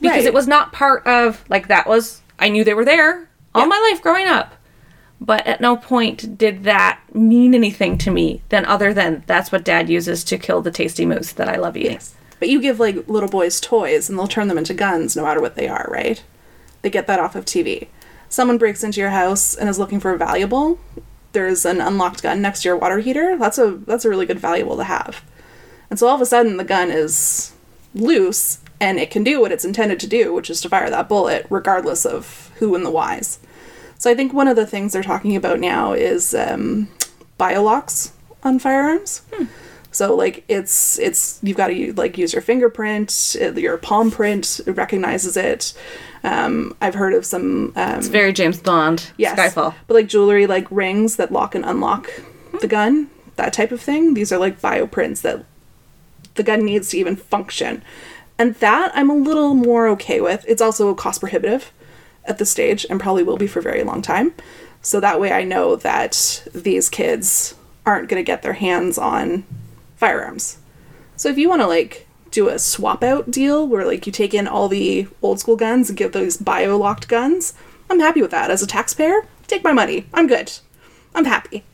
because 0.00 0.18
Right. 0.18 0.26
it 0.26 0.34
was 0.34 0.46
not 0.46 0.72
part 0.72 1.06
of 1.06 1.44
like 1.48 1.68
that 1.68 1.86
was. 1.88 2.20
I 2.38 2.48
knew 2.48 2.64
they 2.64 2.74
were 2.74 2.84
there 2.84 3.28
all 3.54 3.62
Yeah. 3.62 3.68
my 3.68 3.88
life 3.90 4.02
growing 4.02 4.26
up, 4.26 4.54
but 5.24 5.46
at 5.46 5.60
no 5.60 5.76
point 5.76 6.36
did 6.36 6.64
that 6.64 7.00
mean 7.14 7.54
anything 7.54 7.96
to 7.98 8.10
me. 8.10 8.42
Then 8.48 8.64
other 8.64 8.92
than 8.92 9.22
that's 9.26 9.52
what 9.52 9.64
Dad 9.64 9.88
uses 9.88 10.24
to 10.24 10.36
kill 10.36 10.62
the 10.62 10.72
tasty 10.72 11.06
moose 11.06 11.32
that 11.32 11.48
I 11.48 11.56
love 11.56 11.76
eating. 11.76 12.00
But 12.40 12.48
you 12.48 12.60
give 12.60 12.80
like 12.80 13.08
little 13.08 13.28
boys 13.28 13.60
toys 13.60 14.08
and 14.08 14.18
they'll 14.18 14.26
turn 14.26 14.48
them 14.48 14.58
into 14.58 14.74
guns 14.74 15.14
no 15.14 15.22
matter 15.22 15.40
what 15.40 15.54
they 15.54 15.68
are, 15.68 15.86
right? 15.88 16.22
They 16.82 16.90
get 16.90 17.06
that 17.06 17.20
off 17.20 17.36
of 17.36 17.44
TV. 17.44 17.86
Someone 18.28 18.58
breaks 18.58 18.82
into 18.82 19.00
your 19.00 19.10
house 19.10 19.54
and 19.54 19.68
is 19.68 19.78
looking 19.78 20.00
for 20.00 20.10
a 20.10 20.18
valuable. 20.18 20.80
There's 21.30 21.64
an 21.64 21.80
unlocked 21.80 22.22
gun 22.22 22.42
next 22.42 22.62
to 22.62 22.70
your 22.70 22.76
water 22.76 22.98
heater. 22.98 23.38
That's 23.38 23.58
a 23.58 23.70
that's 23.86 24.04
a 24.04 24.08
really 24.08 24.26
good 24.26 24.40
valuable 24.40 24.76
to 24.76 24.84
have. 24.84 25.22
And 25.88 25.98
so 26.00 26.08
all 26.08 26.16
of 26.16 26.20
a 26.20 26.26
sudden 26.26 26.56
the 26.56 26.64
gun 26.64 26.90
is 26.90 27.52
loose 27.94 28.58
and 28.80 28.98
it 28.98 29.12
can 29.12 29.22
do 29.22 29.40
what 29.40 29.52
it's 29.52 29.64
intended 29.64 30.00
to 30.00 30.08
do, 30.08 30.34
which 30.34 30.50
is 30.50 30.60
to 30.62 30.68
fire 30.68 30.90
that 30.90 31.08
bullet 31.08 31.46
regardless 31.48 32.04
of 32.04 32.50
who 32.56 32.74
and 32.74 32.84
the 32.84 32.90
whys. 32.90 33.38
So 34.02 34.10
I 34.10 34.16
think 34.16 34.32
one 34.32 34.48
of 34.48 34.56
the 34.56 34.66
things 34.66 34.92
they're 34.92 35.02
talking 35.04 35.36
about 35.36 35.60
now 35.60 35.92
is 35.92 36.34
um, 36.34 36.88
biolocks 37.38 38.10
on 38.42 38.58
firearms. 38.58 39.22
So 39.92 40.16
like 40.16 40.42
it's 40.48 40.98
it's 40.98 41.38
you've 41.40 41.56
got 41.56 41.68
to 41.68 41.92
like 41.92 42.18
use 42.18 42.32
your 42.32 42.42
fingerprint, 42.42 43.36
uh, 43.40 43.52
your 43.52 43.76
palm 43.76 44.10
print 44.10 44.60
it 44.66 44.72
recognizes 44.72 45.36
it. 45.36 45.72
Um, 46.24 46.76
I've 46.80 46.96
heard 46.96 47.14
of 47.14 47.24
some 47.24 47.72
um, 47.76 48.00
It's 48.00 48.08
very 48.08 48.32
James 48.32 48.58
Bond. 48.58 49.12
yes, 49.18 49.38
Skyfall. 49.38 49.72
but 49.86 49.94
like 49.94 50.08
jewelry 50.08 50.48
like 50.48 50.66
rings 50.72 51.14
that 51.14 51.30
lock 51.30 51.54
and 51.54 51.64
unlock 51.64 52.10
the 52.60 52.66
gun, 52.66 53.08
that 53.36 53.52
type 53.52 53.70
of 53.70 53.80
thing. 53.80 54.14
These 54.14 54.32
are 54.32 54.38
like 54.38 54.60
bioprints 54.60 55.22
that 55.22 55.44
the 56.34 56.42
gun 56.42 56.64
needs 56.64 56.88
to 56.88 56.98
even 56.98 57.14
function, 57.14 57.84
and 58.36 58.56
that 58.56 58.90
I'm 58.96 59.10
a 59.10 59.14
little 59.14 59.54
more 59.54 59.86
okay 59.90 60.20
with. 60.20 60.44
It's 60.48 60.60
also 60.60 60.92
cost 60.92 61.20
prohibitive 61.20 61.70
at 62.24 62.38
this 62.38 62.50
stage 62.50 62.86
and 62.88 63.00
probably 63.00 63.22
will 63.22 63.36
be 63.36 63.46
for 63.46 63.58
a 63.58 63.62
very 63.62 63.82
long 63.82 64.02
time. 64.02 64.34
So 64.80 65.00
that 65.00 65.20
way 65.20 65.32
I 65.32 65.44
know 65.44 65.76
that 65.76 66.46
these 66.54 66.88
kids 66.88 67.54
aren't 67.86 68.08
going 68.08 68.22
to 68.22 68.26
get 68.26 68.42
their 68.42 68.54
hands 68.54 68.98
on 68.98 69.44
firearms. 69.96 70.58
So 71.16 71.28
if 71.28 71.38
you 71.38 71.48
want 71.48 71.62
to 71.62 71.66
like 71.66 72.06
do 72.30 72.48
a 72.48 72.58
swap 72.58 73.04
out 73.04 73.30
deal 73.30 73.66
where 73.66 73.84
like 73.84 74.06
you 74.06 74.12
take 74.12 74.34
in 74.34 74.48
all 74.48 74.68
the 74.68 75.06
old 75.20 75.38
school 75.38 75.56
guns 75.56 75.88
and 75.88 75.98
give 75.98 76.12
those 76.12 76.36
bio 76.36 76.76
locked 76.76 77.08
guns, 77.08 77.54
I'm 77.90 78.00
happy 78.00 78.22
with 78.22 78.30
that. 78.30 78.50
As 78.50 78.62
a 78.62 78.66
taxpayer, 78.66 79.26
take 79.46 79.62
my 79.62 79.72
money. 79.72 80.06
I'm 80.14 80.26
good. 80.26 80.52
I'm 81.14 81.26
happy. 81.26 81.64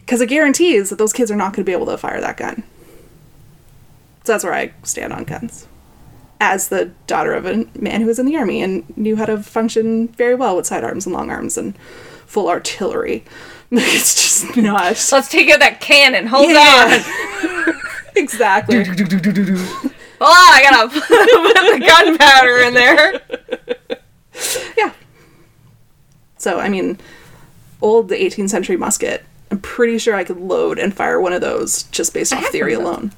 Because 0.00 0.20
it 0.20 0.28
guarantees 0.28 0.90
that 0.90 0.96
those 0.96 1.12
kids 1.12 1.30
are 1.30 1.36
not 1.36 1.52
going 1.52 1.64
to 1.64 1.68
be 1.68 1.72
able 1.72 1.86
to 1.86 1.98
fire 1.98 2.20
that 2.20 2.36
gun. 2.36 2.64
So 4.24 4.32
that's 4.32 4.44
where 4.44 4.54
I 4.54 4.72
stand 4.82 5.12
on 5.12 5.24
guns. 5.24 5.66
As 6.44 6.70
the 6.70 6.86
daughter 7.06 7.34
of 7.34 7.46
a 7.46 7.66
man 7.78 8.00
who 8.00 8.08
was 8.08 8.18
in 8.18 8.26
the 8.26 8.36
army 8.36 8.60
and 8.60 8.96
knew 8.96 9.14
how 9.14 9.26
to 9.26 9.40
function 9.40 10.08
very 10.08 10.34
well 10.34 10.56
with 10.56 10.66
sidearms 10.66 11.06
and 11.06 11.14
long 11.14 11.30
arms 11.30 11.56
and 11.56 11.78
full 12.26 12.48
artillery. 12.48 13.22
it's 13.70 14.16
just 14.16 14.56
not. 14.56 15.08
Let's 15.12 15.28
take 15.28 15.48
out 15.50 15.60
that 15.60 15.80
cannon. 15.80 16.26
Hold 16.26 16.50
on. 16.56 17.74
exactly. 18.16 18.78
Oh, 20.20 20.50
I 20.52 20.62
gotta 20.62 20.88
put 21.00 21.08
the 21.08 21.86
gunpowder 21.86 22.58
in 22.58 22.74
there. 22.74 23.20
Yeah. 24.76 24.92
So, 26.38 26.58
I 26.58 26.68
mean, 26.68 26.98
old 27.80 28.10
18th 28.10 28.50
century 28.50 28.76
musket. 28.76 29.24
I'm 29.52 29.60
pretty 29.60 29.98
sure 29.98 30.16
I 30.16 30.24
could 30.24 30.38
load 30.38 30.80
and 30.80 30.92
fire 30.92 31.20
one 31.20 31.32
of 31.32 31.40
those 31.40 31.84
just 31.84 32.12
based 32.12 32.32
off 32.32 32.46
theory 32.46 32.72
alone. 32.72 33.12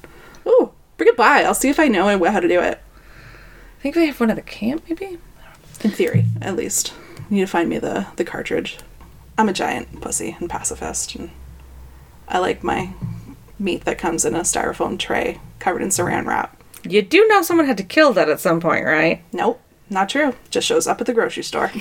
Ooh, 0.45 0.73
bring 0.97 1.09
it 1.09 1.17
by. 1.17 1.41
I'll 1.41 1.55
see 1.55 1.69
if 1.69 1.79
I 1.79 1.87
know 1.87 2.23
how 2.23 2.39
to 2.39 2.47
do 2.47 2.59
it. 2.59 2.81
I 3.85 3.87
think 3.87 3.97
they 3.97 4.07
have 4.07 4.19
one 4.19 4.31
at 4.31 4.35
the 4.35 4.41
camp, 4.41 4.83
maybe. 4.89 5.19
In 5.83 5.91
theory, 5.91 6.25
at 6.41 6.55
least. 6.55 6.91
You 7.29 7.35
need 7.35 7.41
to 7.41 7.47
find 7.47 7.69
me 7.69 7.77
the, 7.77 8.07
the 8.15 8.25
cartridge. 8.25 8.79
I'm 9.37 9.47
a 9.47 9.53
giant 9.53 10.01
pussy 10.01 10.35
and 10.39 10.49
pacifist, 10.49 11.13
and 11.13 11.29
I 12.27 12.39
like 12.39 12.63
my 12.63 12.93
meat 13.59 13.85
that 13.85 13.99
comes 13.99 14.25
in 14.25 14.33
a 14.33 14.39
styrofoam 14.39 14.97
tray 14.97 15.39
covered 15.59 15.83
in 15.83 15.89
saran 15.89 16.25
wrap. 16.25 16.59
You 16.81 17.03
do 17.03 17.27
know 17.27 17.43
someone 17.43 17.67
had 17.67 17.77
to 17.77 17.83
kill 17.83 18.11
that 18.13 18.27
at 18.27 18.39
some 18.39 18.59
point, 18.59 18.85
right? 18.85 19.21
Nope, 19.31 19.61
not 19.87 20.09
true. 20.09 20.33
Just 20.49 20.65
shows 20.65 20.87
up 20.87 20.99
at 20.99 21.05
the 21.05 21.13
grocery 21.13 21.43
store. 21.43 21.71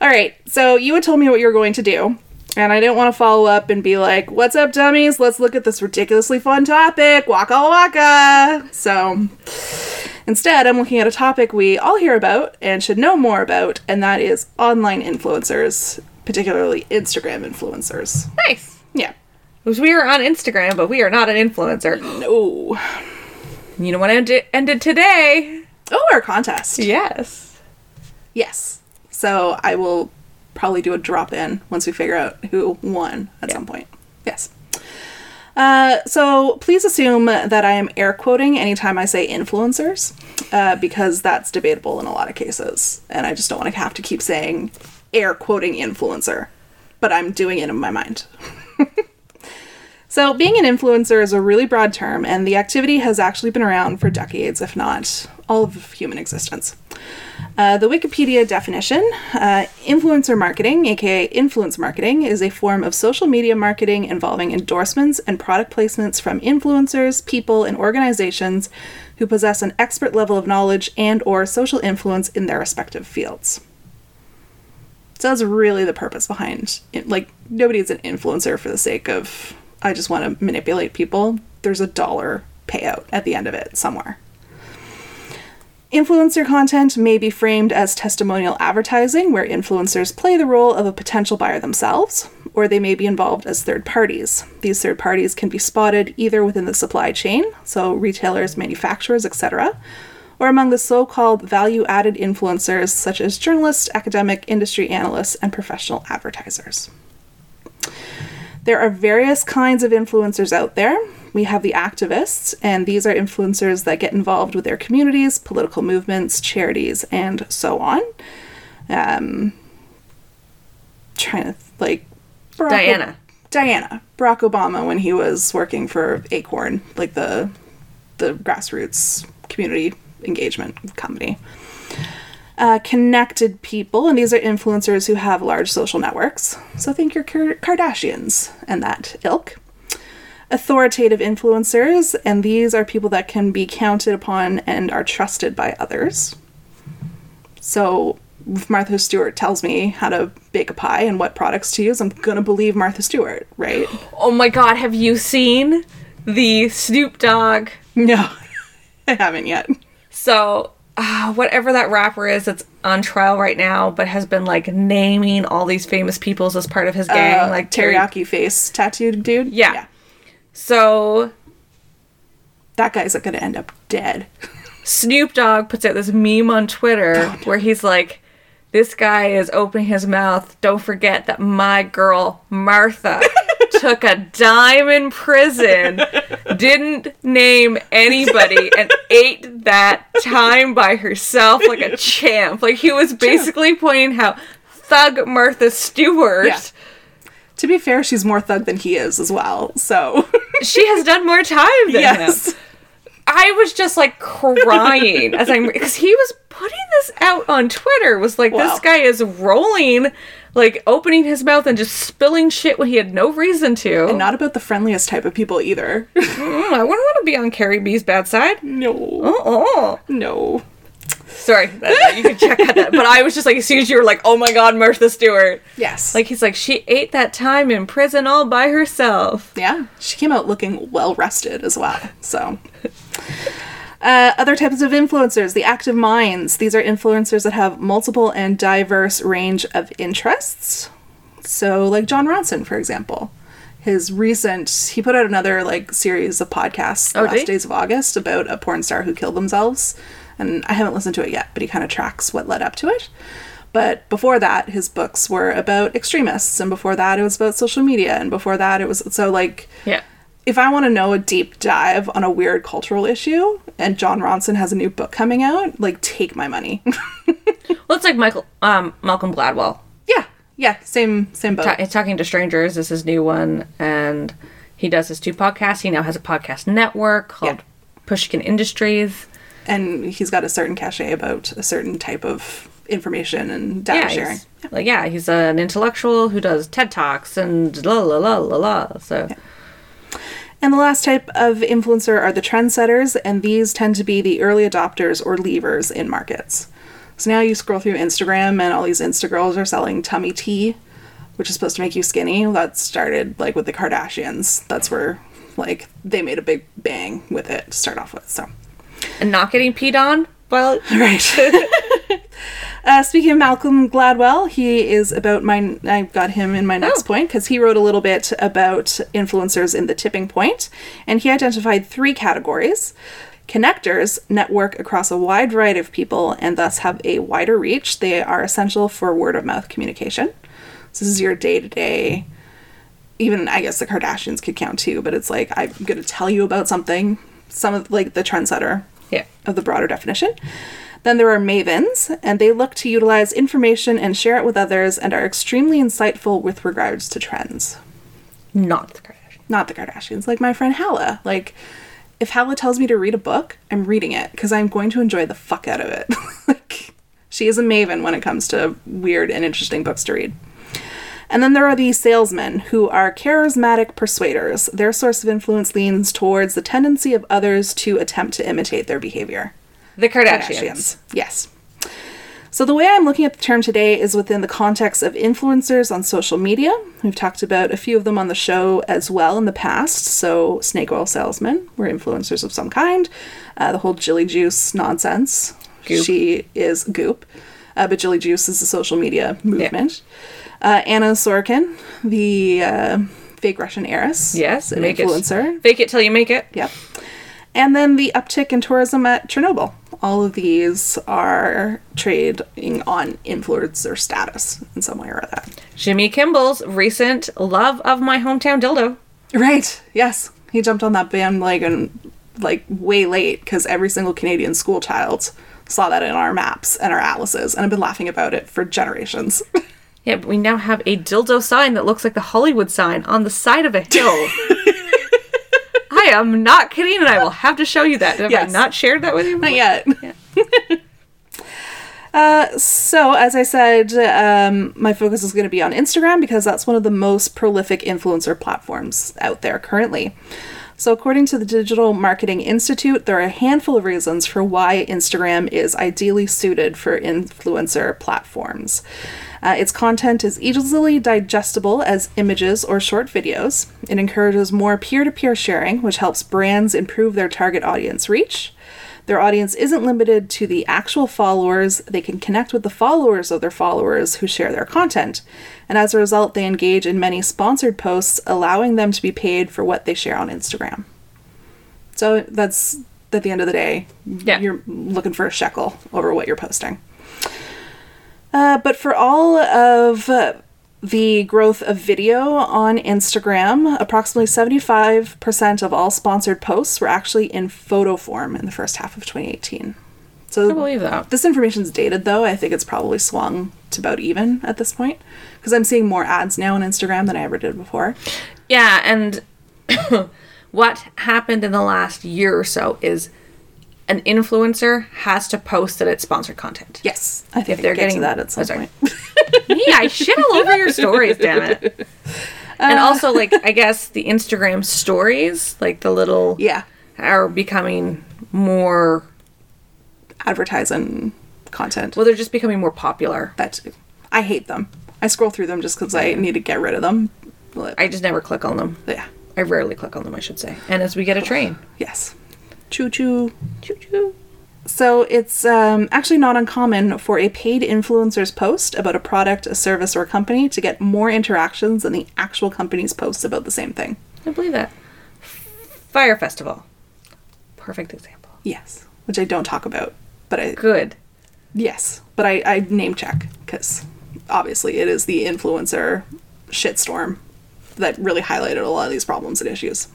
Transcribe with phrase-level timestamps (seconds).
[0.00, 2.16] All right, so you had told me what you were going to do,
[2.56, 5.20] and I didn't want to follow up and be like, "What's up, dummies?
[5.20, 9.28] Let's look at this ridiculously fun topic, waka waka." So
[10.26, 13.80] instead, I'm looking at a topic we all hear about and should know more about,
[13.88, 18.28] and that is online influencers, particularly Instagram influencers.
[18.48, 18.78] Nice.
[18.94, 19.12] Yeah.
[19.64, 22.00] Because we are on Instagram, but we are not an influencer.
[22.00, 22.78] No.
[23.78, 25.62] You know what ended, ended today?
[25.90, 26.78] Oh, our contest.
[26.78, 27.60] Yes.
[28.34, 28.80] Yes.
[29.10, 30.10] So I will
[30.58, 33.54] probably do a drop in once we figure out who won at Yeah.
[33.54, 33.86] some point.
[34.26, 34.50] Yes.
[35.56, 40.12] Uh, so please assume that I am air quoting anytime I say influencers.
[40.52, 43.02] uh, because that's debatable in a lot of cases.
[43.10, 44.70] And I just don't want to have to keep saying
[45.12, 46.46] air quoting influencer,
[47.00, 48.24] but I'm doing it in my mind.
[50.08, 53.62] so, being an influencer is a really broad term, and the activity has actually been
[53.62, 56.76] around for decades, if not all of human existence.
[57.56, 63.26] Uh, the Wikipedia definition uh, influencer marketing, aka influence marketing, is a form of social
[63.26, 68.70] media marketing involving endorsements and product placements from influencers, people, and organizations
[69.16, 73.60] who possess an expert level of knowledge and or social influence in their respective fields.
[75.18, 77.08] So that's really the purpose behind it.
[77.08, 81.38] Like nobody is an influencer for the sake of I just want to manipulate people.
[81.62, 84.18] There's a dollar payout at the end of it somewhere.
[85.92, 90.92] Influencer content may be framed as testimonial advertising, where influencers play the role of a
[90.92, 94.44] potential buyer themselves, or they may be involved as third parties.
[94.60, 99.80] These third parties can be spotted either within the supply chain, so retailers, manufacturers, etc.,
[100.38, 105.54] or among the so called value added influencers, such as journalists, academic, industry analysts, and
[105.54, 106.90] professional advertisers.
[108.64, 110.98] There are various kinds of influencers out there.
[111.32, 115.82] We have the activists, and these are influencers that get involved with their communities, political
[115.82, 118.00] movements, charities, and so on.
[118.88, 119.52] Um,
[121.16, 122.04] trying to like
[122.52, 123.16] Barack Diana.
[123.50, 127.50] Diana, Barack Obama, when he was working for Acorn, like the
[128.18, 131.38] the grassroots community engagement company.
[132.56, 136.58] Uh, connected people, and these are influencers who have large social networks.
[136.76, 139.58] So think your Kardashians and that ilk.
[140.50, 145.76] Authoritative influencers, and these are people that can be counted upon and are trusted by
[145.78, 146.36] others.
[147.60, 148.18] So
[148.50, 152.00] if Martha Stewart tells me how to bake a pie and what products to use,
[152.00, 153.86] I'm gonna believe Martha Stewart, right?
[154.16, 155.84] Oh my god, have you seen
[156.24, 157.68] the Snoop Dogg?
[157.94, 158.30] No,
[159.08, 159.68] I haven't yet.
[160.10, 164.68] So, uh, whatever that rapper is that's on trial right now, but has been like
[164.68, 167.94] naming all these famous peoples as part of his gang, Uh, like Terry.
[167.94, 169.48] teriyaki face tattooed dude.
[169.52, 169.84] Yeah.
[170.60, 171.30] So,
[172.74, 174.26] that guy's gonna end up dead.
[174.82, 178.20] Snoop Dogg puts out this meme on Twitter where he's like,
[178.72, 180.60] This guy is opening his mouth.
[180.60, 183.22] Don't forget that my girl, Martha,
[183.70, 186.00] took a dime in prison,
[186.56, 192.62] didn't name anybody, and ate that time by herself like a champ.
[192.62, 194.36] Like he was basically pointing how
[194.70, 196.48] thug Martha Stewart.
[196.48, 196.60] Yeah.
[197.58, 199.72] To be fair, she's more thug than he is as well.
[199.76, 200.28] So
[200.62, 202.54] She has done more time than yes, him.
[203.26, 208.18] I was just like crying as I'm because he was putting this out on Twitter.
[208.18, 208.68] Was like Wow.
[208.70, 210.06] this guy is rolling,
[210.54, 214.08] like opening his mouth and just spilling shit when he had no reason to.
[214.08, 216.08] and not about the friendliest type of people either.
[216.16, 218.62] Mm, I wouldn't want to be on Cardi B's bad side.
[218.62, 218.92] no,
[219.22, 220.62] Oh, no.
[221.28, 222.92] Sorry, that, that- you can check out that.
[222.92, 225.08] But I was just like, as soon as you were like, "Oh my God, Martha
[225.10, 229.52] Stewart," Yes, like he's like, she ate that time in prison all by herself.
[229.56, 232.00] yeah, she came out looking well rested as well.
[232.20, 232.58] So.
[234.00, 236.58] Uh, other types of influencers, the active minds.
[236.58, 240.88] These are influencers that have multiple and diverse range of interests.
[241.42, 243.32] So, like Jon Ronson, for example,
[243.80, 247.72] his recent he put out another like series of podcasts the Oh, last days of
[247.72, 249.96] August about a porn star who killed themselves,
[250.38, 252.76] and I haven't listened to it yet, but he kind of tracks what led up
[252.76, 253.08] to it.
[253.72, 257.82] But before that, his books were about extremists, and before that, it was about social
[257.82, 260.00] media, and before that, it was so like Yeah.
[260.46, 264.20] if I want to know a deep dive on a weird cultural issue, and Jon
[264.20, 266.82] Ronson has a new book coming out, like take my money.
[267.86, 269.78] Well, it's like Michael, um, Malcolm Gladwell.
[270.06, 270.24] yeah,
[270.56, 271.64] yeah, same same boat.
[271.64, 274.34] Ta- Talking to Strangers is his new one, and
[274.76, 275.80] he does his two podcasts.
[275.82, 277.62] He now has a podcast network called Yeah.
[278.06, 279.26] Pushkin Industries.
[279.68, 284.08] And he's got a certain cachet about a certain type of information and data yeah,
[284.08, 284.38] sharing.
[284.38, 288.56] he's, like yeah, he's an intellectual who does TED talks and la la la la
[288.56, 288.98] la.
[288.98, 289.28] So
[290.60, 294.42] And the last type of influencer are the trendsetters, and these tend to be the
[294.42, 296.68] early adopters or leavers in markets.
[297.16, 300.76] So now you scroll through Instagram, and all these Insta girls are selling tummy tea,
[301.36, 302.44] which is supposed to make you skinny.
[302.44, 304.66] That started like with the Kardashians.
[304.66, 305.20] That's where
[305.56, 308.28] like they made a big bang with it to start off with.
[308.28, 308.48] So
[309.20, 310.26] and not getting peed on.
[310.50, 311.22] Well, Right.
[312.84, 315.78] uh, speaking of Malcolm Gladwell, he is about my.
[315.84, 317.06] I got him in my next Oh.
[317.08, 320.70] point because he wrote a little bit about influencers in the tipping point,
[321.06, 322.94] and he identified three categories.
[323.46, 327.98] Connectors network across a wide variety of people and thus have a wider reach.
[328.00, 330.34] They are essential for word of mouth communication.
[330.92, 332.26] So this is your day to day.
[333.18, 336.44] Even I guess the Kardashians could count too, but it's like I'm gonna tell you
[336.44, 337.16] about something.
[337.48, 339.24] Some of like the trendsetter Yeah.
[339.46, 340.32] of the broader definition.
[341.04, 344.98] Then there are mavens, and they look to utilize information and share it with others
[344.98, 347.76] and are extremely insightful with regards to trends.
[348.52, 349.48] Not the Kardashians.
[349.48, 351.20] Not the Kardashians, like my friend Hala.
[351.24, 351.54] Like,
[352.18, 355.00] if Hala tells me to read a book, I'm reading it because I'm going to
[355.00, 356.12] enjoy the fuck out of it.
[356.48, 356.92] like,
[357.28, 360.32] she is a maven when it comes to weird and interesting books to read.
[361.30, 364.66] And then there are the salesmen who are charismatic persuaders.
[364.72, 369.00] Their source of influence leans towards the tendency of others to attempt to imitate their
[369.00, 369.54] behavior.
[369.96, 370.60] The Kardashians.
[370.60, 370.96] Kardashians.
[371.12, 371.48] Yes.
[372.50, 375.94] So the way I'm looking at the term today is within the context of influencers
[375.94, 376.72] on social media.
[377.02, 380.06] We've talked about a few of them on the show as well in the past.
[380.06, 383.08] So snake oil salesmen were influencers of some kind.
[383.56, 385.54] Uh, the whole Jilly Juice nonsense.
[385.84, 386.04] Goop.
[386.04, 387.26] She is goop.
[387.76, 390.02] Uh, but Jilly Juice is a social media movement.
[390.60, 392.98] Uh, Anna Sorokin, the uh,
[393.36, 394.34] fake Russian heiress.
[394.34, 395.56] Yes, an influencer.
[395.56, 395.62] it.
[395.62, 396.46] Fake it till you make it.
[396.54, 396.70] Yep.
[397.54, 399.72] And then the uptick in tourism at Chernobyl.
[400.00, 405.42] All of these are trading on influencer status in some way or other.
[405.74, 408.96] Jimmy Kimmel's recent love of my hometown dildo.
[409.34, 409.82] Right.
[409.92, 410.30] Yes.
[410.52, 415.32] He jumped on that bandwagon like way late because every single Canadian school child
[415.66, 418.64] saw that in our maps and our atlases and have been laughing about it for
[418.64, 419.42] generations.
[420.08, 423.24] Yeah, but we now have a dildo sign that looks like the Hollywood sign on
[423.24, 423.88] the side of a hill.
[425.90, 428.18] I am not kidding, and I will have to show you that.
[428.18, 428.48] Have Yes.
[428.48, 429.38] I not shared that with you?
[429.38, 429.86] Not yet.
[432.14, 436.42] uh, so, as I said, um, my focus is going to be on Instagram because
[436.42, 440.16] that's one of the most prolific influencer platforms out there currently.
[440.80, 444.86] So, according to the Digital Marketing Institute, there are a handful of reasons for why
[444.88, 448.84] Instagram is ideally suited for influencer platforms.
[449.42, 453.66] Uh, its content is easily digestible as images or short videos.
[453.88, 458.54] It encourages more peer to peer sharing, which helps brands improve their target audience reach.
[459.08, 463.40] Their audience isn't limited to the actual followers, they can connect with the followers of
[463.40, 465.22] their followers who share their content.
[465.66, 469.50] And as a result, they engage in many sponsored posts, allowing them to be paid
[469.50, 470.84] for what they share on Instagram.
[471.96, 472.76] So that's
[473.10, 474.40] at the end of the day, Yeah.
[474.40, 476.78] you're looking for a shekel over what you're posting.
[478.34, 480.34] Uh, but for all of uh,
[480.82, 487.48] the growth of video on Instagram, approximately 75% of all sponsored posts were actually in
[487.48, 489.74] photo form in the first half of 2018.
[490.30, 491.10] So I believe that.
[491.10, 492.24] this information's dated though.
[492.24, 495.00] I think it's probably swung to about even at this point
[495.38, 497.94] because I'm seeing more ads now on Instagram than I ever did before.
[498.48, 499.22] Yeah, and
[500.50, 503.10] what happened in the last year or so is
[503.88, 506.80] an influencer has to post that it's sponsored content.
[506.84, 508.70] Yes, I think If they're get getting- that at some oh, point.
[509.48, 511.86] yeah, I shit all over your stories, damn it.
[512.58, 516.64] and uh, also, like, I guess the Instagram stories, like the little, yeah,
[516.98, 519.04] are becoming more.
[520.26, 521.12] advertising
[521.50, 521.96] content.
[521.96, 523.32] Well, they're just becoming more popular.
[523.36, 523.60] that
[524.12, 524.68] I hate them.
[525.00, 527.10] I scroll through them just because I need to get rid of them.
[527.52, 528.76] But, I just never click on them.
[528.86, 530.56] yeah, I rarely click on them, I should say.
[530.68, 532.14] And as we get a train, yes.
[532.70, 533.32] Choo choo.
[533.62, 534.14] choo choo.
[534.66, 539.54] So it's um, actually not uncommon for a paid influencer's post about a product, a
[539.54, 543.50] service, or a company to get more interactions than the actual company's posts about the
[543.50, 543.96] same thing.
[544.26, 544.70] I believe that.
[545.22, 546.64] Fyre Festival.
[547.56, 548.30] Perfect example.
[548.42, 549.94] Yes, which I don't talk about,
[550.28, 550.96] but I Good.
[551.54, 553.86] yes, but I, I name check because
[554.28, 556.02] obviously it is the influencer
[556.48, 557.16] shitstorm
[557.76, 559.88] that really highlighted a lot of these problems and issues.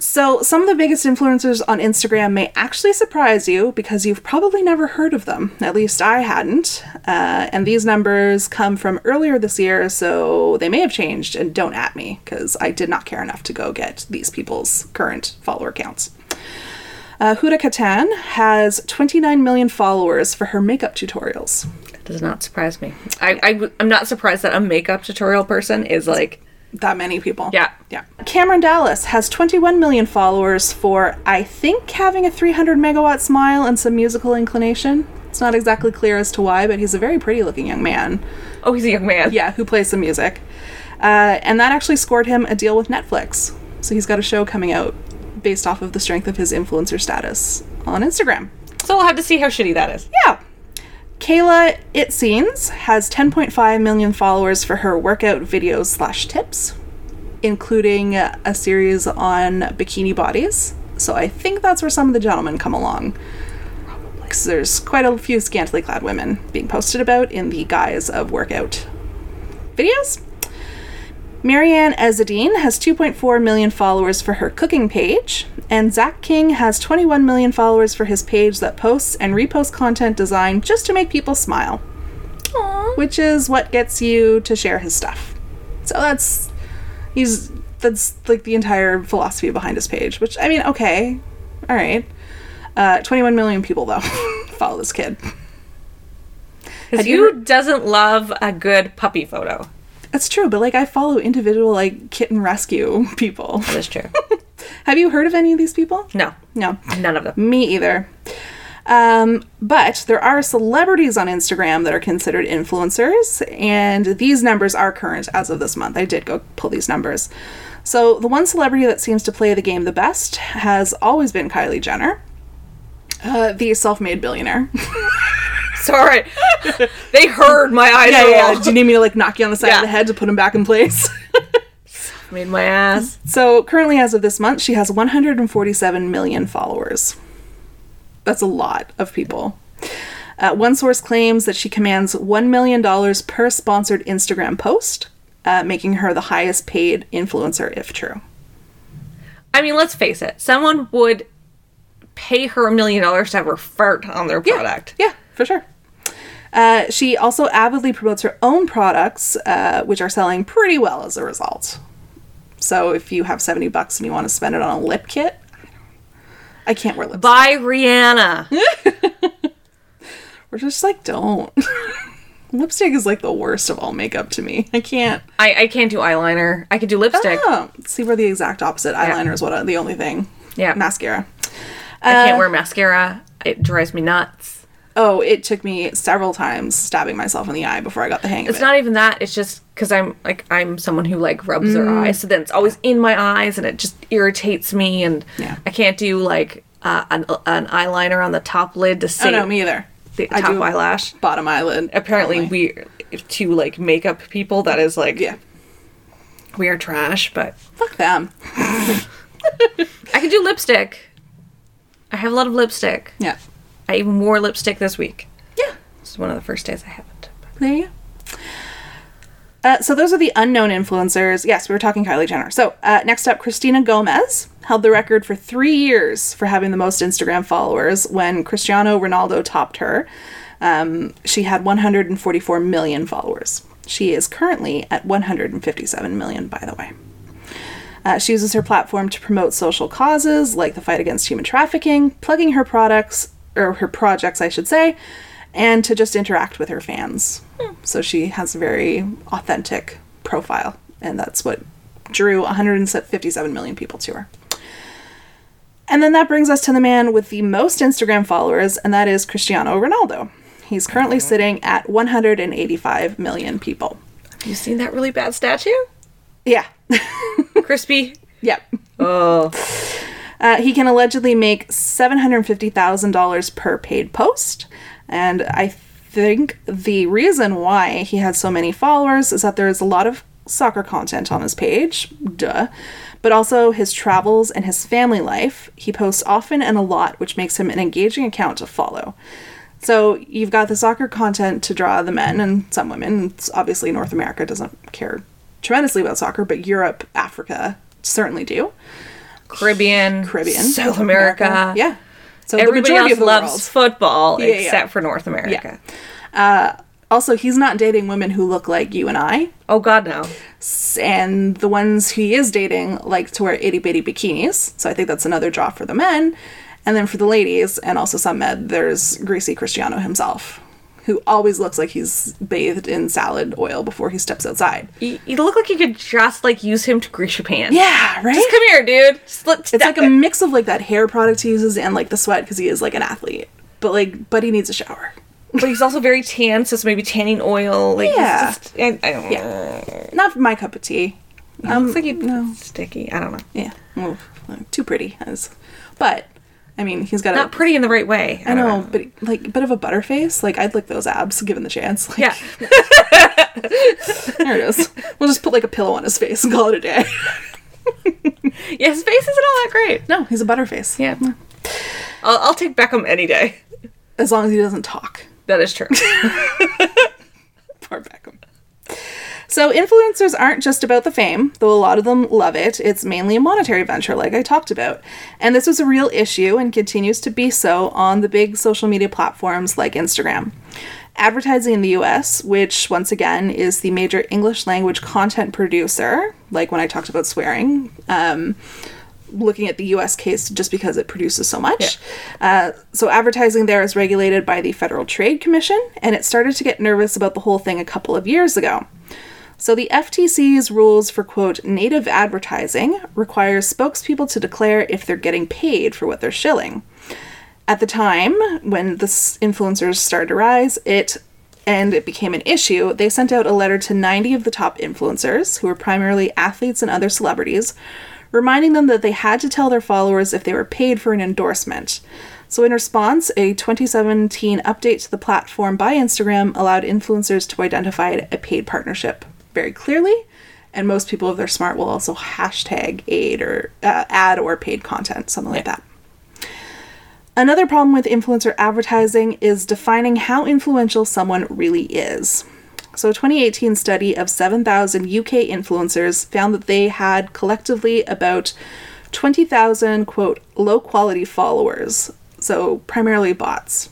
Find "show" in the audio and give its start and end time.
44.22-44.44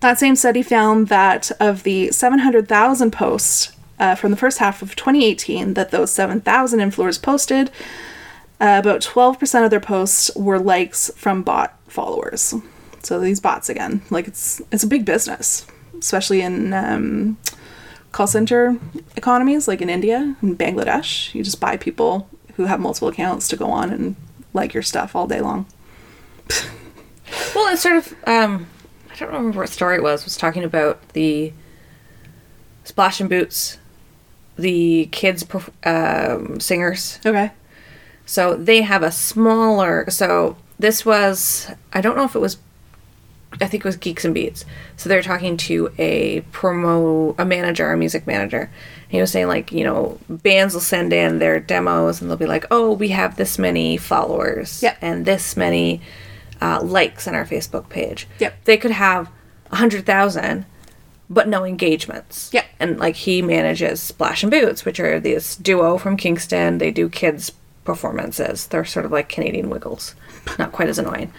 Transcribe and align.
That 0.00 0.18
same 0.18 0.36
study 0.36 0.62
found 0.62 1.08
that 1.08 1.50
of 1.58 1.82
the 1.84 2.10
700,000 2.10 3.10
posts 3.12 3.72
uh, 3.98 4.14
from 4.14 4.30
the 4.30 4.36
first 4.36 4.58
half 4.58 4.82
of 4.82 4.96
2018 4.96 5.74
that 5.74 5.90
those 5.90 6.12
7,000 6.12 6.80
influencers 6.80 7.20
posted, 7.20 7.70
uh, 8.60 8.76
about 8.80 9.00
12% 9.00 9.64
of 9.64 9.70
their 9.70 9.80
posts 9.80 10.30
were 10.34 10.58
likes 10.58 11.10
from 11.16 11.42
bot 11.42 11.78
followers. 11.88 12.54
So 13.02 13.20
these 13.20 13.40
bots 13.40 13.68
again, 13.68 14.02
like 14.10 14.26
it's 14.26 14.60
it's 14.72 14.82
a 14.82 14.86
big 14.88 15.04
business, 15.04 15.64
especially 15.98 16.40
in 16.40 16.72
um, 16.72 17.38
call 18.10 18.26
center 18.26 18.78
economies 19.14 19.68
like 19.68 19.80
in 19.80 19.88
India 19.88 20.36
and 20.40 20.58
Bangladesh. 20.58 21.32
You 21.32 21.44
just 21.44 21.60
buy 21.60 21.76
people 21.76 22.28
who 22.54 22.64
have 22.64 22.80
multiple 22.80 23.08
accounts 23.08 23.46
to 23.48 23.56
go 23.56 23.70
on 23.70 23.90
and 23.90 24.16
like 24.54 24.74
your 24.74 24.82
stuff 24.82 25.14
all 25.14 25.26
day 25.26 25.40
long. 25.40 25.66
Well, 27.54 27.72
it's 27.72 27.82
sort 27.82 27.96
of 27.96 28.14
um, 28.26 28.66
I 29.10 29.16
don't 29.16 29.28
remember 29.28 29.60
what 29.60 29.68
story 29.68 29.96
it 29.96 30.02
was. 30.02 30.24
Was 30.24 30.36
talking 30.36 30.64
about 30.64 31.08
the 31.10 31.52
Splash 32.84 33.20
and 33.20 33.28
Boots, 33.28 33.78
the 34.56 35.06
kids 35.12 35.44
um, 35.84 36.60
singers. 36.60 37.18
Okay. 37.24 37.50
So 38.24 38.54
they 38.54 38.82
have 38.82 39.02
a 39.02 39.12
smaller. 39.12 40.06
So 40.10 40.56
this 40.78 41.04
was 41.06 41.70
I 41.92 42.00
don't 42.00 42.16
know 42.16 42.24
if 42.24 42.34
it 42.34 42.40
was. 42.40 42.58
I 43.60 43.66
think 43.68 43.84
it 43.84 43.88
was 43.88 43.96
Geeks 43.96 44.24
and 44.24 44.34
Beats. 44.34 44.66
So 44.96 45.08
they're 45.08 45.22
talking 45.22 45.56
to 45.58 45.90
a 45.96 46.42
promo, 46.52 47.34
a 47.38 47.44
manager, 47.44 47.90
a 47.90 47.96
music 47.96 48.26
manager. 48.26 48.62
And 49.04 49.12
he 49.12 49.20
was 49.20 49.30
saying 49.30 49.46
like, 49.46 49.72
you 49.72 49.82
know, 49.84 50.18
bands 50.28 50.74
will 50.74 50.80
send 50.82 51.12
in 51.12 51.38
their 51.38 51.58
demos 51.60 52.20
and 52.20 52.28
they'll 52.28 52.36
be 52.36 52.44
like, 52.46 52.66
oh, 52.70 52.92
we 52.92 53.08
have 53.08 53.36
this 53.36 53.58
many 53.58 53.96
followers 53.96 54.82
Yep. 54.82 54.98
and 55.00 55.24
this 55.24 55.56
many 55.56 56.02
uh, 56.60 56.82
likes 56.82 57.26
on 57.26 57.34
our 57.34 57.46
Facebook 57.46 57.88
page. 57.88 58.26
Yep. 58.40 58.64
They 58.64 58.76
could 58.76 58.90
have 58.90 59.30
a 59.70 59.76
hundred 59.76 60.04
thousand, 60.04 60.66
but 61.28 61.48
no 61.48 61.64
engagements. 61.64 62.50
Yeah. 62.52 62.64
And 62.78 62.98
like 62.98 63.16
he 63.16 63.42
manages 63.42 64.00
Splash 64.02 64.42
and 64.42 64.50
Boots, 64.50 64.84
which 64.84 65.00
are 65.00 65.18
this 65.20 65.56
duo 65.56 65.98
from 65.98 66.16
Kingston. 66.16 66.78
They 66.78 66.90
do 66.90 67.08
kids 67.08 67.52
performances. 67.84 68.66
They're 68.66 68.84
sort 68.84 69.06
of 69.06 69.12
like 69.12 69.28
Canadian 69.28 69.70
Wiggles, 69.70 70.14
not 70.58 70.72
quite 70.72 70.88
as 70.88 70.98
annoying. 70.98 71.32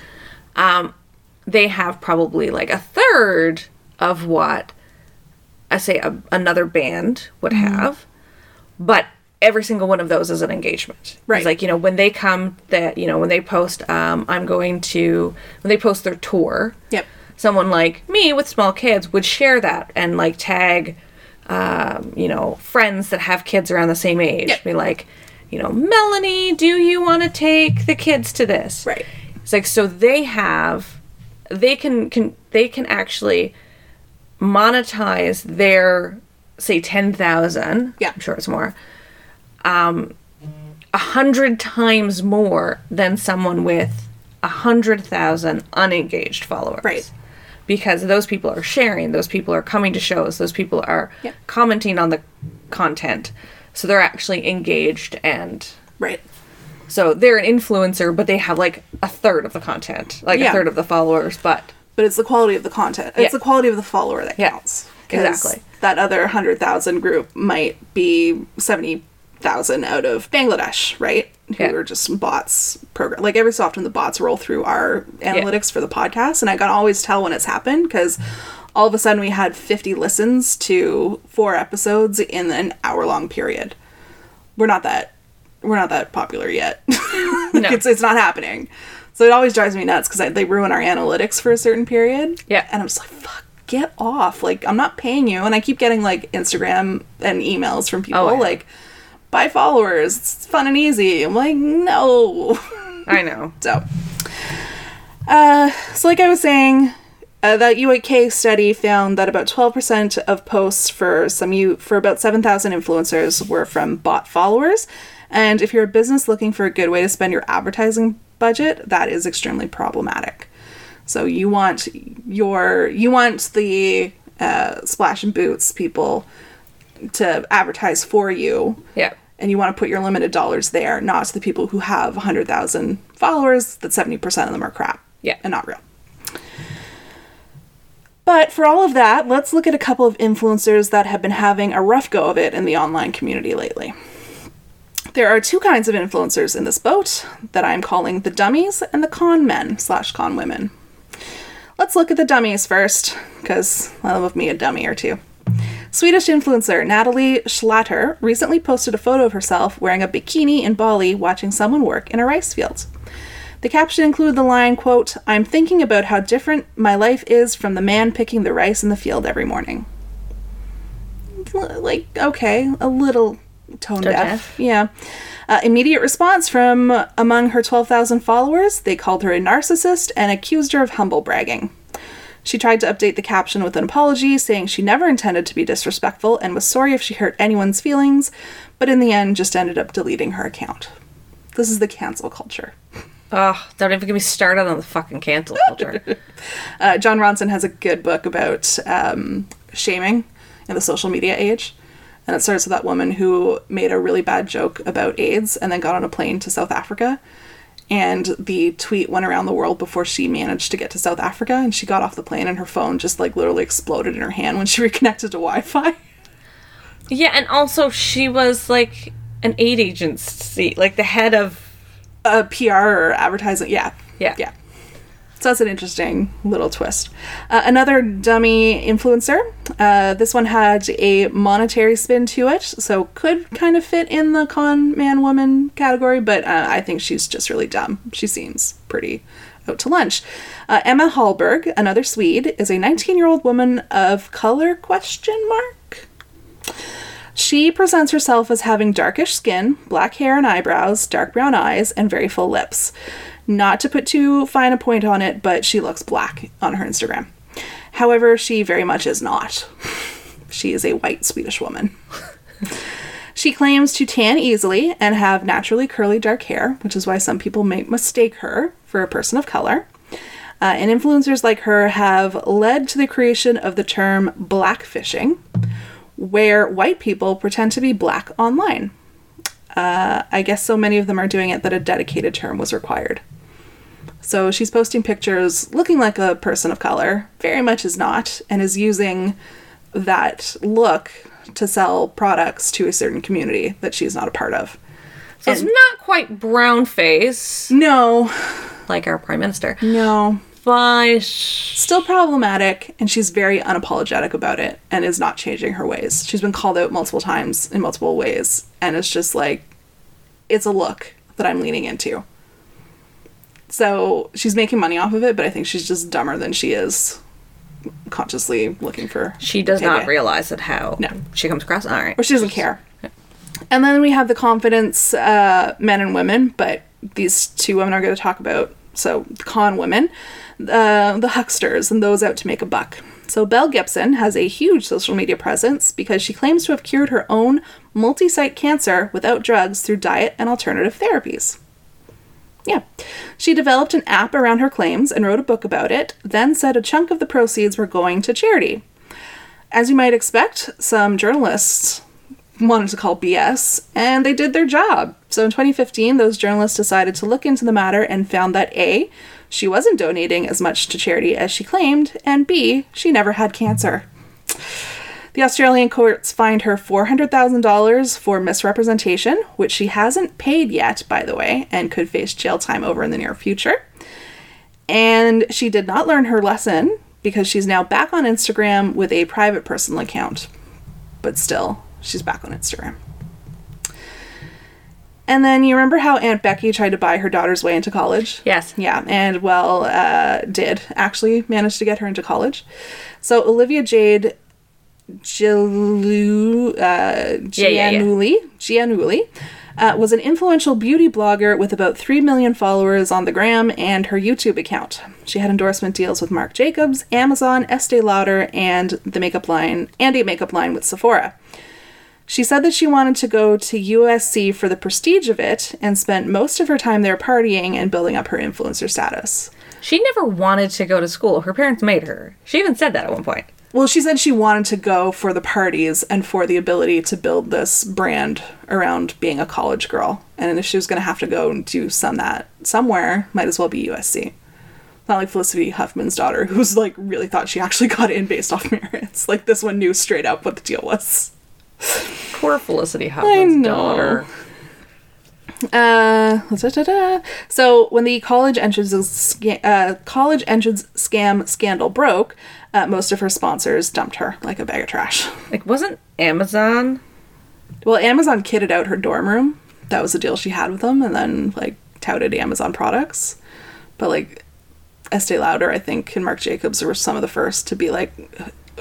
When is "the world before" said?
209.46-210.04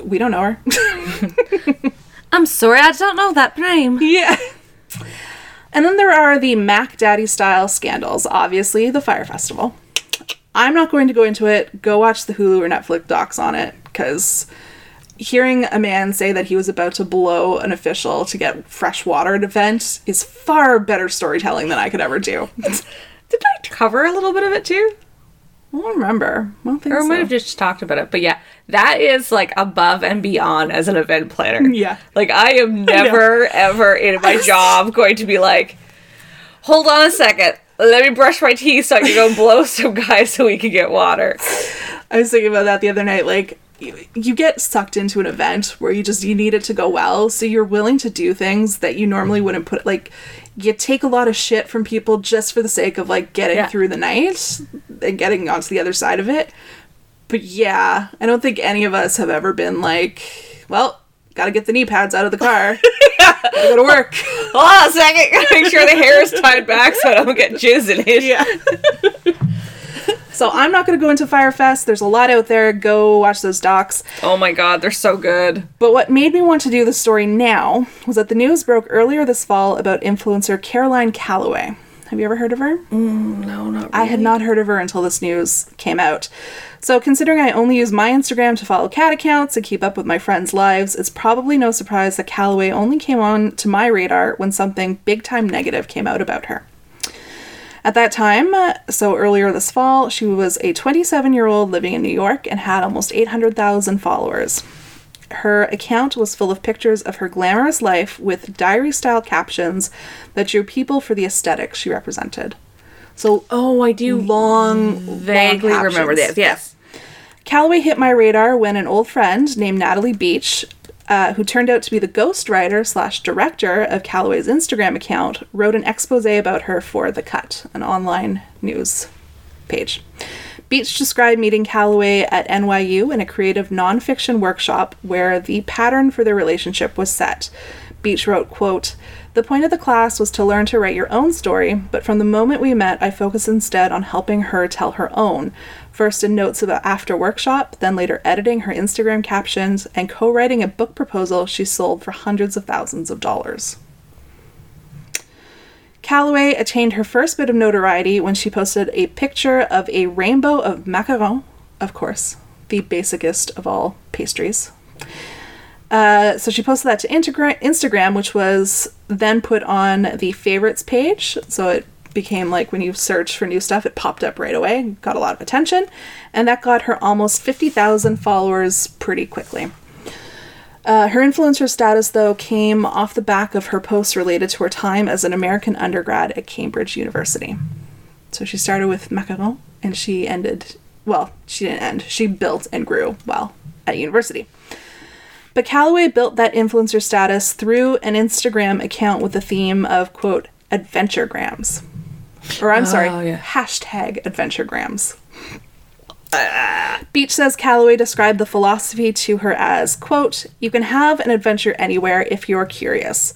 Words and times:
we 0.03 0.19
don't 0.19 0.31
know 0.31 0.43
her. 0.43 1.93
I'm 2.33 2.47
sorry, 2.47 2.81
I 2.81 2.93
don't 2.93 3.17
know 3.17 3.33
that 3.33 3.57
name. 3.57 3.99
yeah. 4.03 4.37
And 5.77 5.85
then 5.85 5.99
there 5.99 6.11
are 6.11 6.39
the 6.39 6.55
Mac 6.55 6.97
Daddy 6.97 7.27
style 7.27 7.69
scandals. 7.69 8.25
Obviously, 8.25 8.89
the 8.89 9.03
Fyre 9.03 9.27
Festival. 9.27 9.77
I'm 10.55 10.73
not 10.73 10.91
going 10.91 11.07
to 11.07 11.13
go 11.13 11.23
into 11.23 11.45
it. 11.45 11.83
Go 11.83 11.99
watch 11.99 12.25
the 12.25 12.33
Hulu 12.33 12.63
or 12.63 12.69
Netflix 12.69 13.07
docs 13.07 13.39
on 13.39 13.55
it 13.55 13.75
because 13.85 14.47
hearing 15.19 15.67
a 15.67 15.79
man 15.79 16.15
say 16.15 16.33
that 16.33 16.47
he 16.47 16.57
was 16.57 16.71
about 16.71 16.95
to 16.95 17.05
blow 17.05 17.59
an 17.59 17.73
official 17.73 18.25
to 18.25 18.39
get 18.39 18.67
fresh 18.67 19.05
water 19.05 19.35
at 19.35 19.41
an 19.43 19.45
event 19.45 20.01
is 20.07 20.25
far 20.25 20.79
better 20.79 21.11
storytelling 21.11 21.69
than 21.69 21.77
I 21.77 21.91
could 21.91 22.01
ever 22.01 22.19
do. 22.19 22.49
Did 22.57 23.43
I 23.45 23.69
cover 23.69 24.07
a 24.07 24.13
little 24.13 24.33
bit 24.33 24.45
of 24.45 24.53
it 24.53 24.65
too? 24.65 24.93
I 25.77 25.81
don't 25.83 25.95
remember. 25.97 26.53
I 26.65 26.69
don't 26.69 26.81
think 26.83 26.95
Or 26.95 27.03
so. 27.03 27.09
might 27.09 27.19
have 27.19 27.29
just 27.29 27.59
talked 27.59 27.83
about 27.83 27.99
it. 27.99 28.11
But 28.11 28.21
yeah, 28.23 28.39
that 28.69 29.01
is 29.01 29.31
like 29.31 29.53
above 29.57 30.03
and 30.03 30.23
beyond 30.23 30.73
as 30.73 30.89
an 30.89 30.97
event 30.97 31.31
planner. 31.31 31.69
Yeah. 31.69 31.99
Like 32.15 32.31
I 32.31 32.53
am 32.55 32.85
never 32.87 33.47
ever 33.47 33.95
in 33.95 34.21
my 34.23 34.37
job 34.43 34.95
going 34.95 35.17
to 35.17 35.27
be 35.27 35.39
like, 35.39 35.77
hold 36.63 36.87
on 36.87 37.03
a 37.07 37.11
second. 37.11 37.59
Let 37.79 38.03
me 38.09 38.15
brush 38.15 38.41
my 38.41 38.55
teeth 38.55 38.87
so 38.87 38.97
I 38.97 39.01
can 39.03 39.15
go 39.15 39.35
blow 39.35 39.65
some 39.67 39.93
guys 39.95 40.33
so 40.33 40.47
we 40.47 40.57
can 40.57 40.71
get 40.71 40.91
water. 40.91 41.37
I 42.11 42.19
was 42.19 42.31
thinking 42.31 42.51
about 42.51 42.65
that 42.65 42.81
the 42.81 42.89
other 42.89 43.05
night. 43.05 43.27
Like, 43.27 43.59
you, 43.79 44.07
you 44.15 44.35
get 44.35 44.61
sucked 44.63 44.97
into 44.97 45.21
an 45.21 45.27
event 45.27 45.77
where 45.79 45.93
you 45.93 46.03
just 46.03 46.25
you 46.25 46.35
need 46.35 46.55
it 46.55 46.65
to 46.65 46.73
go 46.73 46.89
well, 46.89 47.29
so 47.29 47.45
you're 47.45 47.65
willing 47.65 47.99
to 47.99 48.09
do 48.09 48.33
things 48.33 48.79
that 48.79 48.97
you 48.97 49.07
normally 49.07 49.43
wouldn't 49.43 49.67
put. 49.67 49.85
Like, 49.85 50.11
you 50.57 50.73
take 50.73 51.03
a 51.03 51.07
lot 51.09 51.29
of 51.29 51.37
shit 51.37 51.69
from 51.69 51.85
people 51.85 52.19
just 52.19 52.53
for 52.53 52.63
the 52.63 52.69
sake 52.69 52.97
of 52.99 53.09
like 53.09 53.33
getting 53.33 53.57
Yeah. 53.59 53.67
through 53.69 53.89
the 53.89 53.97
night 53.97 54.61
and 55.03 55.19
getting 55.19 55.49
onto 55.49 55.69
the 55.69 55.79
other 55.81 55.93
side 55.93 56.19
of 56.21 56.29
it. 56.29 56.51
But 57.29 57.43
yeah, 57.43 58.09
I 58.21 58.27
don't 58.27 58.41
think 58.41 58.59
any 58.61 58.85
of 58.85 58.95
us 58.95 59.17
have 59.19 59.29
ever 59.31 59.53
been 59.53 59.81
like, 59.81 60.23
well, 60.69 61.01
gotta 61.35 61.51
get 61.51 61.67
the 61.67 61.73
knee 61.73 61.85
pads 61.85 62.15
out 62.15 62.25
of 62.25 62.31
the 62.31 62.39
car. 62.39 62.79
gotta 63.19 63.51
go 63.53 63.77
to 63.77 63.83
work. 63.83 64.15
Hold 64.15 64.65
on 64.65 64.89
a 64.89 64.93
second. 64.93 65.33
Gotta 65.33 65.49
make 65.55 65.67
sure 65.67 65.85
the 65.85 65.93
hair 65.93 66.23
is 66.23 66.31
tied 66.41 66.67
back 66.67 66.95
so 66.95 67.11
I 67.11 67.15
don't 67.25 67.35
get 67.37 67.53
jizz 67.53 67.91
in 67.91 68.05
it. 68.07 68.23
Yeah. 68.23 69.33
so 70.37 70.51
I'm 70.53 70.71
not 70.71 70.87
gonna 70.87 70.99
go 70.99 71.11
into 71.11 71.27
Fyre 71.27 71.51
Fest. 71.51 71.87
There's 71.87 72.01
a 72.01 72.07
lot 72.07 72.31
out 72.31 72.47
there. 72.47 72.73
Go 72.73 73.19
watch 73.19 73.41
those 73.41 73.59
docs. 73.61 74.03
Oh 74.23 74.37
my 74.37 74.53
god, 74.53 74.83
they're 74.83 74.91
so 74.91 75.17
good. 75.17 75.67
But 75.79 75.93
what 75.93 76.11
made 76.11 76.35
me 76.35 76.43
want 76.43 76.61
to 76.63 76.71
do 76.71 76.85
the 76.85 76.93
story 76.93 77.27
now 77.27 77.87
was 78.07 78.17
that 78.17 78.29
the 78.29 78.35
news 78.35 78.63
broke 78.63 78.87
earlier 78.91 79.25
this 79.25 79.45
fall 79.45 79.77
about 79.77 80.03
influencer 80.03 80.61
Caroline 80.61 81.11
Calloway. 81.13 81.77
Have 82.09 82.21
you 82.21 82.25
ever 82.25 82.37
heard 82.37 82.53
of 82.53 82.61
her? 82.61 82.77
Mm, 82.77 83.47
no, 83.47 83.69
not 83.71 83.81
really. 83.81 83.91
I 83.93 84.05
had 84.05 84.21
not 84.21 84.41
heard 84.41 84.59
of 84.59 84.69
her 84.69 84.79
until 84.79 85.03
this 85.03 85.21
news 85.21 85.69
came 85.77 85.99
out. 85.99 86.29
So, 86.81 87.01
considering 87.01 87.41
I 87.41 87.51
only 87.51 87.79
use 87.79 87.91
my 87.91 88.11
Instagram 88.11 88.57
to 88.59 88.67
follow 88.67 88.89
cat 88.89 89.13
accounts 89.13 89.57
and 89.57 89.67
keep 89.67 89.83
up 89.83 89.97
with 89.97 90.07
my 90.07 90.19
friends' 90.19 90.55
lives, 90.55 90.95
it's 90.95 91.11
probably 91.11 91.59
no 91.59 91.73
surprise 91.73 92.17
that 92.17 92.29
Calloway 92.29 92.71
only 92.71 92.99
came 92.99 93.19
on 93.19 93.57
to 93.57 93.67
my 93.67 93.87
radar 93.87 94.35
when 94.37 94.53
something 94.53 95.01
big 95.05 95.25
time 95.25 95.49
negative 95.49 95.89
came 95.89 96.07
out 96.07 96.23
about 96.23 96.47
her. 96.47 96.65
At 97.87 97.95
that 97.95 98.11
time, 98.11 98.53
uh, 98.53 98.75
so 98.91 99.15
earlier 99.15 99.53
this 99.53 99.71
fall, 99.71 100.09
she 100.09 100.27
was 100.27 100.59
a 100.61 100.73
27 100.73 101.33
year 101.33 101.47
old 101.47 101.71
living 101.71 101.93
in 101.93 102.03
New 102.03 102.09
York 102.09 102.49
and 102.51 102.59
had 102.59 102.83
almost 102.83 103.13
800,000 103.15 103.99
followers. 103.99 104.65
Her 105.31 105.67
account 105.67 106.17
was 106.17 106.35
full 106.35 106.51
of 106.51 106.65
pictures 106.65 107.01
of 107.01 107.17
her 107.17 107.29
glamorous 107.29 107.81
life 107.81 108.19
with 108.19 108.57
diary 108.57 108.91
style 108.91 109.23
captions 109.23 109.93
that 110.35 110.49
drew 110.49 110.65
people 110.65 111.01
for 111.01 111.15
the 111.15 111.25
aesthetic 111.25 111.77
she 111.77 111.89
represented. 111.89 112.57
So, 113.15 113.45
Oh, 113.51 113.81
I 113.83 113.93
do 113.93 114.21
long, 114.21 114.97
vaguely 114.99 115.73
long 115.73 115.85
remember 115.85 116.17
this. 116.17 116.37
Yes. 116.37 116.75
Calloway 117.45 117.79
hit 117.79 117.99
my 117.99 118.11
radar 118.11 118.57
when 118.57 118.75
an 118.75 118.89
old 118.89 119.07
friend 119.07 119.57
named 119.57 119.79
Natalie 119.79 120.13
Beach, 120.13 120.65
uh, 121.09 121.35
who 121.35 121.45
turned 121.45 121.71
out 121.71 121.83
to 121.83 121.91
be 121.91 121.99
the 121.99 122.09
ghostwriter 122.09 122.87
slash 122.87 123.23
director 123.23 123.83
of 123.83 124.03
Calloway's 124.03 124.49
Instagram 124.49 124.97
account, 124.97 125.43
wrote 125.53 125.75
an 125.75 125.85
expose 125.85 126.27
about 126.27 126.63
her 126.63 126.81
for 126.81 127.11
The 127.11 127.23
Cut, 127.23 127.67
an 127.75 127.83
online 127.83 128.43
news 128.61 129.09
page. 129.69 130.03
Beach 130.69 130.99
described 130.99 131.41
meeting 131.41 131.65
Calloway 131.65 132.23
at 132.23 132.49
NYU 132.49 133.15
in 133.15 133.21
a 133.21 133.27
creative 133.27 133.69
nonfiction 133.69 134.41
workshop 134.41 134.97
where 135.03 135.39
the 135.39 135.61
pattern 135.63 136.11
for 136.11 136.25
their 136.25 136.35
relationship 136.35 136.99
was 136.99 137.11
set. 137.11 137.51
Beach 138.03 138.27
wrote, 138.27 138.51
quote, 138.51 138.97
The 139.35 139.45
point 139.45 139.65
of 139.65 139.71
the 139.71 139.79
class 139.79 140.19
was 140.19 140.31
to 140.33 140.45
learn 140.45 140.67
to 140.67 140.79
write 140.79 140.97
your 140.97 141.13
own 141.13 141.33
story, 141.33 141.75
but 141.75 142.05
from 142.05 142.19
the 142.19 142.25
moment 142.25 142.61
we 142.61 142.75
met, 142.75 143.01
I 143.01 143.11
focused 143.11 143.49
instead 143.49 143.93
on 143.93 144.03
helping 144.03 144.43
her 144.43 144.67
tell 144.67 144.93
her 144.93 145.11
own. 145.17 145.53
First 145.97 146.23
in 146.23 146.35
notes 146.35 146.63
about 146.63 146.85
after 146.85 147.17
workshop, 147.17 147.77
then 147.81 147.97
later 147.97 148.21
editing 148.23 148.61
her 148.61 148.75
Instagram 148.75 149.25
captions 149.25 149.87
and 149.95 150.11
co 150.11 150.31
writing 150.31 150.63
a 150.63 150.69
book 150.69 150.95
proposal 150.95 151.47
she 151.47 151.65
sold 151.65 152.05
for 152.05 152.11
hundreds 152.11 152.55
of 152.55 152.67
thousands 152.67 153.11
of 153.11 153.19
dollars. 153.19 153.79
Calloway 156.03 156.53
attained 156.53 156.93
her 156.93 157.03
first 157.03 157.39
bit 157.39 157.49
of 157.49 157.57
notoriety 157.57 158.21
when 158.21 158.35
she 158.35 158.51
posted 158.51 158.91
a 158.93 159.07
picture 159.07 159.63
of 159.63 159.89
a 159.89 160.05
rainbow 160.09 160.59
of 160.59 160.81
macarons, 160.81 161.45
of 161.81 161.95
course, 161.95 162.37
the 162.69 162.81
basicest 162.81 163.51
of 163.57 163.67
all 163.67 163.97
pastries. 164.13 164.73
Uh, 165.91 166.37
so 166.37 166.51
she 166.51 166.63
posted 166.63 166.91
that 166.91 166.99
to 166.99 167.09
Instagram, 167.09 168.15
which 168.15 168.35
was 168.35 168.93
then 169.09 169.41
put 169.41 169.63
on 169.63 170.09
the 170.19 170.33
favorites 170.33 170.83
page. 170.83 171.39
So 171.49 171.71
it 171.71 171.87
became 172.17 172.51
like 172.51 172.73
when 172.73 172.81
you 172.81 172.95
search 172.95 173.37
for 173.37 173.47
new 173.47 173.61
stuff, 173.61 173.87
it 173.87 173.95
popped 173.95 174.25
up 174.25 174.39
right 174.41 174.55
away, 174.55 174.97
got 175.03 175.15
a 175.15 175.21
lot 175.21 175.35
of 175.35 175.41
attention, 175.41 175.87
and 176.33 176.49
that 176.49 176.63
got 176.63 176.83
her 176.83 177.03
almost 177.05 177.43
50,000 177.43 178.17
followers 178.17 178.87
pretty 178.87 179.27
quickly. 179.27 179.71
Uh, 180.87 181.09
her 181.09 181.21
influencer 181.21 181.69
status, 181.69 182.09
though, 182.11 182.35
came 182.35 182.87
off 182.87 183.13
the 183.13 183.21
back 183.21 183.55
of 183.55 183.67
her 183.67 183.81
posts 183.81 184.17
related 184.17 184.49
to 184.49 184.63
her 184.63 184.71
time 184.71 185.09
as 185.09 185.25
an 185.25 185.33
American 185.35 185.77
undergrad 185.77 186.33
at 186.33 186.47
Cambridge 186.47 186.97
University. 186.97 187.57
So 188.33 188.45
she 188.45 188.57
started 188.57 188.89
with 188.89 189.11
macaron 189.11 189.59
and 189.83 189.97
she 189.97 190.27
ended, 190.27 190.77
well, 191.05 191.33
she 191.45 191.67
didn't 191.67 191.83
end, 191.83 192.03
she 192.03 192.27
built 192.27 192.67
and 192.73 192.87
grew 192.87 193.17
well 193.27 193.55
at 193.87 193.99
university. 193.99 194.47
But 195.53 195.67
Calloway 195.67 196.09
built 196.09 196.37
that 196.37 196.55
influencer 196.55 197.03
status 197.03 197.53
through 197.53 197.97
an 197.97 198.15
Instagram 198.15 198.83
account 198.83 199.23
with 199.23 199.33
the 199.33 199.41
theme 199.41 199.85
of, 199.85 200.13
quote, 200.13 200.49
adventuregrams. 200.71 201.83
Or 202.63 202.71
I'm 202.73 202.87
sorry, 202.87 203.09
Oh, 203.09 203.21
yeah. 203.21 203.39
hashtag 203.39 204.23
adventuregrams. 204.25 205.17
Beach 207.13 207.31
says 207.31 207.57
Calloway 207.57 207.97
described 207.97 208.39
the 208.39 208.47
philosophy 208.47 209.13
to 209.13 209.39
her 209.39 209.53
as, 209.55 209.97
quote, 209.97 210.47
you 210.61 210.71
can 210.71 210.83
have 210.83 211.21
an 211.21 211.31
adventure 211.31 211.75
anywhere 211.79 212.23
if 212.31 212.49
you're 212.49 212.67
curious. 212.67 213.33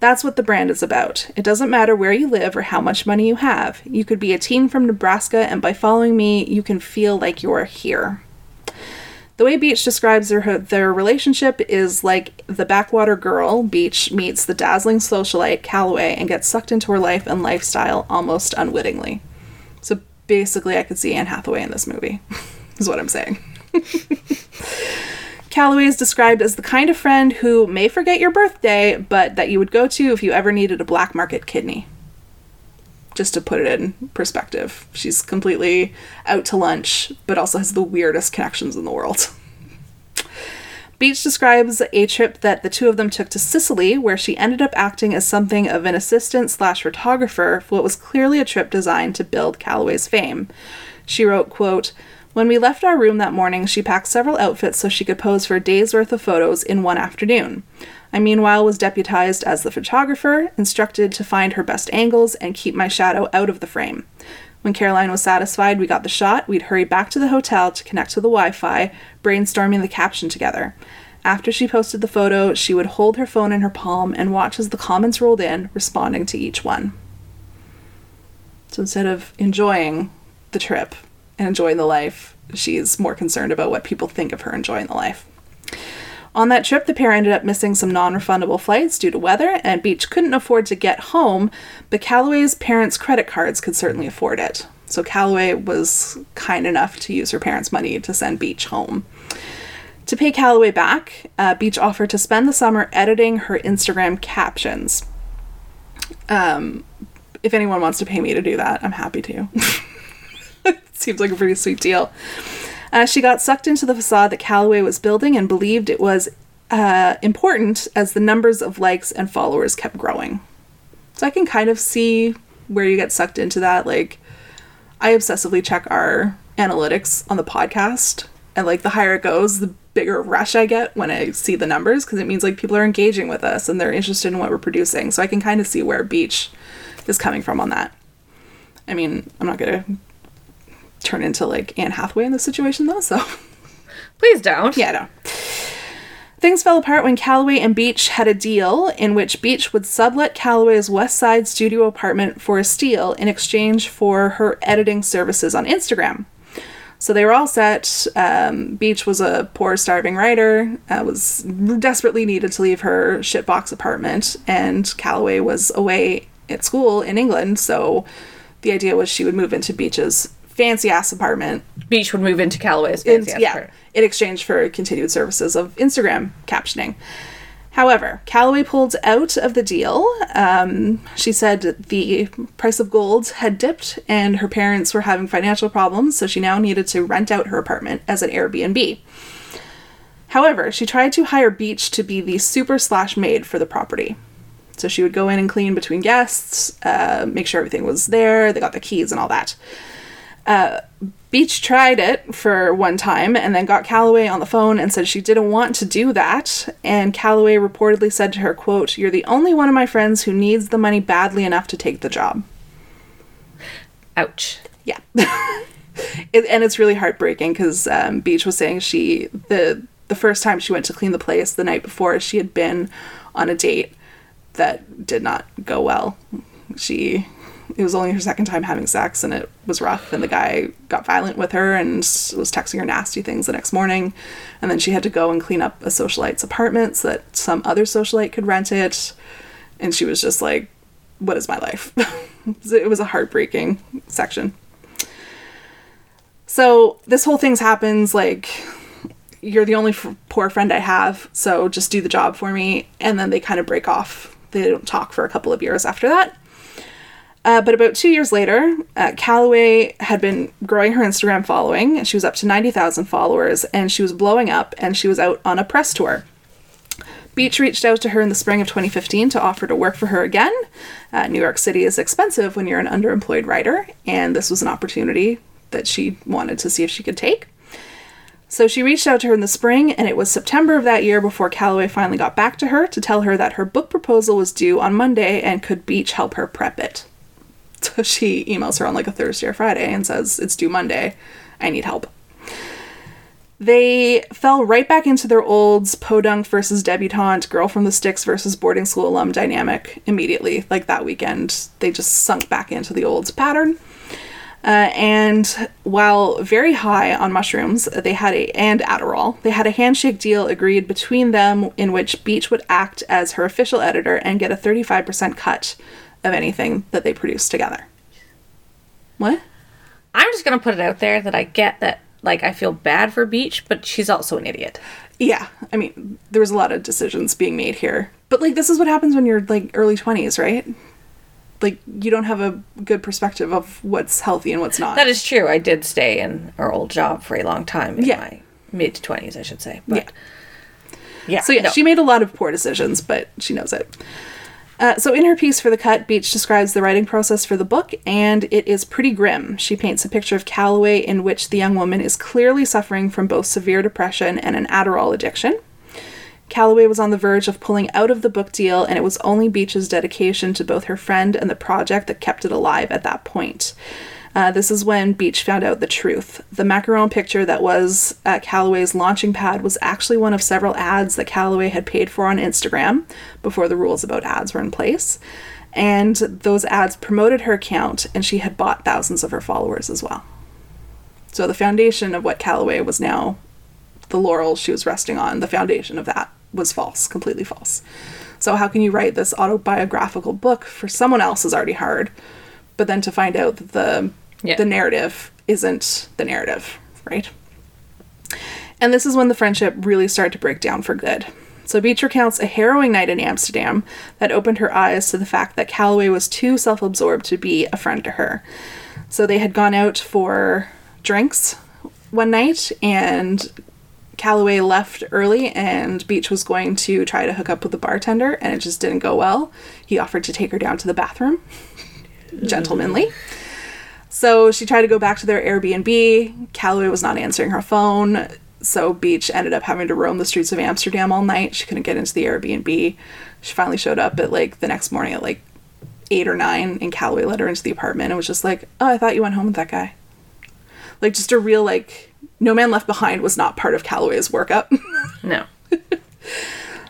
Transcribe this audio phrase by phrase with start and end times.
[0.00, 1.30] That's what the brand is about.
[1.36, 3.82] It doesn't matter where you live or how much money you have.
[3.84, 7.42] You could be a teen from Nebraska, and by following me, you can feel like
[7.42, 8.22] you're here.
[9.40, 14.52] The way Beach describes their, their relationship is like the backwater girl, Beach, meets the
[14.52, 19.22] dazzling socialite, Calloway, and gets sucked into her life and lifestyle almost unwittingly.
[19.80, 22.20] So basically, I could see Anne Hathaway in this movie,
[22.76, 23.38] is what I'm saying.
[25.48, 29.48] Calloway is described as the kind of friend who may forget your birthday, but that
[29.48, 31.86] you would go to if you ever needed a black market kidney.
[33.20, 35.92] Just to put it in perspective, she's completely
[36.24, 39.28] out to lunch, but also has the weirdest connections in the world.
[40.98, 44.62] Beach describes a trip that the two of them took to Sicily, where she ended
[44.62, 48.70] up acting as something of an assistant slash photographer for what was clearly a trip
[48.70, 50.48] designed to build Calloway's fame.
[51.04, 51.92] She wrote, quote,
[52.32, 55.44] When we left our room that morning, she packed several outfits so she could pose
[55.44, 57.64] for a day's worth of photos in one afternoon.
[58.12, 62.74] I meanwhile was deputized as the photographer, instructed to find her best angles and keep
[62.74, 64.06] my shadow out of the frame.
[64.62, 67.84] When Caroline was satisfied we got the shot, we'd hurry back to the hotel to
[67.84, 68.92] connect to the Wi Fi,
[69.22, 70.74] brainstorming the caption together.
[71.24, 74.58] After she posted the photo, she would hold her phone in her palm and watch
[74.58, 76.92] as the comments rolled in, responding to each one.
[78.68, 80.10] So instead of enjoying
[80.52, 80.94] the trip
[81.38, 84.94] and enjoying the life, she's more concerned about what people think of her enjoying the
[84.94, 85.26] life.
[86.34, 89.60] On that trip, the pair ended up missing some non refundable flights due to weather,
[89.64, 91.50] and Beach couldn't afford to get home,
[91.90, 94.66] but Calloway's parents' credit cards could certainly afford it.
[94.86, 99.04] So Calloway was kind enough to use her parents' money to send Beach home.
[100.06, 105.04] To pay Calloway back, uh, Beach offered to spend the summer editing her Instagram captions.
[106.28, 106.84] Um,
[107.42, 109.48] if anyone wants to pay me to do that, I'm happy to.
[110.92, 112.12] Seems like a pretty sweet deal.
[112.92, 116.28] Uh, she got sucked into the facade that Calloway was building and believed it was
[116.70, 120.40] uh, important as the numbers of likes and followers kept growing.
[121.14, 122.34] So I can kind of see
[122.68, 123.86] where you get sucked into that.
[123.86, 124.18] Like,
[125.00, 129.74] I obsessively check our analytics on the podcast, and like the higher it goes, the
[129.94, 132.84] bigger rush I get when I see the numbers because it means like people are
[132.84, 135.10] engaging with us and they're interested in what we're producing.
[135.10, 136.50] So I can kind of see where Beach
[137.06, 137.96] is coming from on that.
[138.86, 139.84] I mean, I'm not gonna
[141.00, 143.22] turn into like Anne Hathaway in this situation though, so
[144.18, 144.76] Please don't.
[144.76, 145.08] yeah, no.
[146.38, 150.34] Things fell apart when Calloway and Beach had a deal in which Beach would sublet
[150.34, 155.66] Calloway's West Side studio apartment for a steal in exchange for her editing services on
[155.66, 156.24] Instagram.
[156.98, 158.06] So they were all set.
[158.16, 161.42] Um, Beach was a poor, starving writer, uh, was
[161.78, 167.58] desperately needed to leave her shitbox apartment, and Calloway was away at school in England.
[167.58, 168.04] So
[168.62, 172.58] the idea was she would move into Beach's fancy ass apartment Beach would move into
[172.58, 173.70] Calloway's in, fancy ass yeah, part.
[173.94, 176.96] in exchange for continued services of Instagram captioning.
[177.70, 180.06] However, Calloway pulled out of the deal.
[180.34, 182.26] Um, she said the
[182.58, 186.58] price of gold had dipped and her parents were having financial problems, so she now
[186.58, 188.98] needed to rent out her apartment as an Airbnb.
[190.28, 194.14] However, she tried to hire Beach to be the super slash maid for the property.
[194.76, 198.52] So she would go in and clean between guests, uh, make sure everything was there,
[198.52, 199.56] they got the keys and all that.
[200.50, 200.80] Uh,
[201.30, 205.06] Beach tried it for one time and then got Calloway on the phone and said
[205.06, 206.68] she didn't want to do that.
[206.82, 210.32] And Calloway reportedly said to her, quote, You're the only one of my friends who
[210.32, 212.42] needs the money badly enough to take the job.
[214.16, 214.58] Ouch.
[214.82, 214.98] Yeah.
[215.14, 220.58] it, and it's really heartbreaking because um, Beach was saying she, the, the first time
[220.58, 222.90] she went to clean the place the night before, she had been
[223.36, 223.92] on a date
[224.54, 226.18] that did not go well.
[226.76, 227.28] She
[227.80, 230.68] it was only her second time having sex and it was rough and the guy
[230.88, 234.12] got violent with her and was texting her nasty things the next morning.
[234.60, 237.62] And then she had to go and clean up a socialite's apartment so that some
[237.64, 239.12] other socialite could rent it.
[239.78, 240.68] And she was just like
[241.18, 241.92] what is my life?
[242.72, 244.54] It was a heartbreaking section.
[246.46, 248.48] So this whole thing's happens like
[249.42, 252.88] you're the only f- poor friend i have so just do the job for me.
[252.98, 254.34] And then they kind of break off.
[254.52, 256.38] They don't talk for a couple of years after that
[257.44, 262.04] uh, but about two years later, uh, Calloway had been growing her Instagram following.
[262.04, 265.40] She was up to 90,000 followers and she was blowing up and she was out
[265.44, 266.24] on a press tour.
[267.34, 270.06] Beach reached out to her in the spring of 2015 to offer to work for
[270.06, 270.52] her again.
[271.12, 274.68] Uh, New York City is expensive when you're an underemployed writer, and this was an
[274.68, 275.38] opportunity
[275.70, 277.46] that she wanted to see if she could take.
[278.48, 281.04] So she reached out to her in the spring, and it was September of that
[281.04, 284.36] year before Calloway finally got back to her to tell her that her book proposal
[284.36, 287.06] was due on Monday and could Beach help her prep it.
[287.82, 291.16] So she emails her on like a Thursday or Friday and says, It's due Monday.
[291.60, 292.06] I need help.
[293.58, 298.56] They fell right back into their old podunk versus debutante, girl from the sticks versus
[298.56, 300.64] boarding school alum dynamic immediately.
[300.70, 303.78] Like that weekend, they just sunk back into the old pattern.
[304.64, 309.70] Uh, and while very high on mushrooms, they had a and Adderall, they had a
[309.70, 314.38] handshake deal agreed between them in which Beach would act as her official editor and
[314.38, 315.76] get a 35% cut
[316.24, 317.86] of anything that they produce together.
[319.18, 319.40] What?
[320.14, 323.12] I'm just gonna put it out there that I get that like I feel bad
[323.12, 324.80] for Beach, but she's also an idiot.
[325.18, 328.10] Yeah, I mean, there was a lot of decisions being made here.
[328.28, 330.66] But like this is what happens when you're like early 20s, right?
[331.62, 334.96] Like you don't have a good perspective of what's healthy and what's not.
[334.96, 335.46] That is true.
[335.46, 338.18] I did stay in our old job for a long time in Yeah.
[338.18, 338.40] my
[338.72, 339.82] mid twenties, I should say.
[339.86, 340.98] But Yeah.
[341.28, 341.40] yeah.
[341.42, 341.70] So yeah, no.
[341.70, 343.94] she made a lot of poor decisions, but she knows it.
[344.80, 347.66] Uh, so, in her piece for The Cut, Beach describes the writing process for the
[347.66, 349.58] book, and it is pretty grim.
[349.58, 353.26] She paints a picture of Calloway in which the young woman is clearly suffering from
[353.26, 355.58] both severe depression and an Adderall addiction.
[356.48, 359.18] Calloway was on the verge of pulling out of the book deal, and it was
[359.18, 363.02] only Beach's dedication to both her friend and the project that kept it alive at
[363.02, 363.74] that point.
[364.32, 366.40] Uh, this is when Beach found out the truth.
[366.52, 371.16] The macaron picture that was at Calloway's launching pad was actually one of several ads
[371.16, 373.04] that Calloway had paid for on Instagram
[373.42, 375.18] before the rules about ads were in place.
[375.72, 380.02] And those ads promoted her account, and she had bought thousands of her followers as
[380.02, 380.24] well.
[381.32, 383.36] So the foundation of what Calloway was now,
[384.10, 387.82] the laurel she was resting on, the foundation of that was false, completely false.
[388.40, 392.10] So how can you write this autobiographical book for someone else is already hard,
[392.80, 394.08] but then to find out that the
[394.42, 394.56] Yeah.
[394.56, 397.28] the narrative isn't the narrative, right?
[398.80, 401.26] And this is when the friendship really started to break down for good.
[401.66, 403.82] So Beach recounts a harrowing night in Amsterdam
[404.18, 407.76] that opened her eyes to the fact that Calloway was too self-absorbed to be a
[407.76, 408.42] friend to her.
[409.10, 410.68] So they had gone out for
[411.02, 411.56] drinks
[412.10, 413.52] one night and
[414.16, 418.32] Calloway left early and Beach was going to try to hook up with the bartender
[418.40, 419.52] and it just didn't go well.
[419.84, 421.40] He offered to take her down to the bathroom.
[422.44, 423.08] Gentlemanly.
[424.08, 426.52] So she tried to go back to their Airbnb.
[426.52, 428.28] Calloway was not answering her phone.
[428.60, 431.54] So Beach ended up having to roam the streets of Amsterdam all night.
[431.54, 432.96] She couldn't get into the Airbnb.
[433.40, 435.40] She finally showed up at like the next morning at like
[436.10, 438.88] eight or nine, and Calloway let her into the apartment and was just like, Oh,
[438.88, 439.94] I thought you went home with that guy.
[441.00, 444.68] Like just a real like No Man Left Behind was not part of Calloway's workup.
[445.22, 445.44] No.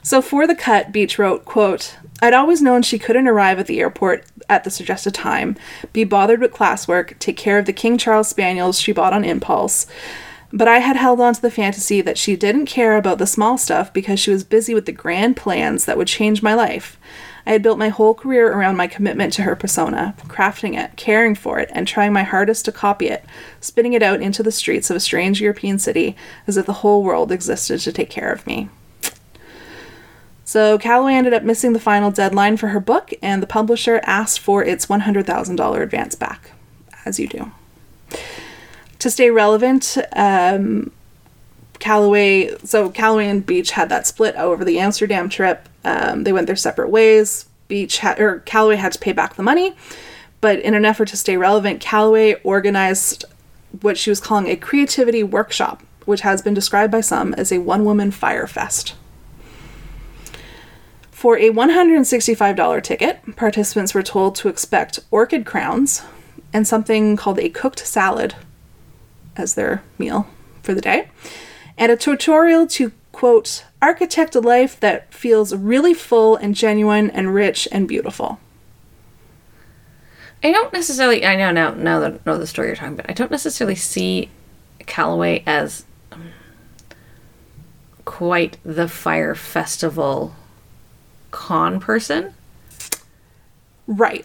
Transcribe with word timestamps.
So 0.03 0.23
for 0.23 0.47
the 0.47 0.55
cut, 0.55 0.93
Beach 0.93 1.19
wrote, 1.19 1.45
quote, 1.45 1.97
I'd 2.23 2.33
always 2.35 2.63
known 2.63 2.83
she 2.83 2.99
couldn't 2.99 3.29
arrive 3.29 3.59
at 3.59 3.67
the 3.67 3.81
airport 3.81 4.25
at 4.51 4.65
the 4.65 4.71
suggested 4.71 5.15
time, 5.15 5.57
be 5.93 6.05
bothered 6.05 6.41
with 6.41 6.53
classwork, 6.53 7.19
take 7.19 7.37
care 7.37 7.59
of 7.59 7.65
the 7.65 7.73
King 7.73 7.97
Charles 7.97 8.29
Spaniels 8.29 8.81
she 8.81 8.93
bought 8.93 9.15
on 9.15 9.25
impulse. 9.25 9.87
But 10.53 10.67
I 10.67 10.81
had 10.81 10.97
held 10.97 11.21
on 11.21 11.35
to 11.35 11.41
the 11.41 11.51
fantasy 11.51 12.01
that 12.01 12.19
she 12.19 12.35
didn't 12.35 12.67
care 12.67 12.97
about 12.97 13.19
the 13.19 13.27
small 13.27 13.57
stuff 13.57 13.93
because 13.93 14.19
she 14.19 14.33
was 14.33 14.43
busy 14.43 14.75
with 14.75 14.87
the 14.87 14.93
grand 14.93 15.37
plans 15.37 15.85
that 15.85 15.97
would 15.97 16.09
change 16.09 16.43
my 16.43 16.55
life. 16.55 16.99
I 17.47 17.53
had 17.53 17.63
built 17.63 17.79
my 17.79 17.89
whole 17.89 18.15
career 18.15 18.53
around 18.53 18.77
my 18.77 18.89
commitment 18.89 19.33
to 19.35 19.43
her 19.43 19.55
persona, 19.57 20.15
crafting 20.27 20.79
it, 20.79 20.97
caring 20.97 21.37
for 21.37 21.59
it, 21.61 21.71
and 21.73 21.87
trying 21.87 22.13
my 22.13 22.25
hardest 22.25 22.65
to 22.65 22.73
copy 22.73 23.07
it, 23.07 23.25
spitting 23.61 23.93
it 23.93 24.03
out 24.03 24.21
into 24.21 24.43
the 24.43 24.53
streets 24.53 24.91
of 24.91 24.97
a 24.97 25.01
strange 25.01 25.41
European 25.41 25.79
city 25.79 26.17
as 26.47 26.57
if 26.57 26.67
the 26.67 26.75
whole 26.75 27.03
world 27.03 27.31
existed 27.31 27.81
to 27.81 27.93
take 27.93 28.11
care 28.11 28.33
of 28.33 28.47
me. 28.47 28.69
So 30.51 30.79
Calloway 30.79 31.15
ended 31.15 31.33
up 31.33 31.45
missing 31.45 31.75
the 31.75 31.79
final 31.79 32.11
deadline 32.11 32.57
for 32.57 32.67
her 32.67 32.81
book, 32.81 33.13
and 33.23 33.41
the 33.41 33.47
publisher 33.47 34.01
asked 34.03 34.41
for 34.41 34.65
its 34.65 34.87
$100,000 34.87 35.81
advance 35.81 36.17
back, 36.17 36.51
as 37.05 37.21
you 37.21 37.29
do. 37.29 37.53
To 38.99 39.11
stay 39.11 39.31
relevant, 39.31 39.97
um, 40.13 40.91
Calloway, 41.79 42.53
so 42.65 42.91
Calloway 42.91 43.29
and 43.29 43.47
Beach 43.47 43.71
had 43.71 43.91
that 43.91 44.09
split 44.09 44.35
over 44.35 44.65
the 44.65 44.81
Amsterdam 44.81 45.29
trip. 45.29 45.69
Um, 45.85 46.25
they 46.25 46.33
went 46.33 46.49
their 46.49 46.57
separate 46.57 46.91
ways. 46.91 47.47
Beach 47.69 47.99
had, 47.99 48.19
or 48.19 48.41
Calloway 48.41 48.75
had 48.75 48.91
to 48.91 48.99
pay 48.99 49.13
back 49.13 49.37
the 49.37 49.45
money, 49.45 49.77
but 50.41 50.59
in 50.59 50.75
an 50.75 50.85
effort 50.85 51.07
to 51.11 51.17
stay 51.17 51.37
relevant, 51.37 51.81
Calloway 51.81 52.35
organized 52.43 53.25
what 53.83 53.97
she 53.97 54.11
was 54.11 54.19
calling 54.19 54.49
a 54.49 54.57
creativity 54.57 55.23
workshop, 55.23 55.85
which 56.07 56.23
has 56.23 56.43
been 56.43 56.55
described 56.55 56.91
by 56.91 57.03
some 57.03 57.35
as 57.35 57.53
a 57.53 57.59
one-woman 57.59 58.11
Fyre 58.11 58.49
Fest. 58.49 58.97
For 61.21 61.37
a 61.37 61.51
$165 61.51 62.83
ticket, 62.83 63.37
participants 63.37 63.93
were 63.93 64.03
told 64.03 64.35
to 64.37 64.49
expect 64.49 65.01
orchid 65.11 65.45
crowns 65.45 66.01
and 66.51 66.67
something 66.67 67.15
called 67.15 67.39
a 67.39 67.51
cooked 67.51 67.81
salad 67.81 68.37
as 69.37 69.53
their 69.53 69.83
meal 69.99 70.27
for 70.63 70.73
the 70.73 70.81
day, 70.81 71.11
and 71.77 71.93
a 71.93 71.97
tutorial 71.99 72.67
to, 72.69 72.93
quote, 73.13 73.67
architect 73.83 74.35
a 74.35 74.41
life 74.41 74.81
that 74.81 75.13
feels 75.13 75.55
really 75.55 75.93
full 75.93 76.37
and 76.37 76.55
genuine 76.55 77.11
and 77.11 77.35
rich 77.35 77.69
and 77.71 77.87
beautiful. 77.87 78.41
I 80.43 80.53
don't 80.53 80.73
necessarily. 80.73 81.27
I 81.27 81.37
know 81.37 81.51
now. 81.51 81.75
Now 81.75 82.01
that 82.01 82.25
know 82.25 82.39
the 82.39 82.47
story 82.47 82.69
you're 82.69 82.77
talking 82.77 82.95
about, 82.95 83.11
I 83.11 83.13
don't 83.13 83.31
necessarily 83.31 83.77
see 83.77 84.31
Calloway 84.87 85.43
as 85.47 85.85
um, 86.13 86.31
quite 88.07 88.57
the 88.65 88.89
Fyre 88.89 89.35
Festival 89.35 90.35
con 91.31 91.81
person. 91.81 92.35
Right. 93.87 94.25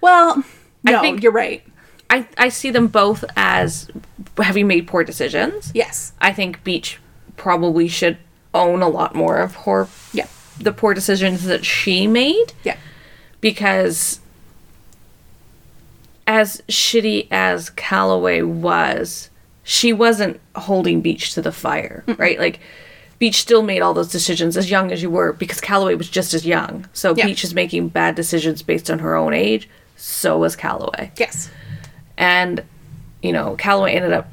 Well, 0.00 0.44
I 0.86 0.92
no, 0.92 1.00
think- 1.00 1.22
you're 1.22 1.32
right. 1.32 1.62
I 2.08 2.28
I 2.38 2.48
see 2.50 2.70
them 2.70 2.86
both 2.86 3.24
as 3.36 3.88
have 4.36 4.46
having 4.46 4.66
made 4.68 4.86
poor 4.86 5.02
decisions. 5.02 5.72
Yes. 5.74 6.12
I 6.20 6.32
think 6.32 6.62
Beach 6.62 7.00
probably 7.36 7.88
should 7.88 8.18
own 8.54 8.80
a 8.82 8.88
lot 8.88 9.14
more 9.14 9.38
of 9.38 9.54
her 9.56 9.88
Yeah. 10.12 10.26
the 10.58 10.72
poor 10.72 10.94
decisions 10.94 11.44
that 11.44 11.64
she 11.66 12.06
made 12.06 12.52
Yeah. 12.62 12.76
because 13.40 14.20
as 16.26 16.62
shitty 16.68 17.28
as 17.30 17.70
Calloway 17.70 18.42
was, 18.42 19.30
she 19.62 19.92
wasn't 19.92 20.40
holding 20.54 21.00
Beach 21.00 21.34
to 21.34 21.42
the 21.42 21.52
fire, 21.52 22.04
right? 22.18 22.38
Like 22.38 22.60
Beach 23.18 23.40
still 23.40 23.62
made 23.62 23.80
all 23.80 23.94
those 23.94 24.08
decisions 24.10 24.56
as 24.56 24.70
young 24.70 24.92
as 24.92 25.02
you 25.02 25.08
were 25.10 25.32
because 25.32 25.60
Calloway 25.60 25.94
was 25.94 26.08
just 26.10 26.34
as 26.34 26.44
young. 26.44 26.86
So 26.92 27.14
Yeah. 27.16 27.26
Beach 27.26 27.44
is 27.44 27.54
making 27.54 27.88
bad 27.88 28.14
decisions 28.14 28.62
based 28.62 28.90
on 28.90 28.98
her 28.98 29.14
own 29.16 29.32
age. 29.32 29.68
So 29.96 30.36
was 30.38 30.54
Calloway. 30.56 31.12
Yes. 31.16 31.50
And, 32.18 32.62
you 33.22 33.32
know, 33.32 33.56
Calloway 33.56 33.92
ended 33.94 34.12
up 34.12 34.30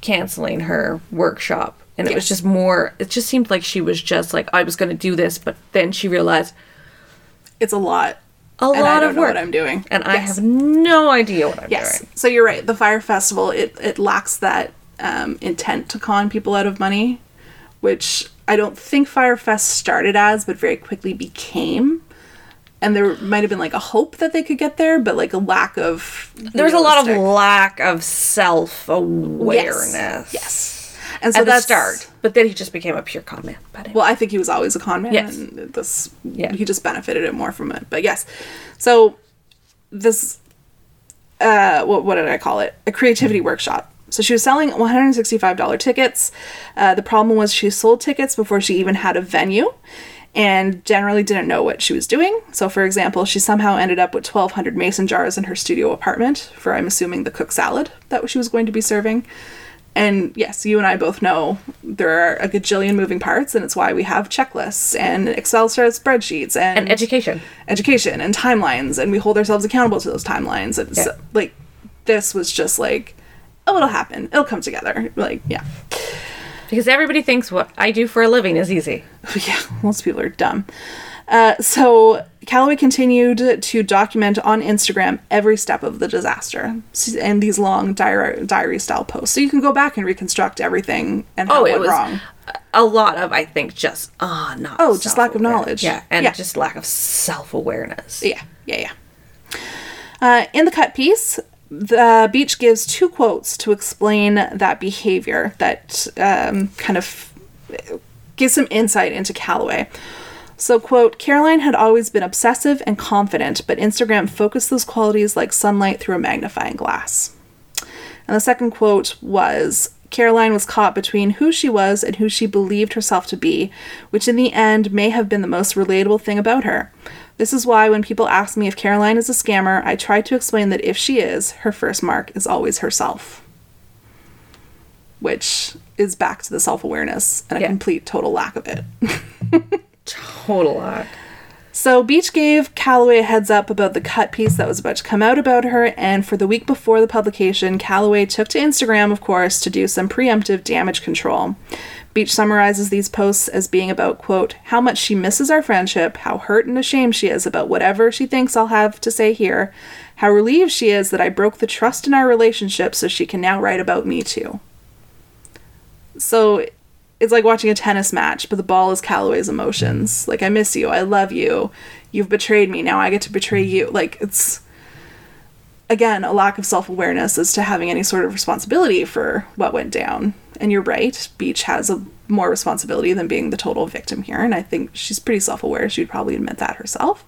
canceling 0.00 0.60
her 0.60 1.00
workshop. 1.10 1.76
And 1.98 2.08
it 2.08 2.14
was 2.14 2.26
just 2.28 2.44
more, 2.44 2.94
it 2.98 3.10
just 3.10 3.28
seemed 3.28 3.50
like 3.50 3.62
she 3.62 3.80
was 3.82 4.00
just 4.00 4.32
like, 4.32 4.48
I 4.54 4.62
was 4.62 4.74
going 4.76 4.88
to 4.88 4.96
do 4.96 5.14
this. 5.16 5.36
But 5.36 5.56
then 5.72 5.92
she 5.92 6.08
realized 6.08 6.54
It's 7.58 7.72
a 7.74 7.78
lot. 7.78 8.16
a 8.60 8.64
And 8.70 8.78
I 8.78 8.80
lot 8.80 9.00
don't 9.00 9.10
of 9.10 9.16
know 9.16 9.22
work. 9.22 9.34
what 9.34 9.36
I'm 9.36 9.50
doing. 9.50 9.84
And 9.90 10.04
I 10.04 10.16
have 10.16 10.42
no 10.42 11.10
idea 11.10 11.48
what 11.48 11.62
I'm 11.62 11.70
Yes. 11.70 11.98
doing. 11.98 12.10
So 12.14 12.26
you're 12.28 12.44
right. 12.44 12.64
The 12.64 12.74
Fyre 12.74 13.00
Festival 13.02 13.50
it 13.50 13.76
it 13.80 13.98
lacks 13.98 14.36
that 14.38 14.72
um, 14.98 15.36
intent 15.42 15.88
to 15.90 15.98
con 15.98 16.30
people 16.30 16.54
out 16.54 16.66
of 16.66 16.78
money, 16.80 17.20
which 17.80 18.28
I 18.48 18.56
don't 18.56 18.76
think 18.76 19.08
Fyre 19.08 19.36
Fest 19.36 19.68
started 19.68 20.16
as, 20.16 20.44
but 20.44 20.56
very 20.56 20.76
quickly 20.76 21.12
became. 21.12 22.02
And 22.82 22.96
there 22.96 23.14
might 23.16 23.42
have 23.42 23.50
been 23.50 23.58
like 23.58 23.74
a 23.74 23.78
hope 23.78 24.16
that 24.16 24.32
they 24.32 24.42
could 24.42 24.56
get 24.58 24.76
there, 24.78 24.98
but 24.98 25.14
like 25.16 25.32
a 25.34 25.38
lack 25.38 25.76
of. 25.76 26.32
There 26.36 26.64
was 26.64 26.72
a 26.72 26.78
lot 26.78 27.06
of 27.06 27.16
lack 27.16 27.78
of 27.80 28.02
self 28.02 28.88
awareness. 28.88 29.92
Yes. 29.94 30.32
yes. 30.32 30.76
And 31.22 31.34
so 31.34 31.40
At 31.40 31.44
the 31.44 31.50
that's 31.50 31.64
start. 31.66 32.08
But 32.22 32.32
then 32.34 32.46
he 32.46 32.54
just 32.54 32.72
became 32.72 32.96
a 32.96 33.02
pure 33.02 33.22
con 33.22 33.44
man. 33.44 33.58
Well, 33.92 34.04
I 34.04 34.14
think 34.14 34.30
he 34.30 34.38
was 34.38 34.48
always 34.48 34.74
a 34.76 34.78
con 34.80 35.02
man, 35.02 35.12
Yes. 35.12 35.36
and 35.36 35.74
this 35.74 36.10
Yeah. 36.24 36.52
he 36.54 36.64
just 36.64 36.82
benefited 36.82 37.24
it 37.24 37.34
more 37.34 37.52
from 37.52 37.70
it. 37.72 37.86
But 37.90 38.02
yes, 38.02 38.24
so 38.78 39.16
this 39.90 40.38
uh, 41.40 41.84
what 41.84 42.04
what 42.04 42.14
did 42.14 42.28
I 42.28 42.38
call 42.38 42.60
it? 42.60 42.74
A 42.86 42.92
creativity 42.92 43.40
workshop. 43.42 43.92
So 44.10 44.22
she 44.22 44.32
was 44.34 44.42
selling 44.42 44.70
one 44.78 44.90
hundred 44.90 45.14
sixty 45.14 45.38
five 45.38 45.56
dollar 45.56 45.76
tickets. 45.76 46.30
Uh, 46.76 46.94
the 46.94 47.02
problem 47.02 47.36
was 47.36 47.52
she 47.52 47.70
sold 47.70 48.00
tickets 48.00 48.36
before 48.36 48.60
she 48.60 48.78
even 48.78 48.96
had 48.96 49.16
a 49.16 49.20
venue. 49.20 49.72
And 50.32 50.84
generally 50.84 51.24
didn't 51.24 51.48
know 51.48 51.64
what 51.64 51.82
she 51.82 51.92
was 51.92 52.06
doing. 52.06 52.40
So, 52.52 52.68
for 52.68 52.84
example, 52.84 53.24
she 53.24 53.40
somehow 53.40 53.76
ended 53.76 53.98
up 53.98 54.14
with 54.14 54.32
1,200 54.32 54.76
mason 54.76 55.08
jars 55.08 55.36
in 55.36 55.42
her 55.44 55.56
studio 55.56 55.90
apartment 55.90 56.52
for, 56.54 56.72
I'm 56.72 56.86
assuming, 56.86 57.24
the 57.24 57.32
cook 57.32 57.50
salad 57.50 57.90
that 58.10 58.30
she 58.30 58.38
was 58.38 58.48
going 58.48 58.64
to 58.66 58.70
be 58.70 58.80
serving 58.80 59.26
And 59.96 60.32
yes, 60.36 60.64
you 60.64 60.78
and 60.78 60.86
I 60.86 60.96
both 60.96 61.20
know 61.20 61.58
there 61.82 62.10
are 62.10 62.36
a 62.36 62.48
gajillion 62.48 62.94
moving 62.94 63.18
parts, 63.18 63.56
and 63.56 63.64
it's 63.64 63.74
why 63.74 63.92
we 63.92 64.04
have 64.04 64.28
checklists 64.28 64.96
and 64.96 65.28
Excel 65.28 65.68
spreadsheets 65.68 66.54
and, 66.54 66.78
And 66.78 66.92
education. 66.92 67.40
education 67.66 68.20
and 68.20 68.32
timelines, 68.32 69.02
and 69.02 69.10
we 69.10 69.18
hold 69.18 69.36
ourselves 69.36 69.64
accountable 69.64 69.98
to 69.98 70.10
those 70.12 70.22
timelines. 70.22 70.78
And 70.78 70.96
so, 70.96 71.18
like, 71.32 71.52
this 72.04 72.34
was 72.34 72.52
just 72.52 72.78
like, 72.78 73.16
oh, 73.70 73.76
it'll 73.76 73.88
happen. 73.88 74.24
It'll 74.26 74.44
come 74.44 74.60
together. 74.60 75.12
Like, 75.16 75.42
yeah. 75.48 75.64
Because 76.68 76.86
everybody 76.86 77.22
thinks 77.22 77.50
what 77.50 77.70
I 77.78 77.90
do 77.90 78.06
for 78.06 78.22
a 78.22 78.28
living 78.28 78.56
is 78.56 78.70
easy. 78.70 79.04
yeah, 79.46 79.60
most 79.82 80.04
people 80.04 80.20
are 80.20 80.28
dumb. 80.28 80.66
Uh, 81.26 81.54
so 81.60 82.26
Calloway 82.46 82.74
continued 82.76 83.62
to 83.62 83.82
document 83.84 84.38
on 84.40 84.62
Instagram 84.62 85.20
every 85.30 85.56
step 85.56 85.82
of 85.84 86.00
the 86.00 86.08
disaster 86.08 86.80
and 87.20 87.40
these 87.42 87.58
long 87.58 87.94
diary 87.94 88.44
diary 88.46 88.78
style 88.80 89.04
posts. 89.04 89.34
So 89.34 89.40
you 89.40 89.48
can 89.48 89.60
go 89.60 89.72
back 89.72 89.96
and 89.96 90.04
reconstruct 90.04 90.60
everything 90.60 91.24
and 91.36 91.48
how 91.48 91.60
Oh, 91.62 91.64
it 91.66 91.70
went 91.70 91.80
was 91.82 91.88
wrong. 91.90 92.20
a 92.74 92.84
lot 92.84 93.16
of, 93.16 93.32
I 93.32 93.44
think, 93.44 93.74
just 93.74 94.10
ah, 94.18 94.56
not. 94.58 94.76
Oh, 94.80 94.98
just 94.98 95.18
lack 95.18 95.34
of 95.36 95.40
knowledge. 95.40 95.84
Yeah, 95.84 96.02
and 96.10 96.24
Yeah. 96.24 96.32
just 96.32 96.56
lack 96.56 96.74
of 96.74 96.84
self 96.84 97.54
awareness. 97.54 98.22
Yeah, 98.24 98.42
yeah, 98.66 98.80
yeah. 98.80 99.58
Uh, 100.20 100.46
in 100.52 100.64
the 100.64 100.70
cut 100.72 100.94
piece, 100.94 101.38
the 101.70 102.28
beach 102.32 102.58
gives 102.58 102.84
two 102.84 103.08
quotes 103.08 103.56
to 103.58 103.72
explain 103.72 104.34
that 104.34 104.80
behavior 104.80 105.54
that 105.58 106.08
um, 106.16 106.68
kind 106.76 106.98
of 106.98 107.32
gives 108.36 108.54
some 108.54 108.66
insight 108.70 109.12
into 109.12 109.32
Calloway. 109.32 109.88
So, 110.56 110.78
quote, 110.78 111.18
Caroline 111.18 111.60
had 111.60 111.74
always 111.74 112.10
been 112.10 112.22
obsessive 112.22 112.82
and 112.86 112.98
confident, 112.98 113.66
but 113.66 113.78
Instagram 113.78 114.28
focused 114.28 114.68
those 114.68 114.84
qualities 114.84 115.36
like 115.36 115.52
sunlight 115.52 116.00
through 116.00 116.16
a 116.16 116.18
magnifying 116.18 116.76
glass. 116.76 117.34
And 118.26 118.36
the 118.36 118.40
second 118.40 118.72
quote 118.72 119.16
was 119.22 119.94
Caroline 120.10 120.52
was 120.52 120.66
caught 120.66 120.94
between 120.94 121.30
who 121.30 121.50
she 121.50 121.68
was 121.68 122.04
and 122.04 122.16
who 122.16 122.28
she 122.28 122.46
believed 122.46 122.92
herself 122.94 123.26
to 123.28 123.36
be, 123.36 123.70
which 124.10 124.28
in 124.28 124.36
the 124.36 124.52
end 124.52 124.92
may 124.92 125.10
have 125.10 125.28
been 125.28 125.40
the 125.40 125.48
most 125.48 125.76
relatable 125.76 126.20
thing 126.20 126.38
about 126.38 126.64
her. 126.64 126.92
This 127.40 127.54
is 127.54 127.64
why 127.64 127.88
when 127.88 128.02
people 128.02 128.28
ask 128.28 128.54
me 128.58 128.68
if 128.68 128.76
Caroline 128.76 129.16
is 129.16 129.30
a 129.30 129.32
scammer, 129.32 129.82
I 129.82 129.96
try 129.96 130.20
to 130.20 130.34
explain 130.34 130.68
that 130.68 130.84
if 130.84 130.94
she 130.94 131.20
is, 131.20 131.52
her 131.52 131.72
first 131.72 132.02
mark 132.02 132.30
is 132.36 132.46
always 132.46 132.80
herself. 132.80 133.42
Which 135.20 135.74
is 135.96 136.14
back 136.14 136.42
to 136.42 136.50
the 136.50 136.60
self 136.60 136.84
awareness 136.84 137.44
and 137.48 137.56
a 137.58 137.62
Yeah. 137.62 137.68
complete 137.68 138.04
total 138.04 138.30
lack 138.30 138.56
of 138.56 138.68
it. 138.68 138.84
Total 140.04 140.74
lack. 140.74 141.06
So 141.72 142.02
Beach 142.02 142.34
gave 142.34 142.74
Calloway 142.74 143.20
a 143.20 143.22
heads 143.22 143.48
up 143.50 143.70
about 143.70 143.94
the 143.94 144.00
cut 144.02 144.32
piece 144.32 144.56
that 144.56 144.68
was 144.68 144.78
about 144.80 144.96
to 144.96 145.02
come 145.02 145.22
out 145.22 145.38
about 145.38 145.64
her, 145.64 145.94
and 145.96 146.26
for 146.26 146.36
the 146.36 146.46
week 146.46 146.66
before 146.66 147.00
the 147.00 147.06
publication, 147.06 147.78
Calloway 147.78 148.26
took 148.26 148.48
to 148.48 148.58
Instagram, 148.58 149.12
of 149.12 149.22
course, 149.22 149.60
to 149.60 149.70
do 149.70 149.88
some 149.88 150.10
preemptive 150.10 150.62
damage 150.62 151.00
control. 151.00 151.54
Beach 152.12 152.32
summarizes 152.32 152.90
these 152.90 153.08
posts 153.08 153.46
as 153.46 153.68
being 153.68 153.90
about, 153.90 154.18
quote, 154.18 154.54
how 154.64 154.80
much 154.80 154.98
she 154.98 155.14
misses 155.14 155.50
our 155.50 155.62
friendship, 155.62 156.16
how 156.18 156.38
hurt 156.38 156.66
and 156.66 156.76
ashamed 156.76 157.14
she 157.14 157.28
is 157.28 157.46
about 157.46 157.68
whatever 157.68 158.10
she 158.10 158.26
thinks 158.26 158.56
I'll 158.56 158.66
have 158.66 159.00
to 159.02 159.10
say 159.12 159.32
here, 159.32 159.72
how 160.16 160.30
relieved 160.30 160.72
she 160.72 160.90
is 160.90 161.10
that 161.10 161.20
I 161.20 161.28
broke 161.28 161.58
the 161.58 161.68
trust 161.68 162.08
in 162.08 162.14
our 162.14 162.26
relationship 162.26 162.96
so 162.96 163.06
she 163.06 163.26
can 163.26 163.40
now 163.40 163.60
write 163.60 163.78
about 163.78 164.06
me 164.06 164.22
too. 164.22 164.58
So 166.18 166.66
it's 167.20 167.32
like 167.32 167.44
watching 167.44 167.70
a 167.70 167.74
tennis 167.74 168.12
match, 168.12 168.48
but 168.48 168.56
the 168.56 168.62
ball 168.64 168.90
is 168.90 169.00
Calloway's 169.00 169.48
emotions. 169.48 170.26
Like, 170.26 170.42
I 170.42 170.48
miss 170.48 170.74
you. 170.74 170.88
I 170.88 171.02
love 171.02 171.30
you. 171.30 171.70
You've 172.10 172.28
betrayed 172.28 172.70
me. 172.70 172.82
Now 172.82 172.98
I 172.98 173.10
get 173.10 173.22
to 173.22 173.32
betray 173.32 173.62
you. 173.62 173.88
Like, 173.88 174.18
it's, 174.20 174.62
again, 175.88 176.24
a 176.24 176.32
lack 176.32 176.58
of 176.58 176.66
self 176.66 176.88
awareness 176.88 177.38
as 177.38 177.52
to 177.52 177.62
having 177.62 177.90
any 177.90 178.02
sort 178.02 178.24
of 178.24 178.32
responsibility 178.32 179.04
for 179.04 179.46
what 179.54 179.72
went 179.72 179.92
down. 179.92 180.34
And 180.60 180.70
you're 180.70 180.82
right. 180.82 181.28
Beach 181.38 181.62
has 181.64 181.88
a 181.90 182.04
more 182.28 182.50
responsibility 182.50 183.12
than 183.14 183.26
being 183.26 183.50
the 183.50 183.56
total 183.56 183.86
victim 183.86 184.22
here. 184.22 184.38
And 184.38 184.54
I 184.54 184.62
think 184.62 184.90
she's 184.92 185.18
pretty 185.18 185.40
self 185.40 185.62
aware. 185.62 185.88
She'd 185.88 186.10
probably 186.10 186.36
admit 186.36 186.58
that 186.58 186.76
herself. 186.76 187.24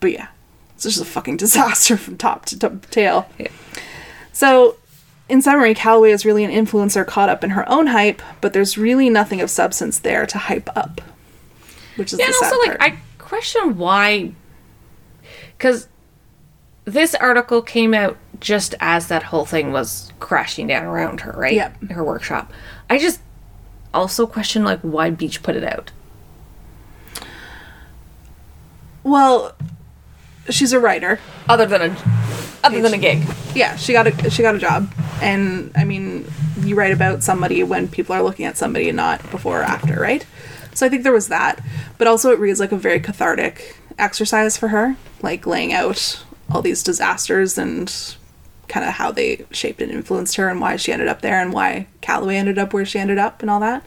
But 0.00 0.12
yeah, 0.12 0.28
it's 0.74 0.84
just 0.84 1.00
a 1.00 1.04
fucking 1.04 1.36
disaster 1.44 1.96
from 1.96 2.16
top 2.16 2.46
to 2.46 2.58
top 2.58 2.86
tail. 2.90 3.28
Yeah. 3.38 3.48
So, 4.32 4.76
in 5.28 5.42
summary, 5.42 5.74
Calloway 5.74 6.10
is 6.10 6.24
really 6.24 6.42
an 6.42 6.50
influencer 6.50 7.06
caught 7.06 7.28
up 7.28 7.44
in 7.44 7.50
her 7.50 7.68
own 7.68 7.88
hype, 7.88 8.22
but 8.40 8.54
there's 8.54 8.78
really 8.78 9.10
nothing 9.10 9.42
of 9.42 9.50
substance 9.50 9.98
there 9.98 10.24
to 10.24 10.38
hype 10.38 10.74
up. 10.74 11.02
Which 11.96 12.12
is 12.14 12.18
Yeah, 12.18 12.26
the 12.26 12.34
and 12.34 12.44
also, 12.44 12.70
like. 12.70 12.80
I 12.80 12.98
question 13.18 13.76
why. 13.76 14.32
Because 15.58 15.88
this 16.84 17.14
article 17.16 17.60
came 17.60 17.92
out 17.92 18.16
just 18.40 18.74
as 18.80 19.08
that 19.08 19.24
whole 19.24 19.44
thing 19.44 19.72
was 19.72 20.12
crashing 20.20 20.66
down 20.66 20.84
around 20.84 21.20
her, 21.22 21.32
right? 21.32 21.54
Yep. 21.54 21.90
Her 21.90 22.04
workshop. 22.04 22.52
I 22.88 22.98
just 22.98 23.20
also 23.92 24.26
question, 24.26 24.64
like, 24.64 24.80
why 24.80 25.10
Beach 25.10 25.42
put 25.42 25.56
it 25.56 25.64
out. 25.64 25.90
well, 29.02 29.54
she's 30.50 30.72
a 30.72 30.80
writer. 30.80 31.20
Other 31.48 31.66
than 31.66 31.82
a. 31.90 31.96
Other 32.62 32.82
than 32.82 32.92
a 32.92 32.98
gig. 32.98 33.24
Yeah, 33.54 33.76
she 33.76 33.92
got 33.92 34.06
a 34.06 34.30
she 34.30 34.42
got 34.42 34.54
a 34.54 34.58
job, 34.58 34.92
and 35.22 35.70
I 35.76 35.84
mean, 35.84 36.30
you 36.60 36.74
write 36.74 36.92
about 36.92 37.22
somebody 37.22 37.62
when 37.62 37.88
people 37.88 38.14
are 38.14 38.22
looking 38.22 38.44
at 38.46 38.56
somebody 38.56 38.88
and 38.88 38.96
not 38.96 39.28
before 39.30 39.60
or 39.60 39.64
after, 39.64 39.98
right? 40.00 40.26
So 40.74 40.84
I 40.84 40.88
think 40.88 41.02
there 41.02 41.12
was 41.12 41.28
that, 41.28 41.60
but 41.96 42.06
also 42.06 42.30
it 42.30 42.38
reads 42.38 42.60
like 42.60 42.72
a 42.72 42.76
very 42.76 43.00
cathartic 43.00 43.76
exercise 43.98 44.56
for 44.56 44.68
her, 44.68 44.96
like 45.22 45.46
laying 45.46 45.72
out 45.72 46.22
all 46.50 46.62
these 46.62 46.82
disasters 46.82 47.58
and 47.58 48.16
kind 48.68 48.86
of 48.86 48.94
how 48.94 49.10
they 49.10 49.44
shaped 49.50 49.80
and 49.82 49.90
influenced 49.90 50.36
her 50.36 50.48
and 50.48 50.60
why 50.60 50.76
she 50.76 50.92
ended 50.92 51.08
up 51.08 51.20
there 51.22 51.40
and 51.40 51.52
why 51.52 51.86
Calloway 52.00 52.36
ended 52.36 52.58
up 52.58 52.72
where 52.72 52.84
she 52.84 52.98
ended 52.98 53.18
up 53.18 53.40
and 53.42 53.50
all 53.50 53.60
that. 53.60 53.84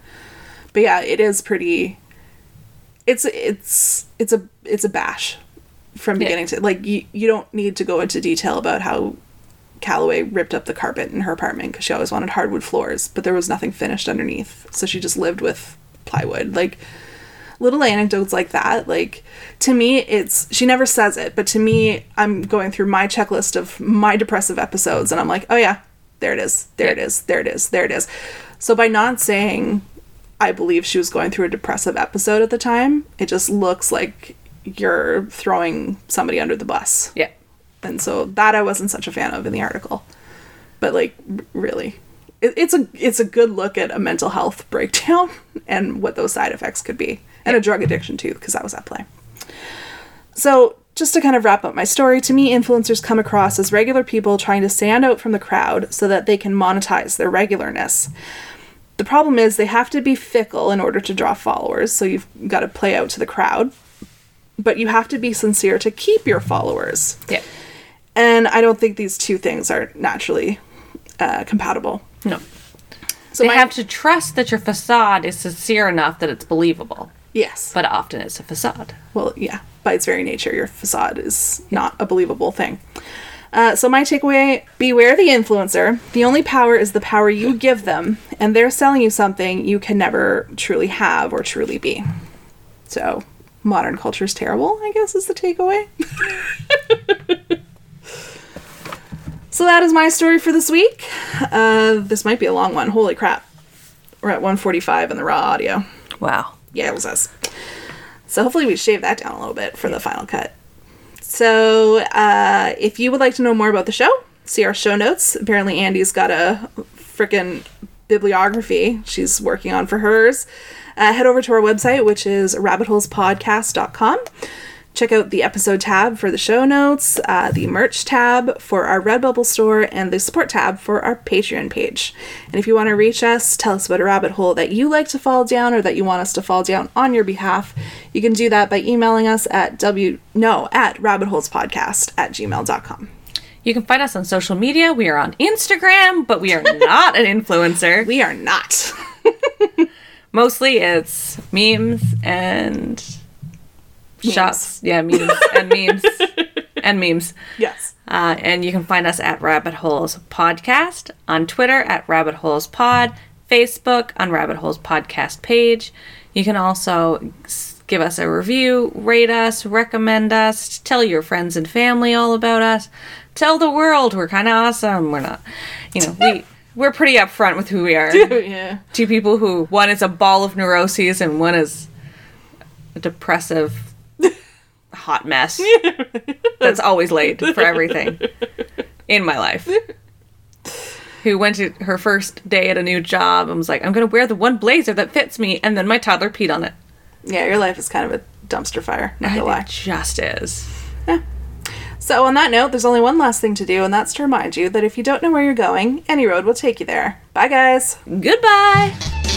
But 0.73 0.83
yeah, 0.83 1.01
it 1.01 1.19
is 1.19 1.41
pretty. 1.41 1.97
It's 3.07 3.25
it's 3.25 4.05
it's 4.19 4.31
a 4.33 4.47
it's 4.63 4.83
a 4.83 4.89
bash 4.89 5.37
from 5.97 6.19
Yeah. 6.21 6.25
beginning 6.27 6.45
to 6.47 6.61
like 6.61 6.85
you 6.85 7.05
you 7.11 7.27
don't 7.27 7.51
need 7.53 7.75
to 7.77 7.83
go 7.83 7.99
into 7.99 8.21
detail 8.21 8.57
about 8.57 8.81
how 8.81 9.15
Calloway 9.81 10.21
ripped 10.21 10.53
up 10.53 10.65
the 10.65 10.73
carpet 10.73 11.11
in 11.11 11.21
her 11.21 11.31
apartment 11.31 11.71
because 11.71 11.83
she 11.85 11.93
always 11.93 12.11
wanted 12.11 12.29
hardwood 12.31 12.63
floors, 12.63 13.07
but 13.07 13.23
there 13.23 13.33
was 13.33 13.49
nothing 13.49 13.71
finished 13.71 14.07
underneath, 14.07 14.67
so 14.73 14.85
she 14.85 14.99
just 14.99 15.17
lived 15.17 15.41
with 15.41 15.75
plywood. 16.05 16.55
Like 16.55 16.77
little 17.61 17.83
anecdotes 17.83 18.33
like 18.33 18.49
that, 18.49 18.87
like 18.87 19.23
to 19.59 19.73
me, 19.73 19.99
it's 19.99 20.53
she 20.53 20.65
never 20.65 20.85
says 20.85 21.15
it, 21.17 21.35
but 21.35 21.47
to 21.47 21.59
me, 21.59 22.05
I'm 22.17 22.41
going 22.41 22.71
through 22.71 22.87
my 22.87 23.07
checklist 23.07 23.55
of 23.55 23.79
my 23.79 24.17
depressive 24.17 24.57
episodes, 24.59 25.11
and 25.11 25.21
I'm 25.21 25.27
like, 25.27 25.45
oh 25.49 25.55
yeah, 25.55 25.79
there 26.19 26.33
it 26.33 26.39
is, 26.39 26.67
there 26.77 26.89
it 26.91 26.97
is, 26.97 27.21
there 27.23 27.39
it 27.39 27.47
is, 27.47 27.69
there 27.69 27.85
it 27.85 27.91
is. 27.91 28.07
So 28.59 28.75
by 28.75 28.87
not 28.87 29.19
saying 29.21 29.81
I 30.39 30.51
believe 30.51 30.85
she 30.85 30.97
was 30.97 31.09
going 31.11 31.29
through 31.31 31.45
a 31.45 31.49
depressive 31.49 31.95
episode 31.95 32.41
at 32.41 32.49
the 32.49 32.57
time, 32.57 33.05
it 33.19 33.27
just 33.27 33.49
looks 33.49 33.91
like 33.91 34.35
you're 34.63 35.25
throwing 35.27 35.97
somebody 36.07 36.39
under 36.39 36.55
the 36.55 36.65
bus 36.65 37.11
Yeah. 37.15 37.29
and 37.83 37.99
so 38.01 38.25
that 38.25 38.53
I 38.55 38.61
wasn't 38.61 38.91
such 38.91 39.07
a 39.07 39.11
fan 39.11 39.33
of 39.33 39.45
in 39.45 39.53
the 39.53 39.61
article. 39.61 40.03
But 40.79 40.93
like, 40.95 41.15
really, 41.53 41.95
it's 42.41 42.73
a 42.73 42.87
it's 42.93 43.19
a 43.19 43.25
good 43.25 43.51
look 43.51 43.77
at 43.77 43.91
a 43.91 43.99
mental 43.99 44.29
health 44.29 44.67
breakdown 44.71 45.29
and 45.67 46.01
what 46.01 46.15
those 46.15 46.33
side 46.33 46.51
effects 46.51 46.81
could 46.81 46.97
be, 46.97 47.21
and 47.45 47.55
a 47.55 47.61
drug 47.61 47.83
addiction 47.83 48.17
too, 48.17 48.33
because 48.33 48.53
that 48.53 48.63
was 48.63 48.73
at 48.73 48.85
play. 48.85 49.05
So 50.33 50.75
just 50.95 51.13
to 51.13 51.21
kind 51.21 51.35
of 51.35 51.45
wrap 51.45 51.63
up 51.63 51.75
my 51.75 51.83
story, 51.83 52.19
to 52.21 52.33
me, 52.33 52.51
influencers 52.51 53.01
come 53.01 53.19
across 53.19 53.57
as 53.59 53.71
regular 53.71 54.03
people 54.03 54.37
trying 54.37 54.61
to 54.61 54.69
stand 54.69 55.05
out 55.05 55.19
from 55.19 55.31
the 55.31 55.39
crowd 55.39 55.93
so 55.93 56.07
that 56.07 56.25
they 56.25 56.37
can 56.37 56.53
monetize 56.53 57.17
their 57.17 57.31
regularness. 57.31 58.09
The 58.97 59.05
problem 59.05 59.39
is 59.39 59.57
they 59.57 59.65
have 59.65 59.89
to 59.91 60.01
be 60.01 60.15
fickle 60.15 60.69
in 60.69 60.79
order 60.79 60.99
to 60.99 61.13
draw 61.13 61.33
followers, 61.33 61.91
so 61.91 62.05
you've 62.05 62.27
got 62.47 62.59
to 62.59 62.67
play 62.67 62.95
out 62.95 63.09
to 63.11 63.19
the 63.19 63.25
crowd. 63.25 63.71
But 64.59 64.77
you 64.77 64.87
have 64.87 65.07
to 65.07 65.17
be 65.17 65.33
sincere 65.33 65.79
to 65.79 65.89
keep 65.89 66.27
your 66.27 66.39
followers. 66.39 67.17
Yeah. 67.27 67.41
And 68.15 68.47
I 68.47 68.61
don't 68.61 68.79
think 68.79 68.97
these 68.97 69.17
two 69.17 69.37
things 69.37 69.71
are 69.71 69.91
naturally 69.95 70.59
uh, 71.19 71.45
compatible. 71.45 72.01
No. 72.25 72.39
So 73.33 73.43
they 73.43 73.47
my- 73.49 73.55
have 73.55 73.71
to 73.71 73.83
trust 73.83 74.35
that 74.35 74.51
your 74.51 74.59
facade 74.59 75.25
is 75.25 75.37
sincere 75.37 75.87
enough 75.89 76.19
that 76.19 76.29
it's 76.29 76.45
believable. 76.45 77.11
Yes. 77.33 77.71
But 77.73 77.85
often 77.85 78.21
it's 78.21 78.39
a 78.39 78.43
facade. 78.43 78.93
Well, 79.13 79.33
yeah. 79.37 79.59
By 79.83 79.93
its 79.93 80.05
very 80.05 80.23
nature, 80.23 80.53
your 80.53 80.67
facade 80.67 81.17
is 81.17 81.63
not 81.71 81.95
a 81.99 82.05
believable 82.05 82.51
thing. 82.51 82.79
Uh, 83.53 83.75
so 83.75 83.89
my 83.89 84.03
takeaway: 84.03 84.63
beware 84.77 85.15
the 85.15 85.27
influencer. 85.29 85.99
The 86.13 86.23
only 86.23 86.43
power 86.43 86.75
is 86.75 86.91
the 86.91 87.01
power 87.01 87.29
you 87.29 87.55
give 87.55 87.83
them, 87.83 88.17
and 88.39 88.55
they're 88.55 88.69
selling 88.69 89.01
you 89.01 89.09
something 89.09 89.65
you 89.65 89.79
can 89.79 89.97
never 89.97 90.47
truly 90.55 90.87
have 90.87 91.33
or 91.33 91.41
truly 91.41 91.77
be. 91.77 92.03
So 92.85 93.23
modern 93.63 93.97
culture 93.97 94.25
is 94.25 94.33
terrible. 94.33 94.77
I 94.81 94.91
guess 94.93 95.15
is 95.15 95.25
the 95.25 95.33
takeaway. 95.33 95.87
so 99.61 99.65
that 99.65 99.83
is 99.83 99.93
my 99.93 100.09
story 100.09 100.39
for 100.39 100.51
this 100.51 100.71
week. 100.71 101.07
Uh, 101.39 101.99
this 101.99 102.25
might 102.25 102.39
be 102.39 102.47
a 102.47 102.53
long 102.53 102.73
one. 102.73 102.89
Holy 102.89 103.13
crap! 103.13 103.47
We're 104.19 104.31
at 104.31 104.41
145 104.41 105.11
in 105.11 105.17
the 105.17 105.23
raw 105.23 105.39
audio. 105.39 105.85
Wow. 106.19 106.53
Yeah, 106.73 106.87
it 106.87 106.95
was 106.95 107.05
us. 107.05 107.31
So 108.25 108.41
hopefully 108.41 108.65
we 108.65 108.75
shave 108.75 109.01
that 109.01 109.19
down 109.19 109.33
a 109.33 109.39
little 109.39 109.53
bit 109.53 109.77
for 109.77 109.87
the 109.87 109.99
final 109.99 110.25
cut. 110.25 110.53
So 111.21 111.99
uh, 111.99 112.73
if 112.79 112.97
you 112.97 113.11
would 113.11 113.19
like 113.19 113.35
to 113.35 113.43
know 113.43 113.53
more 113.53 113.69
about 113.69 113.85
the 113.85 113.91
show, 113.91 114.09
see 114.45 114.63
our 114.63 114.73
show 114.73 114.95
notes. 114.95 115.35
Apparently 115.35 115.75
Andi's 115.75 116.11
got 116.11 116.31
a 116.31 116.67
freaking 116.97 117.63
bibliography 118.07 119.03
she's 119.05 119.39
working 119.39 119.73
on 119.73 119.85
for 119.85 119.99
hers, 119.99 120.47
uh, 120.97 121.13
head 121.13 121.27
over 121.27 121.39
to 121.43 121.53
our 121.53 121.61
website, 121.61 122.03
which 122.03 122.25
is 122.25 122.55
rabbitholespodcast.com. 122.55 124.17
Check 124.93 125.13
out 125.13 125.29
the 125.29 125.41
episode 125.41 125.79
tab 125.79 126.17
for 126.17 126.29
the 126.29 126.37
show 126.37 126.65
notes, 126.65 127.19
uh, 127.25 127.51
the 127.51 127.65
merch 127.67 128.03
tab 128.03 128.59
for 128.59 128.85
our 128.85 129.01
Redbubble 129.01 129.45
store, 129.45 129.87
and 129.91 130.11
the 130.11 130.19
support 130.19 130.49
tab 130.49 130.79
for 130.79 131.03
our 131.03 131.15
Patreon 131.15 131.69
page. 131.69 132.13
And 132.47 132.55
if 132.55 132.67
you 132.67 132.75
want 132.75 132.89
to 132.89 132.95
reach 132.95 133.23
us, 133.23 133.55
tell 133.55 133.73
us 133.73 133.85
about 133.85 134.01
a 134.01 134.03
rabbit 134.03 134.31
hole 134.31 134.53
that 134.55 134.71
you 134.73 134.89
like 134.89 135.07
to 135.09 135.19
fall 135.19 135.45
down 135.45 135.73
or 135.73 135.81
that 135.81 135.95
you 135.95 136.03
want 136.03 136.21
us 136.21 136.33
to 136.33 136.41
fall 136.41 136.63
down 136.63 136.89
on 136.95 137.13
your 137.13 137.23
behalf, 137.23 137.73
you 138.13 138.21
can 138.21 138.33
do 138.33 138.49
that 138.49 138.69
by 138.69 138.79
emailing 138.81 139.27
us 139.27 139.47
at 139.49 139.79
w 139.79 140.19
no 140.33 140.67
at 140.73 140.97
rabbitholespodcast 140.97 142.13
at 142.17 142.31
gmail.com. 142.31 143.09
You 143.63 143.73
can 143.73 143.83
find 143.83 144.01
us 144.01 144.15
on 144.15 144.25
social 144.25 144.55
media. 144.57 144.91
We 144.91 145.07
are 145.07 145.17
on 145.17 145.33
Instagram, 145.33 146.27
but 146.27 146.41
we 146.41 146.53
are 146.53 146.63
not 146.63 147.15
an 147.15 147.25
influencer. 147.25 148.05
We 148.05 148.21
are 148.21 148.33
not. 148.33 148.91
Mostly 150.33 150.77
it's 150.77 151.39
memes 151.51 152.15
and 152.23 153.03
Memes. 154.23 154.33
shots. 154.33 154.79
Yeah, 154.83 155.01
memes 155.01 155.31
and 155.55 155.69
memes 155.69 156.03
and 156.83 156.99
memes. 156.99 157.33
yes. 157.57 157.95
Uh, 158.07 158.35
and 158.39 158.65
you 158.65 158.71
can 158.71 158.83
find 158.83 159.07
us 159.07 159.19
at 159.21 159.41
Rabbit 159.41 159.75
Holes 159.75 160.17
Podcast 160.29 161.11
on 161.27 161.47
Twitter 161.47 161.81
at 161.83 162.07
Rabbit 162.09 162.35
Holes 162.35 162.67
Pod, 162.67 163.13
Facebook 163.49 164.11
on 164.17 164.31
Rabbit 164.31 164.57
Holes 164.57 164.77
Podcast 164.77 165.41
page. 165.41 165.93
You 166.33 166.43
can 166.43 166.57
also 166.57 167.33
give 167.87 168.01
us 168.01 168.19
a 168.19 168.29
review, 168.29 168.91
rate 168.95 169.29
us, 169.29 169.65
recommend 169.65 170.31
us, 170.33 170.79
tell 170.79 171.03
your 171.03 171.21
friends 171.21 171.55
and 171.57 171.69
family 171.69 172.13
all 172.13 172.33
about 172.33 172.61
us, 172.61 172.89
tell 173.35 173.57
the 173.57 173.69
world 173.71 174.13
we're 174.13 174.27
kind 174.29 174.47
of 174.47 174.53
awesome. 174.55 175.11
We're 175.11 175.19
not, 175.21 175.41
you 175.93 176.01
know, 176.01 176.15
we 176.19 176.45
we're 176.75 176.91
pretty 176.93 177.15
upfront 177.15 177.55
with 177.57 177.69
who 177.69 177.83
we 177.83 177.95
are. 177.95 178.13
yeah. 178.15 178.79
Two 178.93 179.07
people 179.07 179.37
who 179.37 179.65
one 179.65 179.89
is 179.89 180.01
a 180.01 180.07
ball 180.07 180.43
of 180.43 180.55
neuroses 180.57 181.19
and 181.21 181.39
one 181.39 181.55
is 181.55 181.87
a 182.95 182.99
depressive 182.99 183.90
hot 184.93 185.25
mess 185.25 185.61
that's 186.59 186.79
always 186.79 187.11
late 187.11 187.39
for 187.39 187.61
everything 187.61 188.19
in 189.07 189.25
my 189.25 189.37
life. 189.37 189.69
Who 191.23 191.37
went 191.37 191.57
to 191.57 191.69
her 191.81 191.97
first 191.97 192.47
day 192.49 192.69
at 192.69 192.77
a 192.77 192.83
new 192.83 192.99
job 192.99 193.47
and 193.47 193.57
was 193.57 193.69
like, 193.69 193.85
I'm 193.85 193.91
gonna 193.91 194.07
wear 194.07 194.25
the 194.25 194.35
one 194.35 194.57
blazer 194.57 194.93
that 194.93 195.11
fits 195.11 195.37
me, 195.37 195.59
and 195.61 195.77
then 195.77 195.87
my 195.87 195.99
toddler 195.99 196.31
peed 196.31 196.53
on 196.53 196.63
it. 196.63 196.73
Yeah, 197.23 197.45
your 197.45 197.59
life 197.59 197.77
is 197.77 197.87
kind 197.89 198.11
of 198.11 198.19
a 198.19 198.23
dumpster 198.47 198.81
fire, 198.81 199.15
not 199.19 199.29
gonna 199.29 199.45
lie. 199.45 199.59
It 199.59 199.67
just 199.67 200.17
is. 200.17 200.67
Yeah. 201.07 201.21
So, 201.99 202.25
on 202.25 202.33
that 202.33 202.49
note, 202.49 202.71
there's 202.71 202.85
only 202.85 203.01
one 203.01 203.19
last 203.19 203.39
thing 203.41 203.53
to 203.55 203.65
do, 203.65 203.83
and 203.83 203.93
that's 203.93 204.13
to 204.15 204.23
remind 204.23 204.57
you 204.57 204.69
that 204.69 204.83
if 204.83 204.97
you 204.97 205.03
don't 205.03 205.21
know 205.21 205.31
where 205.31 205.43
you're 205.43 205.53
going, 205.53 206.03
any 206.09 206.25
road 206.25 206.45
will 206.45 206.55
take 206.55 206.79
you 206.79 206.85
there. 206.87 207.21
Bye, 207.33 207.47
guys. 207.47 207.99
Goodbye! 208.07 209.30